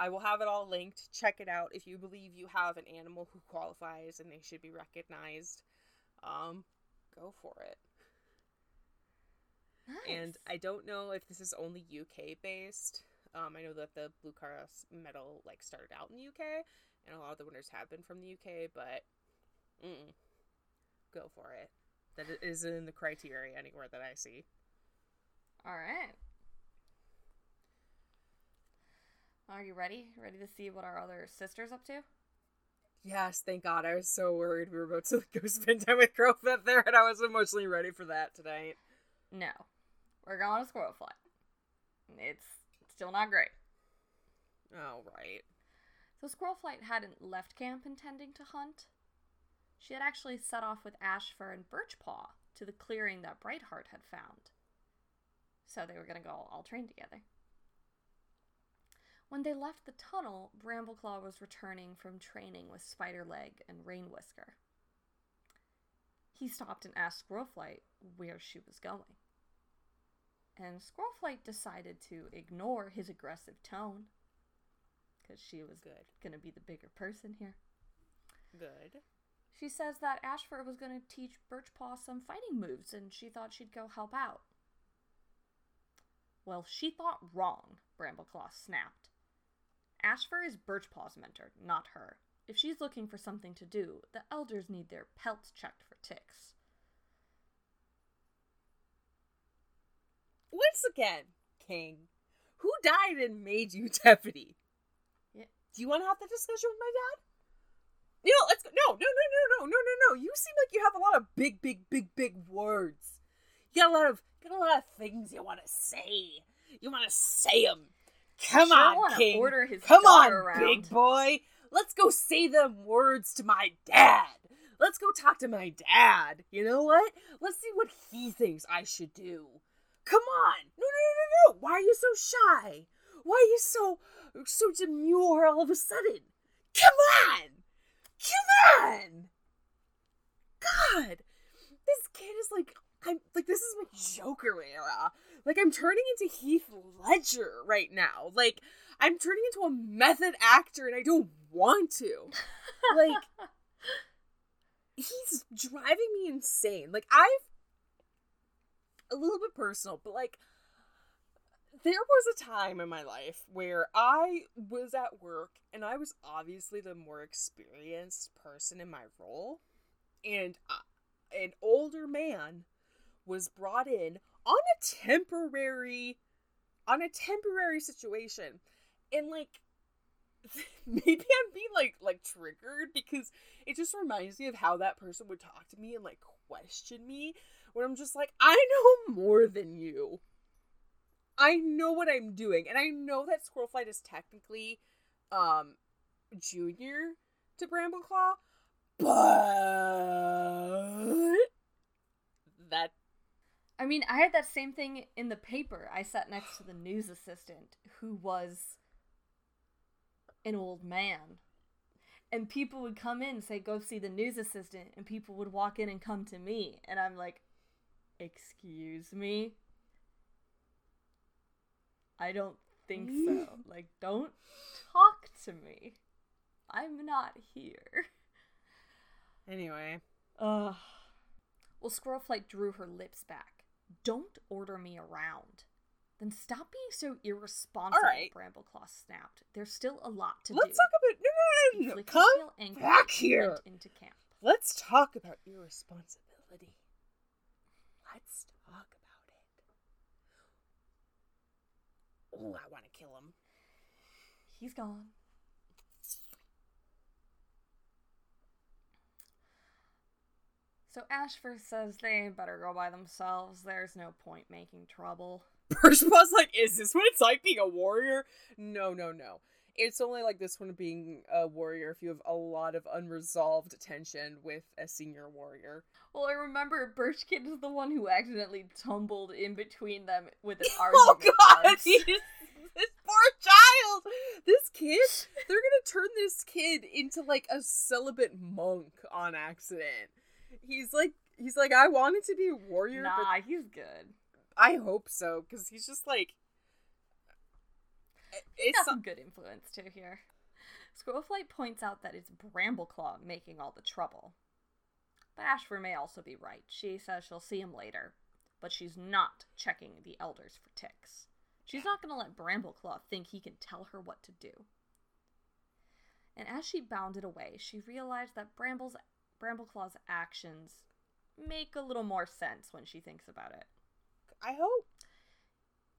I 0.01 0.09
will 0.11 0.21
have 0.21 0.41
it 0.41 0.47
all 0.47 0.69
linked. 0.69 1.13
Check 1.13 1.41
it 1.41 1.49
out 1.49 1.71
if 1.75 1.87
you 1.89 1.99
believe 1.99 2.31
you 2.37 2.47
have 2.55 2.77
an 2.77 2.85
animal 2.97 3.27
who 3.33 3.41
qualifies 3.49 4.21
and 4.21 4.31
they 4.31 4.41
should 4.41 4.63
be 4.63 4.71
recognized. 4.71 5.63
Um, 6.23 6.63
go 7.19 7.35
for 7.43 7.53
it. 7.69 7.77
And 10.09 10.37
I 10.47 10.57
don't 10.57 10.87
know 10.87 11.11
if 11.13 11.27
this 11.29 11.41
is 11.41 11.55
only 11.59 11.85
UK 11.91 12.37
based. 12.43 13.03
Um, 13.35 13.55
I 13.57 13.63
know 13.63 13.73
that 13.75 13.95
the 13.95 14.11
Blue 14.23 14.33
Cross 14.33 14.87
medal 14.93 15.43
like 15.47 15.63
started 15.63 15.91
out 15.99 16.11
in 16.11 16.17
the 16.17 16.27
UK, 16.27 16.65
and 17.07 17.17
a 17.17 17.21
lot 17.21 17.33
of 17.33 17.39
the 17.39 17.45
winners 17.45 17.71
have 17.73 17.91
been 17.91 18.03
from 18.03 18.21
the 18.21 18.33
UK. 18.33 18.71
But 18.75 19.05
mm, 19.85 20.13
go 21.13 21.31
for 21.35 21.53
it. 21.61 21.71
That 22.17 22.27
is 22.43 22.65
in 22.65 22.87
the 22.87 22.93
criteria 22.93 23.57
anywhere 23.57 23.87
that 23.91 24.01
I 24.01 24.15
see. 24.15 24.45
All 25.67 25.73
right. 25.73 26.15
Are 29.51 29.63
you 29.63 29.73
ready? 29.73 30.09
Ready 30.21 30.39
to 30.39 30.47
see 30.47 30.69
what 30.69 30.85
our 30.85 30.99
other 30.99 31.27
sister's 31.39 31.73
up 31.73 31.85
to? 31.87 32.03
Yes, 33.05 33.43
thank 33.45 33.63
God. 33.63 33.87
I 33.87 33.95
was 33.95 34.09
so 34.09 34.35
worried 34.35 34.71
we 34.71 34.79
were 34.79 34.85
about 34.85 35.05
to 35.07 35.23
go 35.33 35.47
spend 35.47 35.87
time 35.87 35.99
with 35.99 36.15
Crowfoot 36.15 36.65
there, 36.65 36.83
and 36.87 36.97
I 36.97 37.09
was 37.09 37.23
emotionally 37.23 37.67
ready 37.67 37.91
for 37.91 38.05
that 38.05 38.35
tonight. 38.35 38.77
No. 39.33 39.49
We're 40.29 40.39
going 40.39 40.63
to 40.63 40.71
Squirrelflight. 40.71 41.17
It's 42.19 42.45
still 42.87 43.11
not 43.11 43.31
great. 43.31 43.49
Oh, 44.77 45.01
right. 45.17 45.41
So 46.21 46.27
Squirrelflight 46.27 46.83
hadn't 46.87 47.23
left 47.23 47.57
camp 47.57 47.85
intending 47.87 48.35
to 48.35 48.43
hunt. 48.43 48.85
She 49.79 49.95
had 49.95 50.03
actually 50.03 50.37
set 50.37 50.63
off 50.63 50.85
with 50.85 50.97
Ashfur 51.01 51.53
and 51.53 51.65
Birchpaw 51.71 52.27
to 52.59 52.65
the 52.67 52.73
clearing 52.73 53.23
that 53.23 53.41
Brightheart 53.41 53.87
had 53.91 54.01
found. 54.11 54.51
So 55.65 55.85
they 55.87 55.97
were 55.97 56.05
going 56.05 56.21
to 56.21 56.29
go 56.29 56.49
all 56.53 56.63
train 56.63 56.89
together. 56.89 57.23
When 59.31 59.43
they 59.43 59.55
left 59.55 59.87
the 59.87 59.93
tunnel, 59.93 60.51
Brambleclaw 60.63 61.23
was 61.23 61.41
returning 61.41 61.95
from 61.97 62.19
training 62.19 62.67
with 62.71 62.83
Spiderleg 62.83 63.53
and 63.67 63.79
Rainwhisker. 63.87 64.53
He 66.33 66.49
stopped 66.49 66.85
and 66.85 66.95
asked 66.97 67.25
Squirrelflight 67.27 67.81
where 68.17 68.39
she 68.39 68.59
was 68.67 68.79
going. 68.79 69.17
And 70.59 70.81
Squirrelflight 70.81 71.45
decided 71.45 72.01
to 72.09 72.27
ignore 72.33 72.91
his 72.91 73.09
aggressive 73.09 73.63
tone 73.63 74.05
because 75.23 75.41
she 75.41 75.63
was 75.63 75.79
Good. 75.79 75.93
going 76.23 76.33
to 76.33 76.39
be 76.39 76.51
the 76.51 76.61
bigger 76.61 76.91
person 76.97 77.35
here. 77.39 77.55
Good. 78.59 79.01
She 79.59 79.69
says 79.69 79.97
that 80.01 80.21
Ashfur 80.23 80.63
was 80.63 80.77
going 80.77 80.99
to 80.99 81.15
teach 81.15 81.33
Birchpaw 81.51 81.99
some 82.05 82.23
fighting 82.27 82.59
moves 82.59 82.93
and 82.93 83.13
she 83.13 83.29
thought 83.29 83.53
she'd 83.53 83.75
go 83.75 83.89
help 83.93 84.15
out. 84.15 84.41
Well, 86.45 86.65
she 86.69 86.91
thought 86.91 87.19
wrong, 87.35 87.77
Brambleclaw 88.01 88.49
snapped. 88.53 89.11
Ashfur 90.03 90.43
is 90.47 90.57
Birchpaw's 90.57 91.17
mentor, 91.17 91.51
not 91.65 91.89
her. 91.95 92.17
If 92.47 92.57
she's 92.57 92.81
looking 92.81 93.07
for 93.07 93.19
something 93.19 93.53
to 93.55 93.67
do, 93.67 94.01
the 94.13 94.23
elders 94.33 94.71
need 94.71 94.89
their 94.89 95.07
pelts 95.23 95.51
checked 95.51 95.83
for 95.89 95.97
ticks. 96.03 96.55
Once 100.51 100.83
again, 100.89 101.25
King, 101.67 101.97
who 102.59 102.71
died 102.83 103.19
and 103.23 103.43
made 103.45 103.73
you 103.75 103.89
deputy? 104.05 104.57
Yeah. 105.35 105.45
Do 105.75 105.83
you 105.83 105.89
want 105.89 106.03
to 106.03 106.07
have 106.07 106.19
the 106.21 106.29
discussion 106.29 106.71
with 106.71 106.81
my 106.81 106.91
dad? 106.93 107.19
You 108.25 108.33
know, 108.33 108.47
let's 108.49 108.63
go. 108.63 108.71
No, 108.75 108.93
no, 108.95 108.99
no, 108.99 109.07
no, 109.07 109.67
no, 109.67 109.67
no, 109.67 109.77
no, 109.77 110.15
no. 110.15 110.21
You 110.23 110.31
seem 110.35 110.55
like 110.65 110.73
you 110.75 110.83
have 110.85 110.95
a 110.95 110.99
lot 110.99 111.17
of 111.17 111.27
big, 111.37 111.63
big, 111.63 111.81
big, 111.89 112.09
big 112.17 112.35
words. 112.49 113.21
You 113.73 113.83
got 113.83 113.91
a 113.91 113.95
lot 113.95 114.11
of, 114.11 114.23
got 114.43 114.53
a 114.53 114.59
lot 114.59 114.79
of 114.79 114.85
things 114.99 115.33
you 115.33 115.43
want 115.43 115.61
to 115.65 115.69
say. 115.71 116.43
You 116.81 116.91
want 116.91 117.05
to 117.09 117.11
say 117.15 117.65
them. 117.65 117.81
Come 118.51 118.69
Sure 118.69 118.77
on, 118.77 119.17
King. 119.17 119.39
order 119.39 119.67
his 119.67 119.83
Come 119.83 120.05
on, 120.05 120.33
around. 120.33 120.61
big 120.61 120.89
boy. 120.91 121.41
Let's 121.71 121.93
go 121.95 122.11
say 122.11 122.49
them 122.49 122.85
words 122.85 123.35
to 123.35 123.45
my 123.45 123.71
dad. 123.85 124.27
Let's 124.81 124.99
go 124.99 125.11
talk 125.11 125.39
to 125.41 125.49
my 125.49 125.71
dad. 125.71 126.45
You 126.51 126.65
know 126.65 126.83
what? 126.83 127.13
Let's 127.41 127.61
see 127.61 127.71
what 127.75 127.89
he 128.11 128.31
thinks 128.31 128.65
I 128.71 128.85
should 128.85 129.13
do. 129.13 129.47
Come 130.09 130.23
on. 130.23 130.73
No, 130.79 130.87
no, 130.87 131.01
no, 131.05 131.13
no, 131.19 131.53
no. 131.53 131.59
Why 131.61 131.73
are 131.73 131.81
you 131.81 131.95
so 131.95 132.09
shy? 132.17 132.87
Why 133.25 133.37
are 133.37 133.51
you 133.51 133.59
so 133.61 133.99
so 134.47 134.71
demure 134.73 135.47
all 135.47 135.63
of 135.63 135.71
a 135.71 135.75
sudden? 135.75 136.21
Come 136.75 136.95
on. 137.29 137.49
Come 138.23 138.85
on. 138.85 139.25
God. 140.61 141.19
This 141.87 142.07
kid 142.15 142.33
is 142.41 142.49
like 142.51 142.73
I'm 143.07 143.21
like 143.35 143.47
this 143.47 143.61
is 143.61 143.77
my 143.77 144.25
Joker 144.25 144.63
era. 144.63 145.13
Like 145.45 145.59
I'm 145.61 145.71
turning 145.71 146.05
into 146.19 146.35
Heath 146.35 146.71
Ledger 147.07 147.51
right 147.67 147.93
now. 147.93 148.33
Like 148.35 148.61
I'm 149.01 149.19
turning 149.19 149.43
into 149.53 149.67
a 149.67 149.71
method 149.71 150.35
actor 150.41 150.87
and 150.87 150.97
I 150.97 151.03
don't 151.03 151.29
want 151.51 151.91
to. 151.99 152.31
Like 152.97 153.23
he's 154.97 155.45
driving 155.55 156.09
me 156.23 156.31
insane. 156.31 156.93
Like 156.93 157.07
I've 157.13 157.48
a 159.13 159.17
little 159.17 159.39
bit 159.39 159.55
personal, 159.55 160.01
but 160.03 160.15
like 160.15 160.39
there 161.85 161.93
was 161.93 162.35
a 162.35 162.45
time 162.45 162.81
in 162.81 162.89
my 162.89 163.03
life 163.03 163.43
where 163.53 163.87
I 163.95 164.43
was 164.57 164.95
at 164.95 165.23
work 165.23 165.51
and 165.73 165.85
I 165.85 165.97
was 165.97 166.15
obviously 166.25 166.81
the 166.81 166.95
more 166.95 167.23
experienced 167.23 168.31
person 168.43 168.81
in 168.81 168.91
my 168.91 169.05
role 169.19 169.61
and 170.25 170.57
uh, 170.69 171.39
an 171.41 171.53
older 171.63 172.07
man 172.07 172.65
was 173.27 173.49
brought 173.49 173.87
in 173.87 174.19
on 174.45 174.57
a 174.57 175.07
temporary 175.07 176.17
on 176.87 177.03
a 177.03 177.09
temporary 177.09 177.81
situation. 177.81 178.61
And 179.13 179.29
like 179.29 179.49
maybe 180.87 181.11
I'm 181.11 181.53
being 181.55 181.67
like 181.75 181.95
like 182.01 182.23
triggered 182.23 182.89
because 182.95 183.31
it 183.67 183.77
just 183.77 183.95
reminds 184.01 184.39
me 184.41 184.47
of 184.47 184.55
how 184.55 184.79
that 184.79 184.99
person 184.99 185.29
would 185.29 185.41
talk 185.41 185.69
to 185.71 185.81
me 185.81 185.95
and 185.95 186.05
like 186.05 186.19
question 186.49 187.07
me 187.07 187.35
when 187.75 187.85
I'm 187.85 187.97
just 187.97 188.17
like 188.17 188.33
I 188.41 188.55
know 188.55 189.15
more 189.15 189.47
than 189.47 189.75
you. 189.75 190.21
I 191.37 191.57
know 191.57 191.93
what 191.93 192.09
I'm 192.09 192.35
doing 192.35 192.67
and 192.69 192.77
I 192.77 192.89
know 192.89 193.25
that 193.27 193.43
Squirrelflight 193.45 193.89
is 193.89 194.01
technically 194.01 194.81
um 195.31 195.75
junior 196.39 197.15
to 197.59 197.67
Brambleclaw, 197.67 198.35
but 198.99 199.09
that 202.71 202.93
I 203.79 203.87
mean, 203.87 204.05
I 204.09 204.19
had 204.19 204.33
that 204.33 204.53
same 204.53 204.73
thing 204.73 205.05
in 205.17 205.29
the 205.29 205.37
paper. 205.37 205.89
I 205.95 206.03
sat 206.03 206.31
next 206.31 206.57
to 206.57 206.65
the 206.65 206.73
news 206.75 207.09
assistant 207.09 207.77
who 208.01 208.17
was 208.17 208.79
an 210.45 210.57
old 210.57 210.83
man. 210.83 211.39
And 212.33 212.49
people 212.49 212.83
would 212.83 212.97
come 212.97 213.23
in 213.23 213.37
and 213.37 213.45
say, 213.45 213.59
Go 213.61 213.79
see 213.79 213.99
the 213.99 214.09
news 214.09 214.37
assistant. 214.37 214.93
And 214.97 215.07
people 215.07 215.37
would 215.37 215.53
walk 215.53 215.79
in 215.79 215.89
and 215.89 216.01
come 216.01 216.25
to 216.27 216.39
me. 216.39 216.81
And 216.89 216.99
I'm 216.99 217.17
like, 217.17 217.41
Excuse 218.19 219.13
me? 219.13 219.53
I 222.19 222.33
don't 222.33 222.57
think 222.89 223.11
so. 223.25 223.47
like, 223.69 223.87
don't 224.01 224.33
talk 224.93 225.31
to 225.45 225.53
me. 225.53 225.95
I'm 226.71 227.07
not 227.07 227.33
here. 227.55 228.07
Anyway. 229.49 230.01
Ugh. 230.41 230.75
Well, 231.81 231.91
Squirrelflight 231.91 232.49
drew 232.49 232.73
her 232.73 232.87
lips 232.87 233.25
back. 233.27 233.65
Don't 234.05 234.37
order 234.49 234.77
me 234.79 234.99
around. 234.99 235.65
Then 236.19 236.33
stop 236.33 236.73
being 236.73 236.91
so 236.91 237.17
irresponsible, 237.23 238.03
right. 238.03 238.33
Brambleclaw 238.35 238.89
snapped. 238.89 239.45
There's 239.55 239.73
still 239.73 240.01
a 240.03 240.11
lot 240.11 240.45
to 240.45 240.53
do. 240.53 240.59
Let's 240.61 240.77
talk 240.77 240.89
about 240.99 241.17
no 241.23 241.87
no 241.87 241.95
no 241.95 241.95
no. 241.95 242.03
Come 242.03 242.75
back 242.83 243.11
here. 243.11 243.59
into 243.65 243.89
camp. 243.89 244.15
Let's 244.43 244.75
talk 244.75 245.15
about 245.15 245.39
irresponsibility. 245.47 246.75
Let's 248.13 248.47
talk 248.67 248.87
about 248.91 249.19
it. 252.39 252.45
Oh, 252.45 252.55
I 252.55 252.71
want 252.71 252.85
to 252.85 252.99
kill 252.99 253.09
him. 253.09 253.33
He's 254.59 254.75
gone. 254.75 255.07
So 260.91 261.03
Ashfur 261.11 261.59
says 261.65 261.97
they 262.03 262.29
better 262.37 262.59
go 262.59 262.75
by 262.75 262.91
themselves. 262.91 263.63
There's 263.63 263.95
no 263.95 264.15
point 264.25 264.47
making 264.51 264.87
trouble. 264.89 265.43
Birchpaw's 265.71 266.33
like, 266.33 266.51
is 266.59 266.77
this 266.77 266.93
what 266.93 267.05
it's 267.07 267.21
like 267.21 267.43
being 267.43 267.59
a 267.59 267.69
warrior? 267.69 268.25
No, 268.57 268.95
no, 268.95 269.13
no. 269.13 269.41
It's 269.79 270.01
only 270.01 270.23
like 270.23 270.39
this 270.39 270.59
one 270.59 270.73
being 270.73 271.23
a 271.33 271.47
warrior 271.47 271.91
if 271.91 272.03
you 272.03 272.09
have 272.09 272.21
a 272.27 272.35
lot 272.35 272.75
of 272.75 272.87
unresolved 272.93 273.81
tension 273.81 274.39
with 274.43 274.65
a 274.77 274.89
senior 274.89 275.29
warrior. 275.29 275.85
Well, 276.13 276.27
I 276.27 276.33
remember 276.33 276.93
Birchkit 276.97 277.47
is 277.47 277.61
the 277.61 277.69
one 277.71 277.93
who 277.93 278.09
accidentally 278.09 278.67
tumbled 278.83 279.31
in 279.31 279.55
between 279.55 280.07
them 280.07 280.25
with 280.43 280.61
an 280.61 280.67
Oh 280.81 281.17
argument. 281.17 281.37
god, 281.39 281.77
this 281.85 282.91
poor 283.07 283.25
child. 283.41 284.03
This 284.47 284.71
kid, 284.75 285.01
they're 285.49 285.57
gonna 285.57 285.85
turn 285.87 286.09
this 286.17 286.45
kid 286.45 286.85
into 286.93 287.23
like 287.23 287.47
a 287.51 287.63
celibate 287.63 288.33
monk 288.41 288.93
on 289.13 289.35
accident. 289.35 290.11
He's 290.67 290.93
like, 290.93 291.13
he's 291.37 291.57
like, 291.57 291.73
I 291.73 291.89
wanted 291.89 292.25
to 292.25 292.35
be 292.37 292.49
a 292.49 292.57
warrior, 292.71 293.03
but 293.05 293.23
Nah, 293.23 293.41
he's 293.47 293.67
good. 293.73 294.13
I 294.57 294.75
hope 294.77 295.09
so 295.09 295.45
because 295.49 295.69
he's 295.69 295.87
just 295.87 296.07
like, 296.07 296.35
it's 298.57 298.85
some 298.85 299.03
good 299.03 299.19
influence 299.19 299.71
too 299.75 299.91
here. 299.95 300.21
Squirrelflight 300.99 301.49
points 301.49 301.83
out 301.83 302.03
that 302.03 302.15
it's 302.15 302.31
Brambleclaw 302.31 303.25
making 303.25 303.61
all 303.61 303.73
the 303.75 303.83
trouble. 303.83 304.33
But 305.37 305.47
Ashfur 305.47 305.79
may 305.79 305.95
also 305.95 306.21
be 306.23 306.37
right. 306.37 306.65
She 306.69 306.99
says 306.99 307.25
she'll 307.25 307.39
see 307.39 307.61
him 307.61 307.73
later, 307.73 308.13
but 308.61 308.73
she's 308.73 308.97
not 308.97 309.45
checking 309.57 309.93
the 310.05 310.17
elders 310.19 310.59
for 310.61 310.71
ticks. 310.75 311.27
She's 311.65 311.85
not 311.85 312.03
going 312.03 312.11
to 312.11 312.19
let 312.19 312.37
Brambleclaw 312.37 313.01
think 313.09 313.29
he 313.29 313.41
can 313.41 313.53
tell 313.61 313.89
her 313.93 314.01
what 314.01 314.23
to 314.25 314.33
do. 314.33 314.51
And 316.37 316.49
as 316.49 316.65
she 316.65 316.81
bounded 316.81 317.25
away, 317.25 317.57
she 317.59 317.83
realized 317.87 318.35
that 318.37 318.57
Bramble's 318.57 318.97
Brambleclaw's 319.41 319.97
actions 320.09 320.73
make 321.37 321.75
a 321.77 321.81
little 321.83 322.03
more 322.03 322.27
sense 322.27 322.69
when 322.73 322.85
she 322.85 323.01
thinks 323.01 323.29
about 323.29 323.53
it. 323.53 323.65
I 324.43 324.53
hope. 324.53 324.87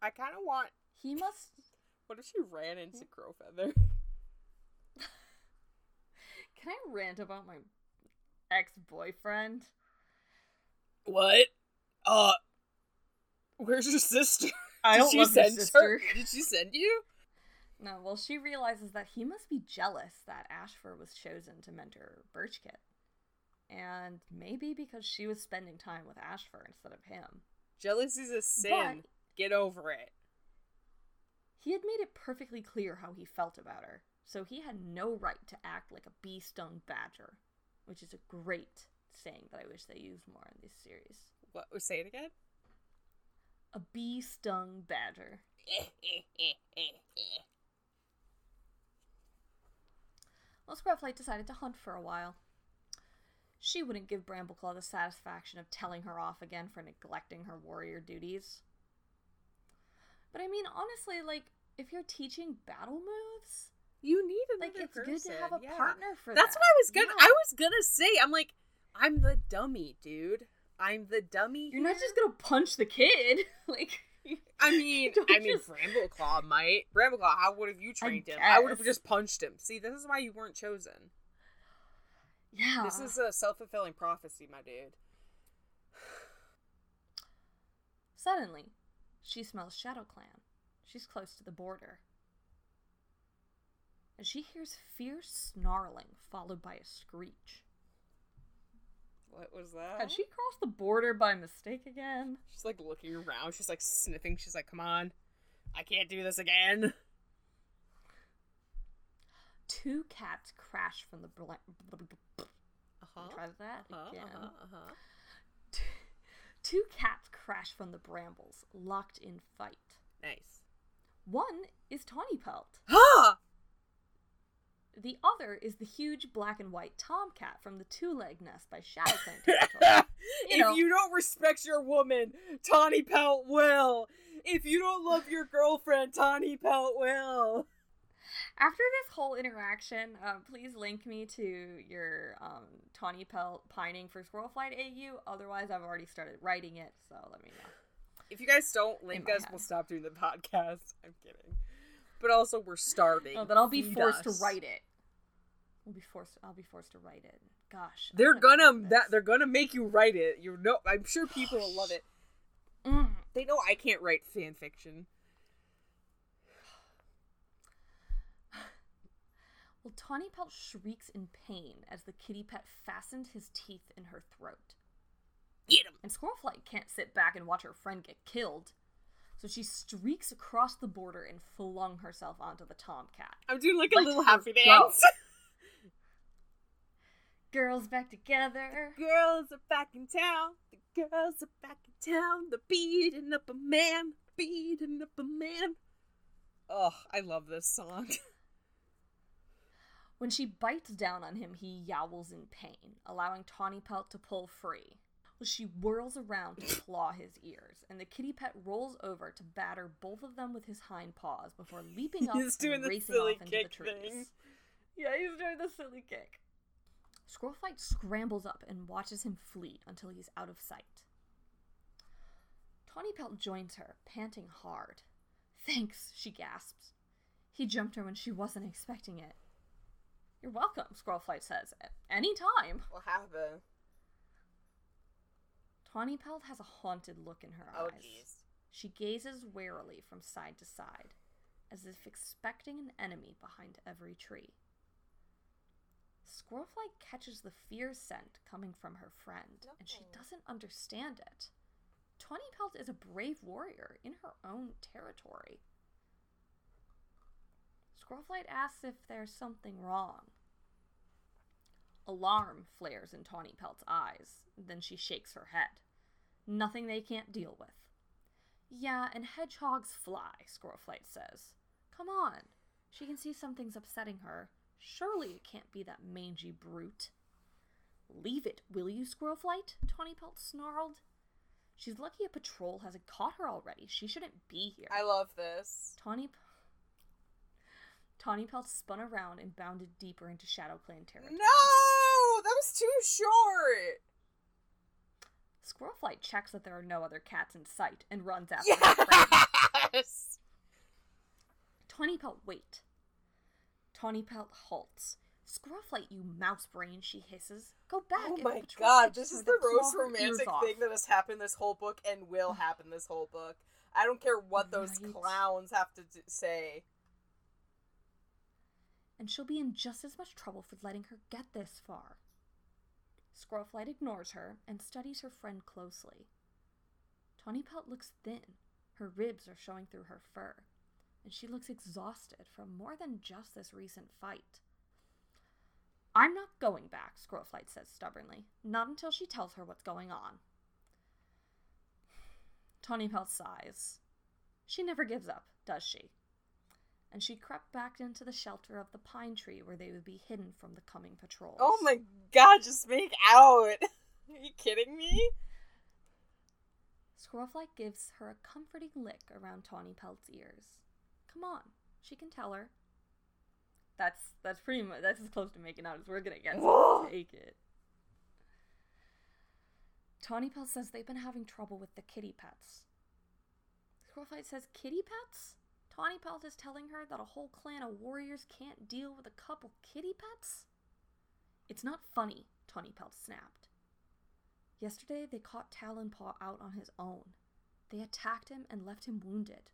I 0.02 0.10
kind 0.10 0.34
of 0.38 0.44
want. 0.44 0.70
He 1.02 1.16
must 1.16 1.52
What 2.10 2.18
if 2.18 2.26
she 2.26 2.40
ran 2.50 2.80
into 2.80 3.06
Crowfeather? 3.06 3.72
Can 6.60 6.70
I 6.70 6.76
rant 6.92 7.20
about 7.20 7.46
my 7.46 7.58
ex-boyfriend? 8.50 9.62
What? 11.04 11.46
Uh, 12.08 12.32
where's 13.58 13.86
your 13.88 14.00
sister? 14.00 14.48
I 14.84 14.98
don't 14.98 15.12
she 15.12 15.20
love 15.20 15.36
your 15.36 15.50
sister. 15.52 15.80
her? 15.80 16.02
Did 16.16 16.28
she 16.28 16.42
send 16.42 16.72
you? 16.74 17.04
No, 17.80 18.00
well, 18.04 18.18
she 18.18 18.40
realizes 18.40 18.92
that 18.94 19.10
he 19.14 19.24
must 19.24 19.48
be 19.48 19.62
jealous 19.70 20.14
that 20.26 20.48
Ashfur 20.50 20.96
was 20.96 21.14
chosen 21.14 21.62
to 21.62 21.72
mentor 21.72 22.24
Birchkit. 22.36 22.80
And 23.70 24.20
maybe 24.36 24.74
because 24.74 25.06
she 25.06 25.28
was 25.28 25.44
spending 25.44 25.78
time 25.78 26.08
with 26.08 26.18
Ashfur 26.18 26.66
instead 26.68 26.92
of 26.92 27.04
him. 27.04 27.42
Jealousy's 27.80 28.32
a 28.32 28.42
sin. 28.42 29.04
But- 29.04 29.10
Get 29.38 29.52
over 29.52 29.92
it. 29.92 30.10
He 31.60 31.74
had 31.74 31.82
made 31.86 32.00
it 32.02 32.14
perfectly 32.14 32.62
clear 32.62 32.96
how 32.96 33.12
he 33.12 33.26
felt 33.26 33.58
about 33.58 33.84
her, 33.84 34.02
so 34.26 34.44
he 34.44 34.62
had 34.62 34.86
no 34.86 35.16
right 35.18 35.46
to 35.48 35.58
act 35.64 35.92
like 35.92 36.06
a 36.06 36.14
bee 36.22 36.40
stung 36.40 36.82
badger, 36.88 37.34
which 37.86 38.02
is 38.02 38.14
a 38.14 38.20
great 38.30 38.86
saying 39.12 39.50
that 39.52 39.62
I 39.62 39.68
wish 39.68 39.84
they 39.84 40.00
used 40.00 40.28
more 40.32 40.48
in 40.48 40.58
this 40.62 40.72
series. 40.82 41.18
What? 41.52 41.66
Say 41.82 42.00
it 42.00 42.08
again. 42.08 42.30
A 43.74 43.80
bee 43.80 44.22
stung 44.22 44.84
badger. 44.88 45.42
Well, 50.66 50.78
Squirrelflight 50.78 51.16
decided 51.16 51.48
to 51.48 51.54
hunt 51.54 51.76
for 51.76 51.94
a 51.94 52.02
while. 52.02 52.36
She 53.60 53.84
wouldn't 53.84 54.08
give 54.08 54.26
Brambleclaw 54.26 54.74
the 54.76 54.82
satisfaction 54.82 55.60
of 55.60 55.70
telling 55.70 56.04
her 56.04 56.20
off 56.20 56.42
again 56.42 56.70
for 56.74 56.82
neglecting 56.82 57.44
her 57.44 57.58
warrior 57.58 58.00
duties. 58.00 58.62
But 60.32 60.42
I 60.42 60.48
mean, 60.48 60.66
honestly, 60.76 61.22
like, 61.26 61.44
if 61.78 61.92
you're 61.92 62.04
teaching 62.08 62.56
battle 62.68 63.00
moves, 63.00 63.72
you 64.02 64.28
need 64.28 64.46
like, 64.60 64.72
it's 64.76 64.94
person. 64.94 65.14
good 65.14 65.22
to 65.24 65.32
have 65.42 65.54
a 65.54 65.60
yeah. 65.64 65.76
partner 65.78 66.16
for 66.24 66.34
That's 66.36 66.56
that. 66.56 66.60
what 66.60 66.66
I 66.66 66.76
was 66.82 66.92
gonna. 66.92 67.08
Yeah. 67.08 67.26
I 67.26 67.34
was 67.46 67.54
gonna 67.58 67.84
say. 67.84 68.08
I'm 68.22 68.32
like, 68.32 68.54
I'm 68.96 69.22
the 69.22 69.40
dummy, 69.50 69.96
dude. 70.02 70.46
I'm 70.80 71.08
the 71.10 71.22
dummy. 71.22 71.70
You're 71.74 71.84
not 71.84 72.00
just 72.00 72.16
gonna 72.16 72.34
punch 72.38 72.78
the 72.78 72.86
kid. 72.86 73.40
like, 73.68 74.00
I 74.60 74.72
mean, 74.78 75.14
I 75.30 75.40
mean, 75.40 75.58
just- 75.58 75.70
Brambleclaw 75.70 76.44
might. 76.44 76.84
Brambleclaw, 76.96 77.36
how 77.38 77.56
would 77.58 77.70
have 77.70 77.80
you 77.80 77.94
trained 77.94 78.28
him? 78.28 78.40
I 78.42 78.60
would 78.60 78.70
have 78.70 78.84
just 78.86 79.04
punched 79.04 79.42
him. 79.44 79.54
See, 79.58 79.80
this 79.80 79.94
is 79.94 80.08
why 80.08 80.20
you 80.20 80.32
weren't 80.32 80.56
chosen. 80.56 81.12
yeah. 82.54 82.84
This 82.86 83.00
is 83.00 83.18
a 83.18 83.34
self 83.34 83.58
fulfilling 83.58 83.94
prophecy, 83.94 84.48
my 84.50 84.60
dude. 84.62 84.96
Suddenly, 88.16 88.66
she 89.30 89.44
smells 89.44 89.76
ShadowClan. 89.80 90.42
She's 90.86 91.06
close 91.06 91.34
to 91.36 91.44
the 91.44 91.52
border. 91.52 92.00
And 94.18 94.26
she 94.26 94.42
hears 94.42 94.76
fierce 94.98 95.52
snarling 95.54 96.08
followed 96.32 96.62
by 96.62 96.74
a 96.76 96.84
screech. 96.84 97.64
What 99.30 99.56
was 99.56 99.72
that? 99.74 100.00
Had 100.00 100.12
she 100.12 100.24
crossed 100.24 100.60
the 100.60 100.68
border 100.68 101.14
by 101.14 101.36
mistake 101.36 101.86
again? 101.86 102.38
She's 102.52 102.66
like 102.66 102.80
looking 102.80 103.16
around. 103.16 103.54
She's 103.54 103.70
like 103.70 103.80
sniffing. 103.82 104.38
She's 104.38 104.56
like, 104.56 104.68
"Come 104.70 104.80
on, 104.82 105.12
I 105.78 105.84
can't 105.84 106.10
do 106.10 106.24
this 106.24 106.40
again." 106.40 106.92
Two 109.68 110.04
cats 110.10 110.52
crash 110.58 111.06
from 111.10 111.22
the 111.22 111.28
bla- 111.28 111.60
Uh 113.16 113.28
Try 113.34 113.48
that 113.60 113.86
Uh-huh, 113.92 114.10
again. 114.10 114.24
uh-huh, 114.34 114.48
uh-huh. 114.64 114.94
Two 116.70 116.84
cats 116.96 117.28
crash 117.32 117.74
from 117.76 117.92
the 117.92 117.98
brambles, 117.98 118.64
locked 118.76 119.18
in 119.18 119.40
fight. 119.58 119.98
Nice. 120.22 120.62
One 121.26 121.64
is 121.90 122.02
Tawnypelt. 122.06 122.78
Huh! 122.88 123.36
The 124.96 125.18
other 125.24 125.56
is 125.56 125.78
the 125.78 125.86
huge 125.86 126.28
black 126.32 126.60
and 126.60 126.72
white 126.72 126.94
tomcat 126.96 127.58
from 127.64 127.80
the 127.80 127.86
Twoleg 127.86 128.40
Nest 128.40 128.70
by 128.70 128.82
ShadowClan 128.82 129.44
territory. 129.46 130.04
You 130.48 130.58
if 130.58 130.60
know. 130.60 130.76
you 130.76 130.90
don't 130.90 131.12
respect 131.12 131.66
your 131.66 131.82
woman, 131.82 132.34
Tawnypelt 132.72 133.48
will. 133.48 134.06
If 134.46 134.64
you 134.64 134.78
don't 134.78 135.04
love 135.04 135.28
your 135.28 135.46
girlfriend, 135.46 136.14
Tawnypelt 136.14 136.92
will. 136.98 137.66
After 138.62 138.84
this 139.02 139.16
whole 139.16 139.36
interaction, 139.36 140.18
uh, 140.26 140.36
please 140.50 140.76
link 140.76 141.06
me 141.06 141.26
to 141.38 141.78
your 141.88 142.36
um, 142.42 142.66
Tawnypelt 143.00 143.62
pining 143.70 144.10
for 144.10 144.22
Squirrelflight 144.22 144.74
AU. 144.78 145.18
Otherwise, 145.28 145.72
I've 145.72 145.82
already 145.82 146.06
started 146.06 146.36
writing 146.42 146.76
it, 146.76 146.92
so 147.08 147.16
let 147.32 147.42
me 147.42 147.52
know. 147.52 147.70
If 148.30 148.42
you 148.42 148.48
guys 148.48 148.70
don't 148.74 149.02
link 149.04 149.30
us, 149.30 149.44
head. 149.44 149.52
we'll 149.52 149.60
stop 149.60 149.88
doing 149.88 150.02
the 150.02 150.10
podcast. 150.10 150.94
I'm 151.06 151.14
kidding. 151.24 151.56
But 152.22 152.32
also, 152.32 152.60
we're 152.60 152.76
starving. 152.76 153.38
Oh, 153.38 153.46
then 153.46 153.58
I'll 153.58 153.70
be 153.70 153.82
Feed 153.82 153.94
forced 153.94 154.28
us. 154.28 154.38
to 154.38 154.44
write 154.44 154.64
it. 154.64 154.82
We'll 155.86 155.96
be 155.96 156.04
forced. 156.12 156.38
I'll 156.44 156.54
be 156.54 156.66
forced 156.70 156.92
to 156.92 156.98
write 157.00 157.24
it. 157.24 157.40
Gosh, 157.72 158.12
They're 158.14 158.34
gonna 158.34 158.74
that 158.90 159.12
they're 159.12 159.22
gonna 159.22 159.48
make 159.48 159.74
you 159.76 159.86
write 159.86 160.16
it. 160.16 160.40
You 160.42 160.58
know, 160.62 160.80
I'm 160.88 161.06
sure 161.06 161.28
people 161.28 161.60
will 161.60 161.76
love 161.76 161.92
it. 161.92 162.04
Mm. 162.84 163.10
They 163.34 163.46
know 163.46 163.58
I 163.70 163.76
can't 163.76 164.02
write 164.02 164.22
fan 164.34 164.56
fiction. 164.60 165.06
Well, 169.84 169.94
Tawnypelt 169.96 170.52
shrieks 170.52 171.10
in 171.10 171.30
pain 171.48 171.86
as 171.90 172.04
the 172.04 172.12
kittypet 172.12 172.64
fastened 172.86 173.30
his 173.34 173.50
teeth 173.54 173.92
in 173.98 174.06
her 174.06 174.22
throat. 174.38 174.76
Get 175.70 175.86
him. 175.86 175.94
And 176.04 176.12
Squirrelflight 176.12 176.66
can't 176.70 176.90
sit 176.90 177.14
back 177.14 177.36
and 177.36 177.48
watch 177.48 177.64
her 177.64 177.74
friend 177.74 178.04
get 178.04 178.18
killed. 178.26 178.72
So 179.42 179.48
she 179.48 179.64
streaks 179.64 180.32
across 180.34 180.76
the 180.76 180.88
border 180.88 181.24
and 181.24 181.40
flung 181.56 182.00
herself 182.00 182.38
onto 182.42 182.66
the 182.66 182.74
tomcat. 182.74 183.36
I'm 183.48 183.60
doing 183.60 183.78
like 183.78 183.94
a 183.94 183.96
Let 183.98 184.06
little 184.06 184.24
happy 184.24 184.52
dance. 184.52 185.02
Girls 187.52 187.88
back 187.88 188.12
together. 188.12 188.94
girls 188.98 189.52
are 189.52 189.62
back 189.70 189.90
in 189.96 190.06
town. 190.08 190.52
The 190.72 190.78
girls 191.02 191.42
are 191.42 191.50
back 191.68 191.78
in 191.88 192.14
town. 192.14 192.50
They're 192.52 192.60
beating 192.68 193.34
up 193.34 193.50
a 193.50 193.54
man. 193.56 194.14
Beating 194.38 195.00
up 195.02 195.10
a 195.18 195.24
man. 195.24 195.76
Oh, 196.70 196.94
I 197.12 197.22
love 197.22 197.48
this 197.48 197.66
song. 197.66 198.10
When 200.20 200.30
she 200.30 200.46
bites 200.46 200.90
down 200.90 201.24
on 201.24 201.36
him, 201.36 201.54
he 201.54 201.84
yowls 201.88 202.32
in 202.32 202.46
pain, 202.52 202.98
allowing 203.06 203.46
Tawnypelt 203.46 204.10
to 204.10 204.18
pull 204.20 204.48
free. 204.48 205.00
She 205.42 205.64
whirls 205.82 206.18
around 206.18 206.58
to 206.58 206.76
claw 206.82 207.14
his 207.14 207.32
ears, 207.42 207.86
and 207.90 207.98
the 207.98 208.06
kittypet 208.06 208.52
rolls 208.66 208.98
over 209.02 209.32
to 209.32 209.44
batter 209.44 209.90
both 210.02 210.22
of 210.22 210.36
them 210.36 210.54
with 210.54 210.66
his 210.66 210.82
hind 210.82 211.16
paws 211.16 211.54
before 211.56 211.82
leaping 211.96 212.28
up 212.28 212.36
He's 212.42 212.58
doing 212.58 212.76
and 212.76 212.84
the 212.84 212.90
racing 212.90 213.16
silly 213.16 213.36
off 213.36 213.42
into 213.42 213.52
the 213.52 213.58
kick 213.58 213.72
trees. 213.72 213.94
thing. 214.10 214.26
Yeah, 214.98 215.12
he's 215.18 215.38
doing 215.38 215.58
the 215.58 215.70
silly 215.70 216.04
kick. 216.10 216.42
Squirrelflight 217.34 217.80
scrambles 217.80 218.46
up 218.46 218.64
and 218.68 218.90
watches 218.90 219.24
him 219.24 219.38
flee 219.42 219.80
until 219.88 220.10
he's 220.10 220.30
out 220.36 220.50
of 220.50 220.60
sight. 220.60 220.84
Tawnypelt 222.90 223.38
joins 223.40 223.76
her, 223.76 223.96
panting 224.06 224.48
hard. 224.54 225.04
Thanks, 225.66 226.12
she 226.16 226.32
gasps. 226.32 226.92
He 227.54 227.66
jumped 227.66 227.96
her 227.96 228.04
when 228.04 228.16
she 228.16 228.32
wasn't 228.32 228.68
expecting 228.68 229.20
it. 229.20 229.36
You're 230.42 230.52
welcome, 230.52 230.86
Squirrelflight 230.94 231.44
says. 231.44 231.74
"At 231.82 231.92
Any 232.10 232.34
time. 232.34 232.84
What 232.90 233.04
happened? 233.04 233.62
Tawnypelt 235.94 236.44
has 236.44 236.60
a 236.60 236.64
haunted 236.64 237.18
look 237.18 237.44
in 237.44 237.52
her 237.54 237.72
Oh, 237.76 237.88
eyes. 237.88 238.04
jeez. 238.04 238.44
She 238.72 238.90
gazes 238.90 239.46
warily 239.46 240.02
from 240.02 240.22
side 240.22 240.58
to 240.60 240.66
side, 240.66 241.14
as 241.72 241.86
if 241.86 242.06
expecting 242.06 242.80
an 242.80 242.92
enemy 243.00 243.34
behind 243.42 243.80
every 243.86 244.16
tree. 244.16 244.54
Squirrelflight 246.26 247.00
catches 247.00 247.42
the 247.42 247.52
fear 247.52 247.94
scent 247.94 248.40
coming 248.46 248.74
from 248.74 248.96
her 248.96 249.10
friend, 249.10 249.68
and 249.80 249.90
she 249.90 250.04
doesn't 250.14 250.44
understand 250.48 251.20
it. 251.20 251.50
Tawny 252.20 252.44
Pelt 252.56 252.76
is 252.76 252.88
a 252.88 252.94
brave 252.94 253.42
warrior 253.44 253.98
in 254.04 254.14
her 254.14 254.36
own 254.44 254.76
territory. 254.82 255.60
Squirrelflight 258.10 258.48
asks 258.50 258.84
if 258.84 258.96
there's 259.08 259.32
something 259.32 259.82
wrong. 259.82 260.22
Alarm 262.08 262.66
flares 262.78 263.14
in 263.14 263.24
Tawnypelt's 263.24 263.84
eyes, 263.88 264.42
then 264.58 264.82
she 264.82 264.96
shakes 264.96 265.34
her 265.34 265.50
head. 265.52 265.80
Nothing 266.48 266.88
they 266.88 267.02
can't 267.02 267.32
deal 267.32 267.56
with. 267.60 267.70
Yeah, 268.70 269.10
and 269.14 269.26
hedgehogs 269.26 269.92
fly, 269.92 270.32
Squirrelflight 270.48 271.06
says. 271.06 271.54
Come 271.96 272.10
on. 272.10 272.40
She 272.90 273.06
can 273.06 273.18
see 273.18 273.34
something's 273.34 273.76
upsetting 273.76 274.20
her. 274.24 274.50
Surely 274.80 275.30
it 275.30 275.44
can't 275.44 275.72
be 275.72 275.84
that 275.84 276.00
mangy 276.04 276.52
brute. 276.52 277.10
Leave 278.10 278.48
it, 278.48 278.62
will 278.74 278.90
you, 278.90 279.06
Squirrelflight? 279.06 279.76
Tawnypelt 279.86 280.38
snarled. 280.38 281.02
She's 281.76 282.00
lucky 282.00 282.26
a 282.26 282.30
patrol 282.30 282.82
hasn't 282.84 283.06
caught 283.06 283.34
her 283.38 283.48
already. 283.48 283.86
She 283.88 284.08
shouldn't 284.08 284.48
be 284.50 284.74
here. 284.76 284.88
I 284.92 285.04
love 285.04 285.30
this. 285.38 285.96
Tawny 286.04 286.30
Tawnypelt 288.24 288.68
spun 288.68 289.00
around 289.00 289.40
and 289.40 289.56
bounded 289.56 289.90
deeper 290.00 290.30
into 290.30 290.46
ShadowClan 290.46 291.08
territory. 291.08 291.32
No, 291.32 292.42
that 292.44 292.54
was 292.56 292.74
too 292.78 292.92
short. 293.04 294.02
Squirrelflight 295.66 296.22
checks 296.22 296.52
that 296.52 296.64
there 296.64 296.78
are 296.78 296.84
no 296.84 297.04
other 297.04 297.20
cats 297.20 297.56
in 297.56 297.66
sight 297.66 298.04
and 298.12 298.26
runs 298.26 298.52
after. 298.52 298.72
Yes. 299.94 300.38
Tawnypelt, 301.88 302.38
wait. 302.46 302.82
Tawnypelt 304.00 304.48
halts. 304.70 305.18
Squirrelflight, 305.48 306.06
you 306.10 306.24
mouse 306.24 306.68
brain, 306.72 307.00
she 307.02 307.24
hisses. 307.28 307.74
Go 307.88 308.04
back. 308.10 308.20
Oh 308.28 308.38
my 308.44 308.62
god, 308.78 309.16
this 309.16 309.32
is 309.32 309.44
the 309.44 309.58
most 309.74 309.96
romantic 309.98 310.48
thing 310.62 310.80
that 310.80 310.92
has 310.92 311.06
happened 311.06 311.42
this 311.42 311.56
whole 311.56 311.74
book 311.74 312.00
and 312.08 312.30
will 312.30 312.54
happen 312.60 312.90
this 312.92 313.08
whole 313.08 313.30
book. 313.32 313.56
I 313.96 314.06
don't 314.06 314.22
care 314.22 314.38
what 314.38 314.70
those 314.72 315.00
Right. 315.02 315.12
clowns 315.14 315.72
have 315.72 315.92
to 315.96 316.04
d- 316.04 316.22
say. 316.28 316.84
And 319.20 319.30
she'll 319.30 319.46
be 319.46 319.60
in 319.60 319.74
just 319.74 320.06
as 320.06 320.18
much 320.18 320.34
trouble 320.34 320.64
for 320.68 320.78
letting 320.82 321.04
her 321.10 321.18
get 321.30 321.46
this 321.54 321.82
far. 321.86 322.18
Squirrelflight 323.36 323.90
ignores 323.90 324.32
her 324.32 324.58
and 324.68 324.82
studies 324.82 325.22
her 325.22 325.30
friend 325.30 325.66
closely. 325.66 326.28
Tawnypelt 327.46 327.90
looks 327.90 328.12
thin. 328.24 328.40
Her 328.94 329.12
ribs 329.16 329.48
are 329.48 329.56
showing 329.56 329.86
through 329.86 330.04
her 330.04 330.22
fur, 330.34 330.56
and 331.24 331.34
she 331.34 331.48
looks 331.48 331.70
exhausted 331.70 332.48
from 332.54 332.78
more 332.78 332.96
than 333.00 333.20
just 333.22 333.56
this 333.56 333.74
recent 333.74 334.08
fight. 334.20 334.62
I'm 336.16 336.34
not 336.34 336.50
going 336.60 336.88
back, 336.88 337.14
Squirrelflight 337.18 337.70
says 337.70 337.88
stubbornly. 337.94 338.46
Not 338.64 338.88
until 338.88 339.12
she 339.12 339.26
tells 339.26 339.54
her 339.54 339.64
what's 339.64 339.84
going 339.84 340.12
on. 340.12 340.40
Tawnypelt 342.86 343.30
sighs. 343.30 344.00
She 344.66 344.84
never 344.84 345.06
gives 345.06 345.30
up, 345.30 345.46
does 345.66 345.84
she? 345.84 346.10
And 347.12 347.24
she 347.24 347.36
crept 347.36 347.72
back 347.72 347.96
into 348.00 348.24
the 348.24 348.32
shelter 348.32 348.80
of 348.80 348.92
the 348.92 349.00
pine 349.00 349.36
tree 349.36 349.62
where 349.64 349.76
they 349.76 349.92
would 349.92 350.06
be 350.06 350.22
hidden 350.28 350.54
from 350.60 350.76
the 350.76 350.82
coming 350.82 351.18
patrols. 351.20 351.58
Oh 351.60 351.78
my 351.82 352.00
god, 352.32 352.62
just 352.64 352.88
make 352.88 353.12
out. 353.28 353.68
Are 354.30 354.44
you 354.44 354.52
kidding 354.58 354.96
me? 354.96 355.32
Squirrelflight 357.20 357.76
gives 357.76 358.12
her 358.20 358.30
a 358.30 358.48
comforting 358.48 358.90
lick 358.96 359.22
around 359.36 359.64
Tawnypelt's 359.64 360.30
ears. 360.30 360.78
Come 361.34 361.44
on, 361.44 361.62
she 362.02 362.16
can 362.16 362.30
tell 362.30 362.54
her. 362.54 362.70
That's 363.98 364.22
that's 364.44 364.62
pretty 364.62 364.84
much 364.84 365.02
that's 365.02 365.20
as 365.20 365.28
close 365.28 365.52
to 365.54 365.60
making 365.60 365.86
out 365.86 365.98
as 366.00 366.08
we're 366.08 366.22
gonna 366.22 366.40
get. 366.40 366.54
Take 367.12 367.34
it. 367.34 367.56
Tawnypelt 370.26 370.68
says 370.68 370.92
they've 370.92 371.06
been 371.06 371.18
having 371.18 371.46
trouble 371.46 371.80
with 371.80 371.96
the 371.96 372.02
kittypets. 372.02 372.82
Squirrelflight 374.08 374.46
says 374.46 374.68
kittypets? 374.74 375.56
Tawnypelt 376.00 376.46
is 376.46 376.56
telling 376.56 376.88
her 376.90 377.06
that 377.10 377.20
a 377.20 377.26
whole 377.26 377.50
clan 377.50 377.84
of 377.84 378.00
warriors 378.00 378.46
can't 378.58 378.88
deal 378.88 379.14
with 379.14 379.28
a 379.28 379.32
couple 379.32 379.72
kittypets? 379.84 380.64
It's 381.68 381.84
not 381.84 382.06
funny, 382.16 382.46
Tawnypelt 382.74 383.14
snapped. 383.22 383.68
Yesterday 384.80 385.28
they 385.30 385.40
caught 385.40 385.72
Talonpaw 385.72 386.36
out 386.42 386.60
on 386.62 386.72
his 386.74 386.90
own. 386.98 387.24
They 387.90 388.00
attacked 388.00 388.48
him 388.48 388.66
and 388.70 388.86
left 388.86 389.08
him 389.08 389.22
wounded. 389.26 389.72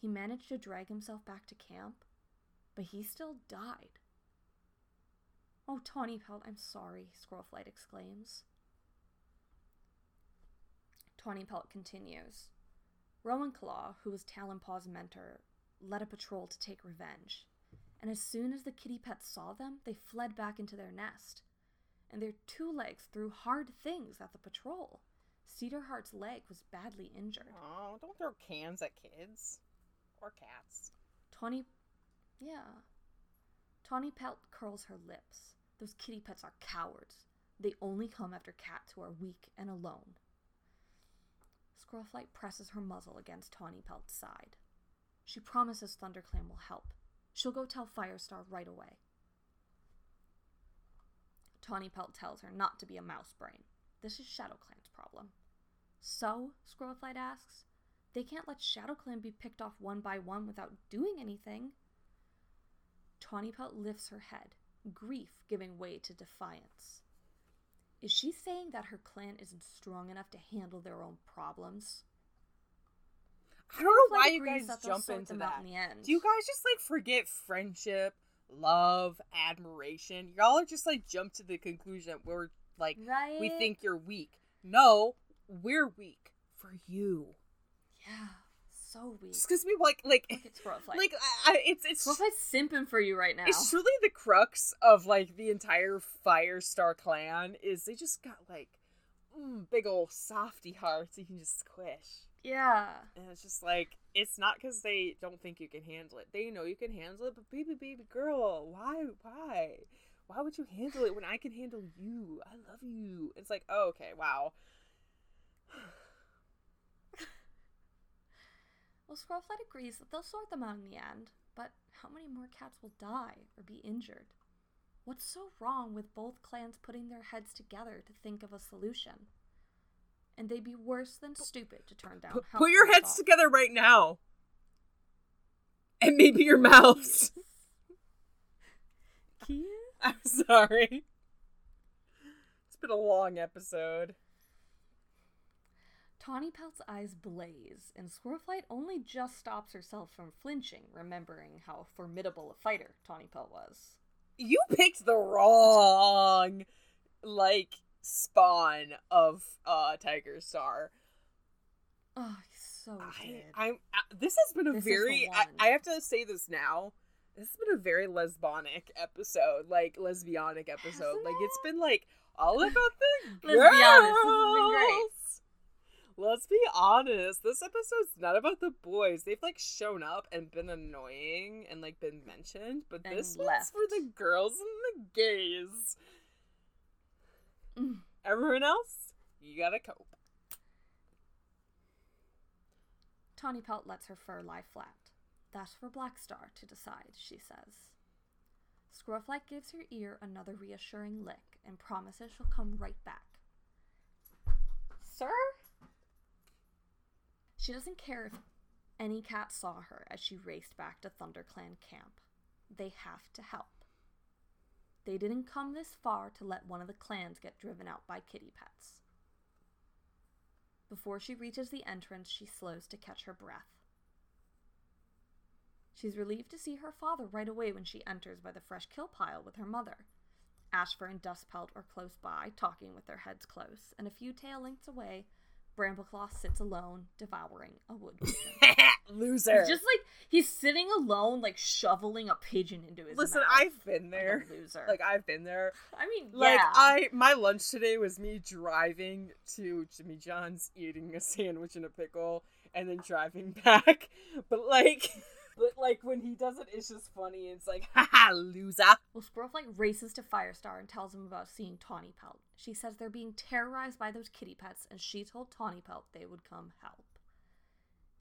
He 0.00 0.06
managed 0.06 0.48
to 0.50 0.58
drag 0.58 0.86
himself 0.86 1.24
back 1.24 1.46
to 1.48 1.56
camp, 1.56 2.04
but 2.76 2.84
he 2.86 3.02
still 3.02 3.34
died. 3.48 3.98
Oh, 5.66 5.80
Tawnypelt, 5.84 6.42
I'm 6.46 6.56
sorry, 6.56 7.08
Squirrelflight 7.18 7.66
exclaims. 7.66 8.44
Tawnypelt 11.18 11.68
continues. 11.68 12.48
Rowanclaw, 13.24 13.94
who 14.02 14.10
was 14.10 14.24
Talonpaw's 14.24 14.88
mentor, 14.88 15.40
led 15.80 16.02
a 16.02 16.06
patrol 16.06 16.46
to 16.46 16.58
take 16.58 16.84
revenge. 16.84 17.46
And 18.00 18.10
as 18.10 18.20
soon 18.20 18.52
as 18.52 18.62
the 18.62 18.72
kittypets 18.72 19.32
saw 19.32 19.52
them, 19.52 19.78
they 19.84 19.94
fled 19.94 20.34
back 20.34 20.58
into 20.58 20.76
their 20.76 20.90
nest. 20.90 21.42
And 22.10 22.22
their 22.22 22.32
Twolegs 22.48 23.08
threw 23.12 23.30
hard 23.30 23.68
things 23.82 24.20
at 24.20 24.32
the 24.32 24.38
patrol. 24.38 25.00
Cedarheart's 25.46 26.14
leg 26.14 26.42
was 26.48 26.62
badly 26.72 27.10
injured. 27.14 27.52
Oh, 27.62 27.98
don't 28.00 28.16
throw 28.16 28.32
cans 28.48 28.80
at 28.82 28.92
kids. 28.94 29.58
Or 30.22 30.30
cats. 30.30 30.92
Tawny. 31.30 31.66
Yeah. 32.40 32.80
Tawnypelt 33.88 34.38
curls 34.50 34.84
her 34.84 34.96
lips. 35.06 35.54
Those 35.78 35.94
kittypets 35.94 36.44
are 36.44 36.52
cowards. 36.60 37.26
They 37.58 37.74
only 37.82 38.08
come 38.08 38.32
after 38.32 38.52
cats 38.52 38.92
who 38.92 39.02
are 39.02 39.12
weak 39.20 39.48
and 39.58 39.68
alone. 39.68 40.14
Squirrelflight 41.90 42.32
presses 42.32 42.70
her 42.70 42.80
muzzle 42.80 43.18
against 43.18 43.52
Tawnypelt's 43.52 44.12
side. 44.12 44.56
She 45.24 45.40
promises 45.40 45.96
ThunderClan 46.00 46.48
will 46.48 46.60
help, 46.68 46.84
She'll 47.32 47.52
go 47.52 47.64
tell 47.64 47.86
Firestar 47.86 48.44
right 48.50 48.68
away. 48.68 48.98
Tawnypelt 51.66 52.18
tells 52.18 52.42
her 52.42 52.50
not 52.50 52.78
to 52.80 52.86
be 52.86 52.96
a 52.96 53.02
mouse 53.02 53.34
brain. 53.38 53.64
This 54.02 54.18
is 54.18 54.26
ShadowClan's 54.26 54.88
problem. 54.92 55.28
So, 56.00 56.50
Squirrelflight 56.66 57.16
asks, 57.16 57.64
they 58.14 58.24
can't 58.24 58.48
let 58.48 58.58
ShadowClan 58.58 59.22
be 59.22 59.30
picked 59.30 59.60
off 59.60 59.74
one 59.78 60.00
by 60.00 60.18
one 60.18 60.46
without 60.46 60.72
doing 60.90 61.16
anything. 61.20 61.70
Tawnypelt 63.20 63.74
lifts 63.74 64.08
her 64.08 64.18
head, 64.18 64.54
grief 64.92 65.30
giving 65.48 65.78
way 65.78 65.98
to 65.98 66.12
defiance. 66.12 67.02
Is 68.02 68.10
she 68.10 68.32
saying 68.32 68.70
that 68.72 68.86
her 68.86 68.98
clan 69.04 69.36
isn't 69.40 69.62
strong 69.76 70.10
enough 70.10 70.30
to 70.30 70.38
handle 70.52 70.80
their 70.80 71.02
own 71.02 71.18
problems? 71.34 72.02
I 73.78 73.82
don't 73.82 73.94
know 73.94 74.16
why 74.16 74.28
you 74.28 74.44
guys 74.44 74.66
jump 74.84 75.08
into 75.10 75.34
that. 75.34 75.62
in. 75.64 76.02
Do 76.02 76.10
you 76.10 76.20
guys 76.20 76.46
just 76.46 76.62
like 76.64 76.80
forget 76.80 77.28
friendship, 77.28 78.14
love, 78.50 79.20
admiration? 79.48 80.32
Y'all 80.36 80.58
are 80.58 80.64
just 80.64 80.86
like 80.86 81.06
jump 81.06 81.34
to 81.34 81.42
the 81.42 81.58
conclusion 81.58 82.12
that 82.12 82.24
we're 82.24 82.48
like 82.78 82.96
right? 83.06 83.38
we 83.40 83.50
think 83.50 83.78
you're 83.82 83.96
weak. 83.96 84.30
No, 84.64 85.14
we're 85.46 85.88
weak 85.88 86.32
for 86.56 86.72
you. 86.88 87.26
Yeah, 88.06 88.28
so 88.92 89.16
weak. 89.22 89.32
Just 89.32 89.48
because 89.48 89.64
we 89.64 89.76
like 89.80 90.00
like 90.04 90.26
Look 90.30 90.40
Squirrelflight. 90.54 90.96
like 90.96 91.14
I, 91.46 91.52
I, 91.52 91.62
it's 91.66 91.84
it's 91.84 92.06
Squirrelflight's 92.06 92.52
simping 92.52 92.88
for 92.88 93.00
you 93.00 93.16
right 93.18 93.36
now. 93.36 93.44
it's 93.46 93.70
truly 93.70 93.90
the 94.02 94.10
crux 94.10 94.74
of 94.82 95.06
like 95.06 95.36
the 95.36 95.50
entire 95.50 96.00
Firestar 96.26 96.96
clan 96.96 97.56
is 97.62 97.84
they 97.84 97.94
just 97.94 98.22
got 98.22 98.38
like 98.48 98.68
mm, 99.38 99.64
big 99.70 99.86
old 99.86 100.10
softy 100.12 100.72
hearts 100.72 101.18
you 101.18 101.24
can 101.24 101.38
just 101.38 101.60
squish. 101.60 102.26
yeah. 102.42 102.86
And 103.16 103.26
it's 103.30 103.42
just 103.42 103.62
like 103.62 103.96
it's 104.14 104.38
not 104.38 104.54
because 104.56 104.82
they 104.82 105.16
don't 105.20 105.40
think 105.40 105.60
you 105.60 105.68
can 105.68 105.82
handle 105.82 106.18
it. 106.18 106.28
They 106.32 106.50
know 106.50 106.64
you 106.64 106.74
can 106.76 106.92
handle 106.92 107.26
it, 107.26 107.34
but 107.36 107.48
baby, 107.50 107.74
baby 107.80 108.04
girl, 108.12 108.68
why, 108.72 109.04
why, 109.22 109.76
why 110.26 110.40
would 110.42 110.58
you 110.58 110.66
handle 110.76 111.04
it 111.04 111.14
when 111.14 111.24
I 111.24 111.36
can 111.36 111.52
handle 111.52 111.80
you? 111.96 112.40
I 112.44 112.56
love 112.68 112.80
you. 112.82 113.32
It's 113.36 113.50
like, 113.50 113.62
oh, 113.68 113.90
okay, 113.90 114.10
wow. 114.18 114.52
Well, 119.10 119.16
Squirrelflight 119.16 119.66
agrees 119.68 119.96
that 119.96 120.12
they'll 120.12 120.22
sort 120.22 120.50
them 120.50 120.62
out 120.62 120.76
in 120.76 120.88
the 120.88 120.96
end, 120.96 121.32
but 121.56 121.72
how 122.00 122.08
many 122.08 122.28
more 122.28 122.48
cats 122.56 122.78
will 122.80 122.92
die 123.00 123.48
or 123.56 123.64
be 123.64 123.78
injured? 123.82 124.26
What's 125.04 125.24
so 125.24 125.50
wrong 125.58 125.94
with 125.94 126.14
both 126.14 126.40
clans 126.42 126.78
putting 126.80 127.08
their 127.08 127.24
heads 127.24 127.52
together 127.52 128.04
to 128.06 128.12
think 128.22 128.44
of 128.44 128.52
a 128.52 128.60
solution? 128.60 129.26
And 130.38 130.48
they'd 130.48 130.62
be 130.62 130.76
worse 130.76 131.16
than 131.20 131.34
stupid 131.34 131.88
to 131.88 131.96
turn 131.96 132.20
down. 132.22 132.34
Put, 132.34 132.44
help 132.52 132.62
put 132.62 132.70
your 132.70 132.86
heads 132.86 133.08
top. 133.08 133.16
together 133.16 133.48
right 133.48 133.72
now, 133.72 134.18
and 136.00 136.16
maybe 136.16 136.44
your 136.44 136.56
mouths. 136.56 137.32
I'm 140.00 140.14
sorry. 140.24 141.04
It's 142.68 142.76
been 142.80 142.92
a 142.92 142.94
long 142.94 143.38
episode. 143.38 144.14
Tawnypelt's 146.24 146.82
eyes 146.86 147.14
blaze, 147.14 147.92
and 147.96 148.10
Squirrelflight 148.10 148.64
only 148.68 148.98
just 148.98 149.38
stops 149.38 149.72
herself 149.72 150.10
from 150.14 150.32
flinching, 150.42 150.82
remembering 150.92 151.62
how 151.66 151.86
formidable 151.96 152.50
a 152.50 152.62
fighter 152.62 152.90
Tawnypelt 153.08 153.50
was. 153.50 153.96
You 154.36 154.58
picked 154.70 155.06
the 155.06 155.16
wrong, 155.16 156.64
like, 157.22 157.74
spawn 158.02 158.86
of 159.10 159.42
uh 159.66 159.96
Tigerstar. 159.96 160.88
Oh, 162.16 162.36
so 162.54 162.98
I, 163.00 163.26
good. 163.26 163.42
I'm. 163.54 163.78
Uh, 163.94 164.14
this 164.18 164.36
has 164.46 164.54
been 164.54 164.66
a 164.66 164.72
This 164.72 164.84
very. 164.84 165.30
I. 165.32 165.46
I 165.58 165.66
have 165.68 165.82
to 165.82 166.00
say 166.00 166.24
this 166.24 166.48
now. 166.48 166.92
This 167.36 167.48
has 167.48 167.56
been 167.56 167.78
a 167.78 167.80
very 167.80 168.06
lesbonic 168.06 168.90
episode, 168.96 169.68
like 169.68 169.96
lesbianic 169.96 170.68
episode. 170.68 171.04
Hasn't 171.04 171.24
like 171.24 171.34
it's 171.40 171.58
it? 171.64 171.68
been 171.68 171.78
like 171.78 172.06
all 172.38 172.60
about 172.60 172.72
the 172.74 173.46
Let's 173.48 173.76
be 173.76 173.82
honest, 173.82 174.12
this 174.12 174.24
has 174.24 174.54
been 174.54 174.70
great. 174.70 175.19
Let's 176.20 176.46
be 176.46 176.60
honest. 176.74 177.42
This 177.42 177.62
episode's 177.62 178.12
not 178.20 178.36
about 178.36 178.60
the 178.60 178.72
boys. 178.82 179.24
They've 179.24 179.42
like 179.42 179.58
shown 179.58 180.02
up 180.02 180.26
and 180.30 180.50
been 180.50 180.68
annoying 180.68 181.64
and 181.70 181.80
like 181.80 181.98
been 181.98 182.20
mentioned, 182.26 182.82
but 182.90 183.00
And 183.06 183.16
this 183.16 183.38
one's 183.38 183.70
for 183.70 183.80
the 183.88 184.06
girls 184.14 184.52
and 184.60 185.02
the 185.02 185.06
gays. 185.14 185.96
Mm. 187.78 188.00
Everyone 188.22 188.62
else, 188.62 189.14
you 189.40 189.56
gotta 189.56 189.78
cope. 189.78 190.14
Tawnypelt 193.40 193.86
lets 193.86 194.08
her 194.08 194.16
fur 194.16 194.42
lie 194.42 194.64
flat. 194.74 194.88
That's 195.54 195.72
for 195.72 195.88
Blackstar 195.88 196.52
to 196.54 196.66
decide, 196.66 197.14
she 197.18 197.38
says. 197.38 197.88
Squirrelflight 198.92 199.46
gives 199.48 199.72
her 199.72 199.84
ear 199.90 200.18
another 200.20 200.54
reassuring 200.60 201.24
lick 201.24 201.60
and 201.66 201.78
promises 201.78 202.30
she'll 202.36 202.46
come 202.54 202.76
right 202.78 203.02
back. 203.06 203.24
Sir? 205.02 205.30
She 207.60 207.74
doesn't 207.74 207.98
care 207.98 208.24
if 208.24 208.32
any 208.98 209.20
cat 209.20 209.52
saw 209.52 209.82
her 209.82 210.06
as 210.10 210.18
she 210.18 210.38
raced 210.38 210.78
back 210.78 211.02
to 211.02 211.10
ThunderClan 211.10 211.76
camp. 211.90 212.20
They 212.74 212.94
have 213.04 213.30
to 213.34 213.42
help. 213.42 213.84
They 215.04 215.18
didn't 215.18 215.44
come 215.44 215.74
this 215.74 215.94
far 216.02 216.30
to 216.38 216.44
let 216.44 216.66
one 216.66 216.80
of 216.80 216.86
the 216.86 216.94
clans 216.94 217.38
get 217.38 217.58
driven 217.58 217.86
out 217.86 218.06
by 218.06 218.20
kittypets. 218.20 219.00
Before 220.88 221.20
she 221.20 221.34
reaches 221.34 221.68
the 221.68 221.86
entrance, 221.86 222.30
she 222.30 222.46
slows 222.46 222.86
to 222.88 222.96
catch 222.96 223.24
her 223.24 223.34
breath. 223.34 223.78
She's 225.94 226.16
relieved 226.16 226.50
to 226.52 226.58
see 226.58 226.76
her 226.76 226.92
father 226.92 227.26
right 227.26 227.48
away 227.48 227.72
when 227.72 227.84
she 227.84 228.06
enters 228.06 228.40
by 228.40 228.52
the 228.52 228.60
fresh 228.60 228.86
kill 228.86 229.06
pile 229.06 229.42
with 229.44 229.56
her 229.56 229.66
mother. 229.66 229.98
Ashfur 230.72 231.06
and 231.06 231.20
Dustpelt 231.20 231.68
are 231.76 231.84
close 231.92 232.16
by, 232.22 232.52
talking 232.56 232.94
with 232.94 233.06
their 233.06 233.18
heads 233.18 233.44
close, 233.44 233.92
and 233.98 234.06
a 234.06 234.10
few 234.10 234.32
tail 234.32 234.62
lengths 234.62 234.88
away, 234.88 235.26
Brambleclaw 235.80 236.28
sits 236.38 236.60
alone, 236.60 237.06
devouring 237.18 237.72
a 237.88 237.96
wood. 237.96 238.14
Loser. 239.08 239.60
He's 239.60 239.68
just 239.68 239.82
like 239.82 240.06
he's 240.28 240.48
sitting 240.48 240.88
alone, 240.96 241.40
like 241.40 241.56
shoveling 241.56 242.28
a 242.28 242.34
pigeon 242.36 242.82
into 242.86 243.04
his 243.06 243.16
Listen, 243.18 243.40
mouth. 243.40 243.48
I've 243.52 243.84
been 243.84 244.02
Like 244.04 244.10
there. 244.10 244.46
a 244.48 244.52
loser. 244.60 244.84
Like 244.86 245.00
I've 245.00 245.26
been 245.26 245.42
there. 245.44 245.72
I 245.98 246.06
mean, 246.06 246.30
Like 246.32 246.58
yeah. 246.58 246.70
I 246.72 247.08
my 247.12 247.32
lunch 247.32 247.70
today 247.70 247.96
was 247.98 248.18
me 248.20 248.40
driving 248.44 249.30
to 249.56 249.86
Jimmy 249.96 250.16
John's 250.16 250.70
eating 250.76 251.14
a 251.16 251.20
sandwich 251.20 251.74
and 251.76 251.84
a 251.84 251.88
pickle 251.88 252.44
and 252.74 252.88
then 252.88 252.98
driving 253.04 253.50
back. 253.64 254.08
But 254.48 254.60
like 254.68 255.08
but 255.56 255.72
like 255.78 256.00
when 256.02 256.20
he 256.20 256.34
does 256.34 256.58
it 256.58 256.68
it's 256.72 256.88
just 256.88 257.12
funny. 257.14 257.48
It's 257.48 257.66
like 257.66 257.88
haha 257.94 258.32
loser. 258.32 258.84
Well, 259.14 259.24
Squirrelflight 259.24 259.74
races 259.76 260.12
to 260.14 260.22
Firestar 260.22 260.78
and 260.78 260.88
tells 260.88 261.14
him 261.14 261.26
about 261.26 261.48
seeing 261.48 261.78
Tawnypelt. 261.78 262.38
She 262.56 262.74
says 262.74 262.96
they're 262.96 263.10
being 263.10 263.32
terrorized 263.32 263.98
by 263.98 264.10
those 264.10 264.28
kittypets, 264.28 264.86
and 264.90 265.00
she 265.00 265.24
told 265.24 265.48
Tawnypelt 265.50 266.04
they 266.12 266.26
would 266.26 266.48
come 266.48 266.72
help. 266.82 267.04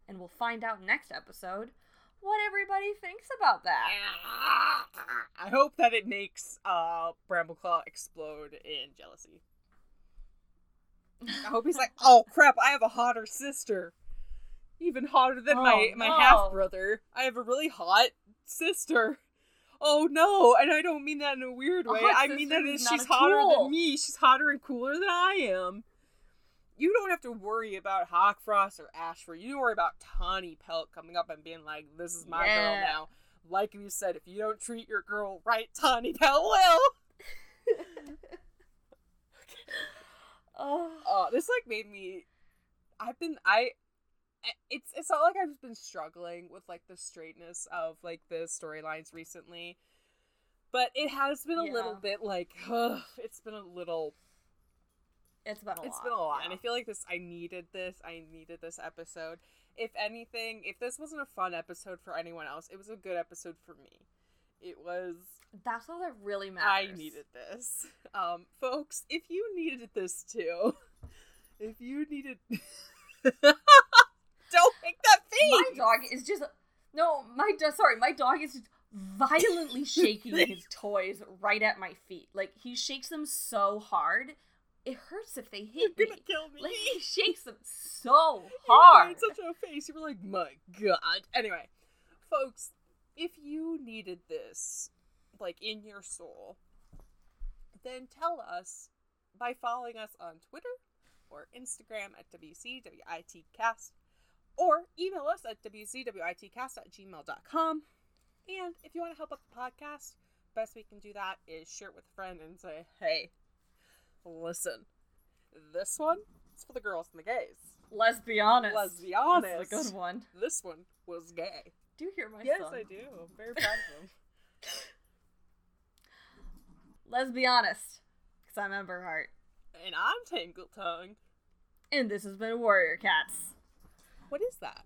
And 0.07 0.17
we'll 0.19 0.27
find 0.27 0.63
out 0.63 0.81
next 0.81 1.11
episode 1.11 1.69
what 2.21 2.39
everybody 2.45 2.93
thinks 2.99 3.27
about 3.37 3.63
that. 3.63 3.89
I 5.41 5.49
hope 5.49 5.73
that 5.77 5.93
it 5.93 6.07
makes 6.07 6.59
uh 6.65 7.11
Brambleclaw 7.29 7.81
explode 7.85 8.53
in 8.65 8.91
jealousy. 8.97 9.41
I 11.27 11.49
hope 11.49 11.65
he's 11.65 11.77
like, 11.77 11.91
oh 12.03 12.23
crap, 12.31 12.55
I 12.63 12.71
have 12.71 12.81
a 12.81 12.89
hotter 12.89 13.25
sister. 13.25 13.93
Even 14.79 15.05
hotter 15.07 15.41
than 15.41 15.57
my, 15.57 15.91
Oh, 15.93 15.97
my 15.97 16.07
no. 16.07 16.17
half 16.19 16.51
brother. 16.51 17.01
I 17.15 17.23
have 17.23 17.35
a 17.37 17.41
really 17.41 17.67
hot 17.67 18.09
sister. 18.45 19.19
Oh 19.81 20.07
no, 20.11 20.55
and 20.61 20.71
I 20.73 20.81
don't 20.81 21.05
mean 21.05 21.19
that 21.19 21.37
in 21.37 21.43
a 21.43 21.51
weird 21.51 21.87
way. 21.87 21.99
hot 22.01 22.15
I 22.17 22.27
mean 22.33 22.49
that 22.49 22.63
who's 22.63 22.85
she's 22.87 23.05
hotter 23.05 23.35
tool. 23.41 23.63
than 23.63 23.71
me. 23.71 23.91
She's 23.91 24.15
hotter 24.17 24.49
and 24.49 24.61
cooler 24.61 24.93
than 24.93 25.07
I 25.09 25.37
am. 25.51 25.83
You 26.77 26.93
don't 26.93 27.09
have 27.09 27.21
to 27.21 27.31
worry 27.31 27.75
about 27.75 28.09
Hawkfrost 28.09 28.79
or 28.79 28.89
Ashfur. 28.95 29.35
You 29.35 29.51
don't 29.51 29.59
worry 29.61 29.73
about 29.73 29.93
Tawnypelt 29.99 30.91
coming 30.95 31.15
up 31.17 31.29
and 31.29 31.43
being 31.43 31.65
like, 31.65 31.85
this 31.97 32.13
is 32.15 32.25
my 32.25 32.45
girl 32.47 32.75
now. 32.75 33.09
Like 33.49 33.73
you 33.73 33.89
said, 33.89 34.15
if 34.15 34.21
you 34.25 34.37
don't 34.37 34.59
treat 34.61 34.87
your 34.87 35.01
girl 35.01 35.41
right, 35.45 35.69
Tawnypelt 35.77 36.43
will. 36.43 36.79
Oh, 40.57 40.91
Oh, 41.07 41.27
this 41.31 41.47
like 41.49 41.67
made 41.67 41.89
me. 41.89 42.25
I've 42.99 43.17
been 43.19 43.37
I. 43.45 43.71
It's 44.69 44.91
it's 44.95 45.09
not 45.09 45.21
like 45.21 45.35
I've 45.41 45.61
been 45.61 45.75
struggling 45.75 46.49
with 46.51 46.63
like 46.69 46.81
the 46.87 46.97
straightness 46.97 47.67
of 47.71 47.97
like 48.03 48.21
the 48.29 48.47
storylines 48.47 49.13
recently, 49.13 49.77
but 50.71 50.91
it 50.95 51.09
has 51.09 51.43
been 51.43 51.57
a 51.57 51.63
little 51.63 51.95
bit 51.95 52.23
like 52.23 52.49
ugh, 52.71 53.01
it's 53.17 53.41
been 53.41 53.53
a 53.53 53.61
little 53.61 54.13
it's 55.45 55.63
been 55.63 55.77
a 55.77 55.81
it's 55.81 55.97
lot. 55.97 56.03
been 56.03 56.13
a 56.13 56.17
lot, 56.17 56.41
and. 56.43 56.53
I 56.53 56.57
feel 56.57 56.71
like 56.71 56.85
this. 56.85 57.05
I 57.09 57.17
needed 57.17 57.67
this. 57.73 57.95
I 58.03 58.23
needed 58.31 58.59
this 58.61 58.79
episode. 58.83 59.39
If 59.77 59.91
anything, 59.97 60.61
if 60.65 60.79
this 60.79 60.99
wasn't 60.99 61.21
a 61.21 61.25
fun 61.25 61.53
episode 61.53 61.99
for 62.03 62.17
anyone 62.17 62.45
else, 62.45 62.67
it 62.71 62.77
was 62.77 62.89
a 62.89 62.95
good 62.95 63.17
episode 63.17 63.55
for 63.65 63.75
me. 63.83 64.05
It 64.61 64.77
was. 64.83 65.15
That's 65.65 65.89
all 65.89 65.99
that 66.01 66.13
really 66.21 66.49
matters. 66.49 66.91
I 66.93 66.95
needed 66.95 67.25
this. 67.33 67.85
Um, 68.11 68.47
folks, 68.59 69.03
if 69.07 69.29
you 69.29 69.55
needed 69.55 69.91
this 69.93 70.23
too, 70.23 70.73
if 71.59 71.79
you 71.79 72.07
needed. 72.09 72.39
Don't 74.51 74.73
make 74.83 74.97
that 75.03 75.19
face. 75.29 75.51
My 75.51 75.63
dog 75.77 75.99
is 76.11 76.23
just 76.25 76.43
no. 76.93 77.23
My 77.35 77.51
do- 77.57 77.71
sorry, 77.75 77.97
my 77.97 78.11
dog 78.11 78.41
is 78.41 78.53
just 78.53 78.65
violently 78.93 79.85
shaking 79.97 80.35
his 80.37 80.65
toys 80.71 81.21
right 81.41 81.61
at 81.61 81.79
my 81.79 81.93
feet. 82.07 82.29
Like 82.33 82.51
he 82.61 82.75
shakes 82.75 83.09
them 83.09 83.25
so 83.25 83.79
hard, 83.79 84.31
it 84.85 84.95
hurts 85.09 85.37
if 85.37 85.51
they 85.51 85.59
hit 85.65 85.93
You're 85.97 86.07
me. 86.07 86.13
gonna 86.15 86.21
kill 86.25 86.49
me. 86.49 86.61
Like 86.61 86.71
he 86.73 86.99
shakes 87.01 87.43
them 87.43 87.57
so 87.61 88.41
You 88.43 88.49
hard. 88.67 89.07
made 89.09 89.19
such 89.19 89.37
a 89.39 89.53
face. 89.67 89.87
You 89.87 89.95
were 89.95 90.01
like, 90.01 90.23
my 90.23 90.49
god. 90.81 91.21
Anyway, 91.35 91.67
folks, 92.29 92.71
if 93.15 93.31
you 93.41 93.77
needed 93.83 94.19
this, 94.27 94.89
like 95.39 95.57
in 95.61 95.83
your 95.83 96.01
soul, 96.01 96.57
then 97.83 98.07
tell 98.07 98.41
us 98.47 98.89
by 99.37 99.53
following 99.61 99.95
us 99.97 100.09
on 100.19 100.35
Twitter 100.49 100.67
or 101.29 101.47
Instagram 101.55 102.09
at 102.17 102.25
WCWITcast 102.41 103.91
or 104.59 104.83
email 104.99 105.25
us 105.31 105.41
at 105.49 105.57
WCWITcast 105.63 106.77
at 106.77 106.91
gmail.com. 106.91 107.81
And 108.47 108.75
if 108.83 108.93
you 108.93 109.01
want 109.01 109.13
to 109.13 109.17
help 109.17 109.31
out 109.31 109.39
the 109.49 109.59
podcast, 109.59 110.13
best 110.55 110.75
we 110.75 110.83
can 110.83 110.99
do 110.99 111.13
that 111.13 111.35
is 111.47 111.71
share 111.71 111.87
it 111.89 111.95
with 111.95 112.03
a 112.11 112.15
friend 112.15 112.39
and 112.45 112.59
say, 112.59 112.85
hey, 112.99 113.31
listen, 114.25 114.85
this 115.73 115.95
one 115.97 116.17
is 116.57 116.63
for 116.65 116.73
the 116.73 116.79
girls 116.79 117.07
and 117.13 117.19
the 117.19 117.23
gays. 117.23 117.73
Let's 117.91 118.19
be 118.19 118.39
honest. 118.39 118.75
Let's 118.75 118.99
be 118.99 119.07
This 119.07 119.15
honest. 119.17 119.61
is 119.61 119.71
a 119.71 119.83
good 119.83 119.93
one. 119.97 120.23
This 120.39 120.59
one 120.63 120.85
was 121.07 121.31
gay. 121.31 121.71
Do 121.97 122.05
you 122.05 122.11
hear 122.15 122.29
my 122.29 122.41
yes, 122.43 122.59
song? 122.61 122.73
I 122.73 122.83
do. 122.83 122.97
I'm 123.19 123.27
very 123.37 123.53
proud 123.55 123.65
of 123.65 124.03
him. 124.03 124.09
Let's 127.11 127.31
be 127.31 127.45
honest. 127.45 128.01
Because 128.45 128.57
I'm 128.57 128.71
Emberheart. 128.71 129.25
and 129.85 129.95
I'm 129.95 130.23
Tangletongue. 130.31 131.15
And 131.91 132.09
this 132.09 132.23
has 132.23 132.35
been 132.37 132.59
Warrior 132.59 132.97
Cats. 132.97 133.55
What 134.29 134.41
is 134.41 134.57
that? 134.61 134.85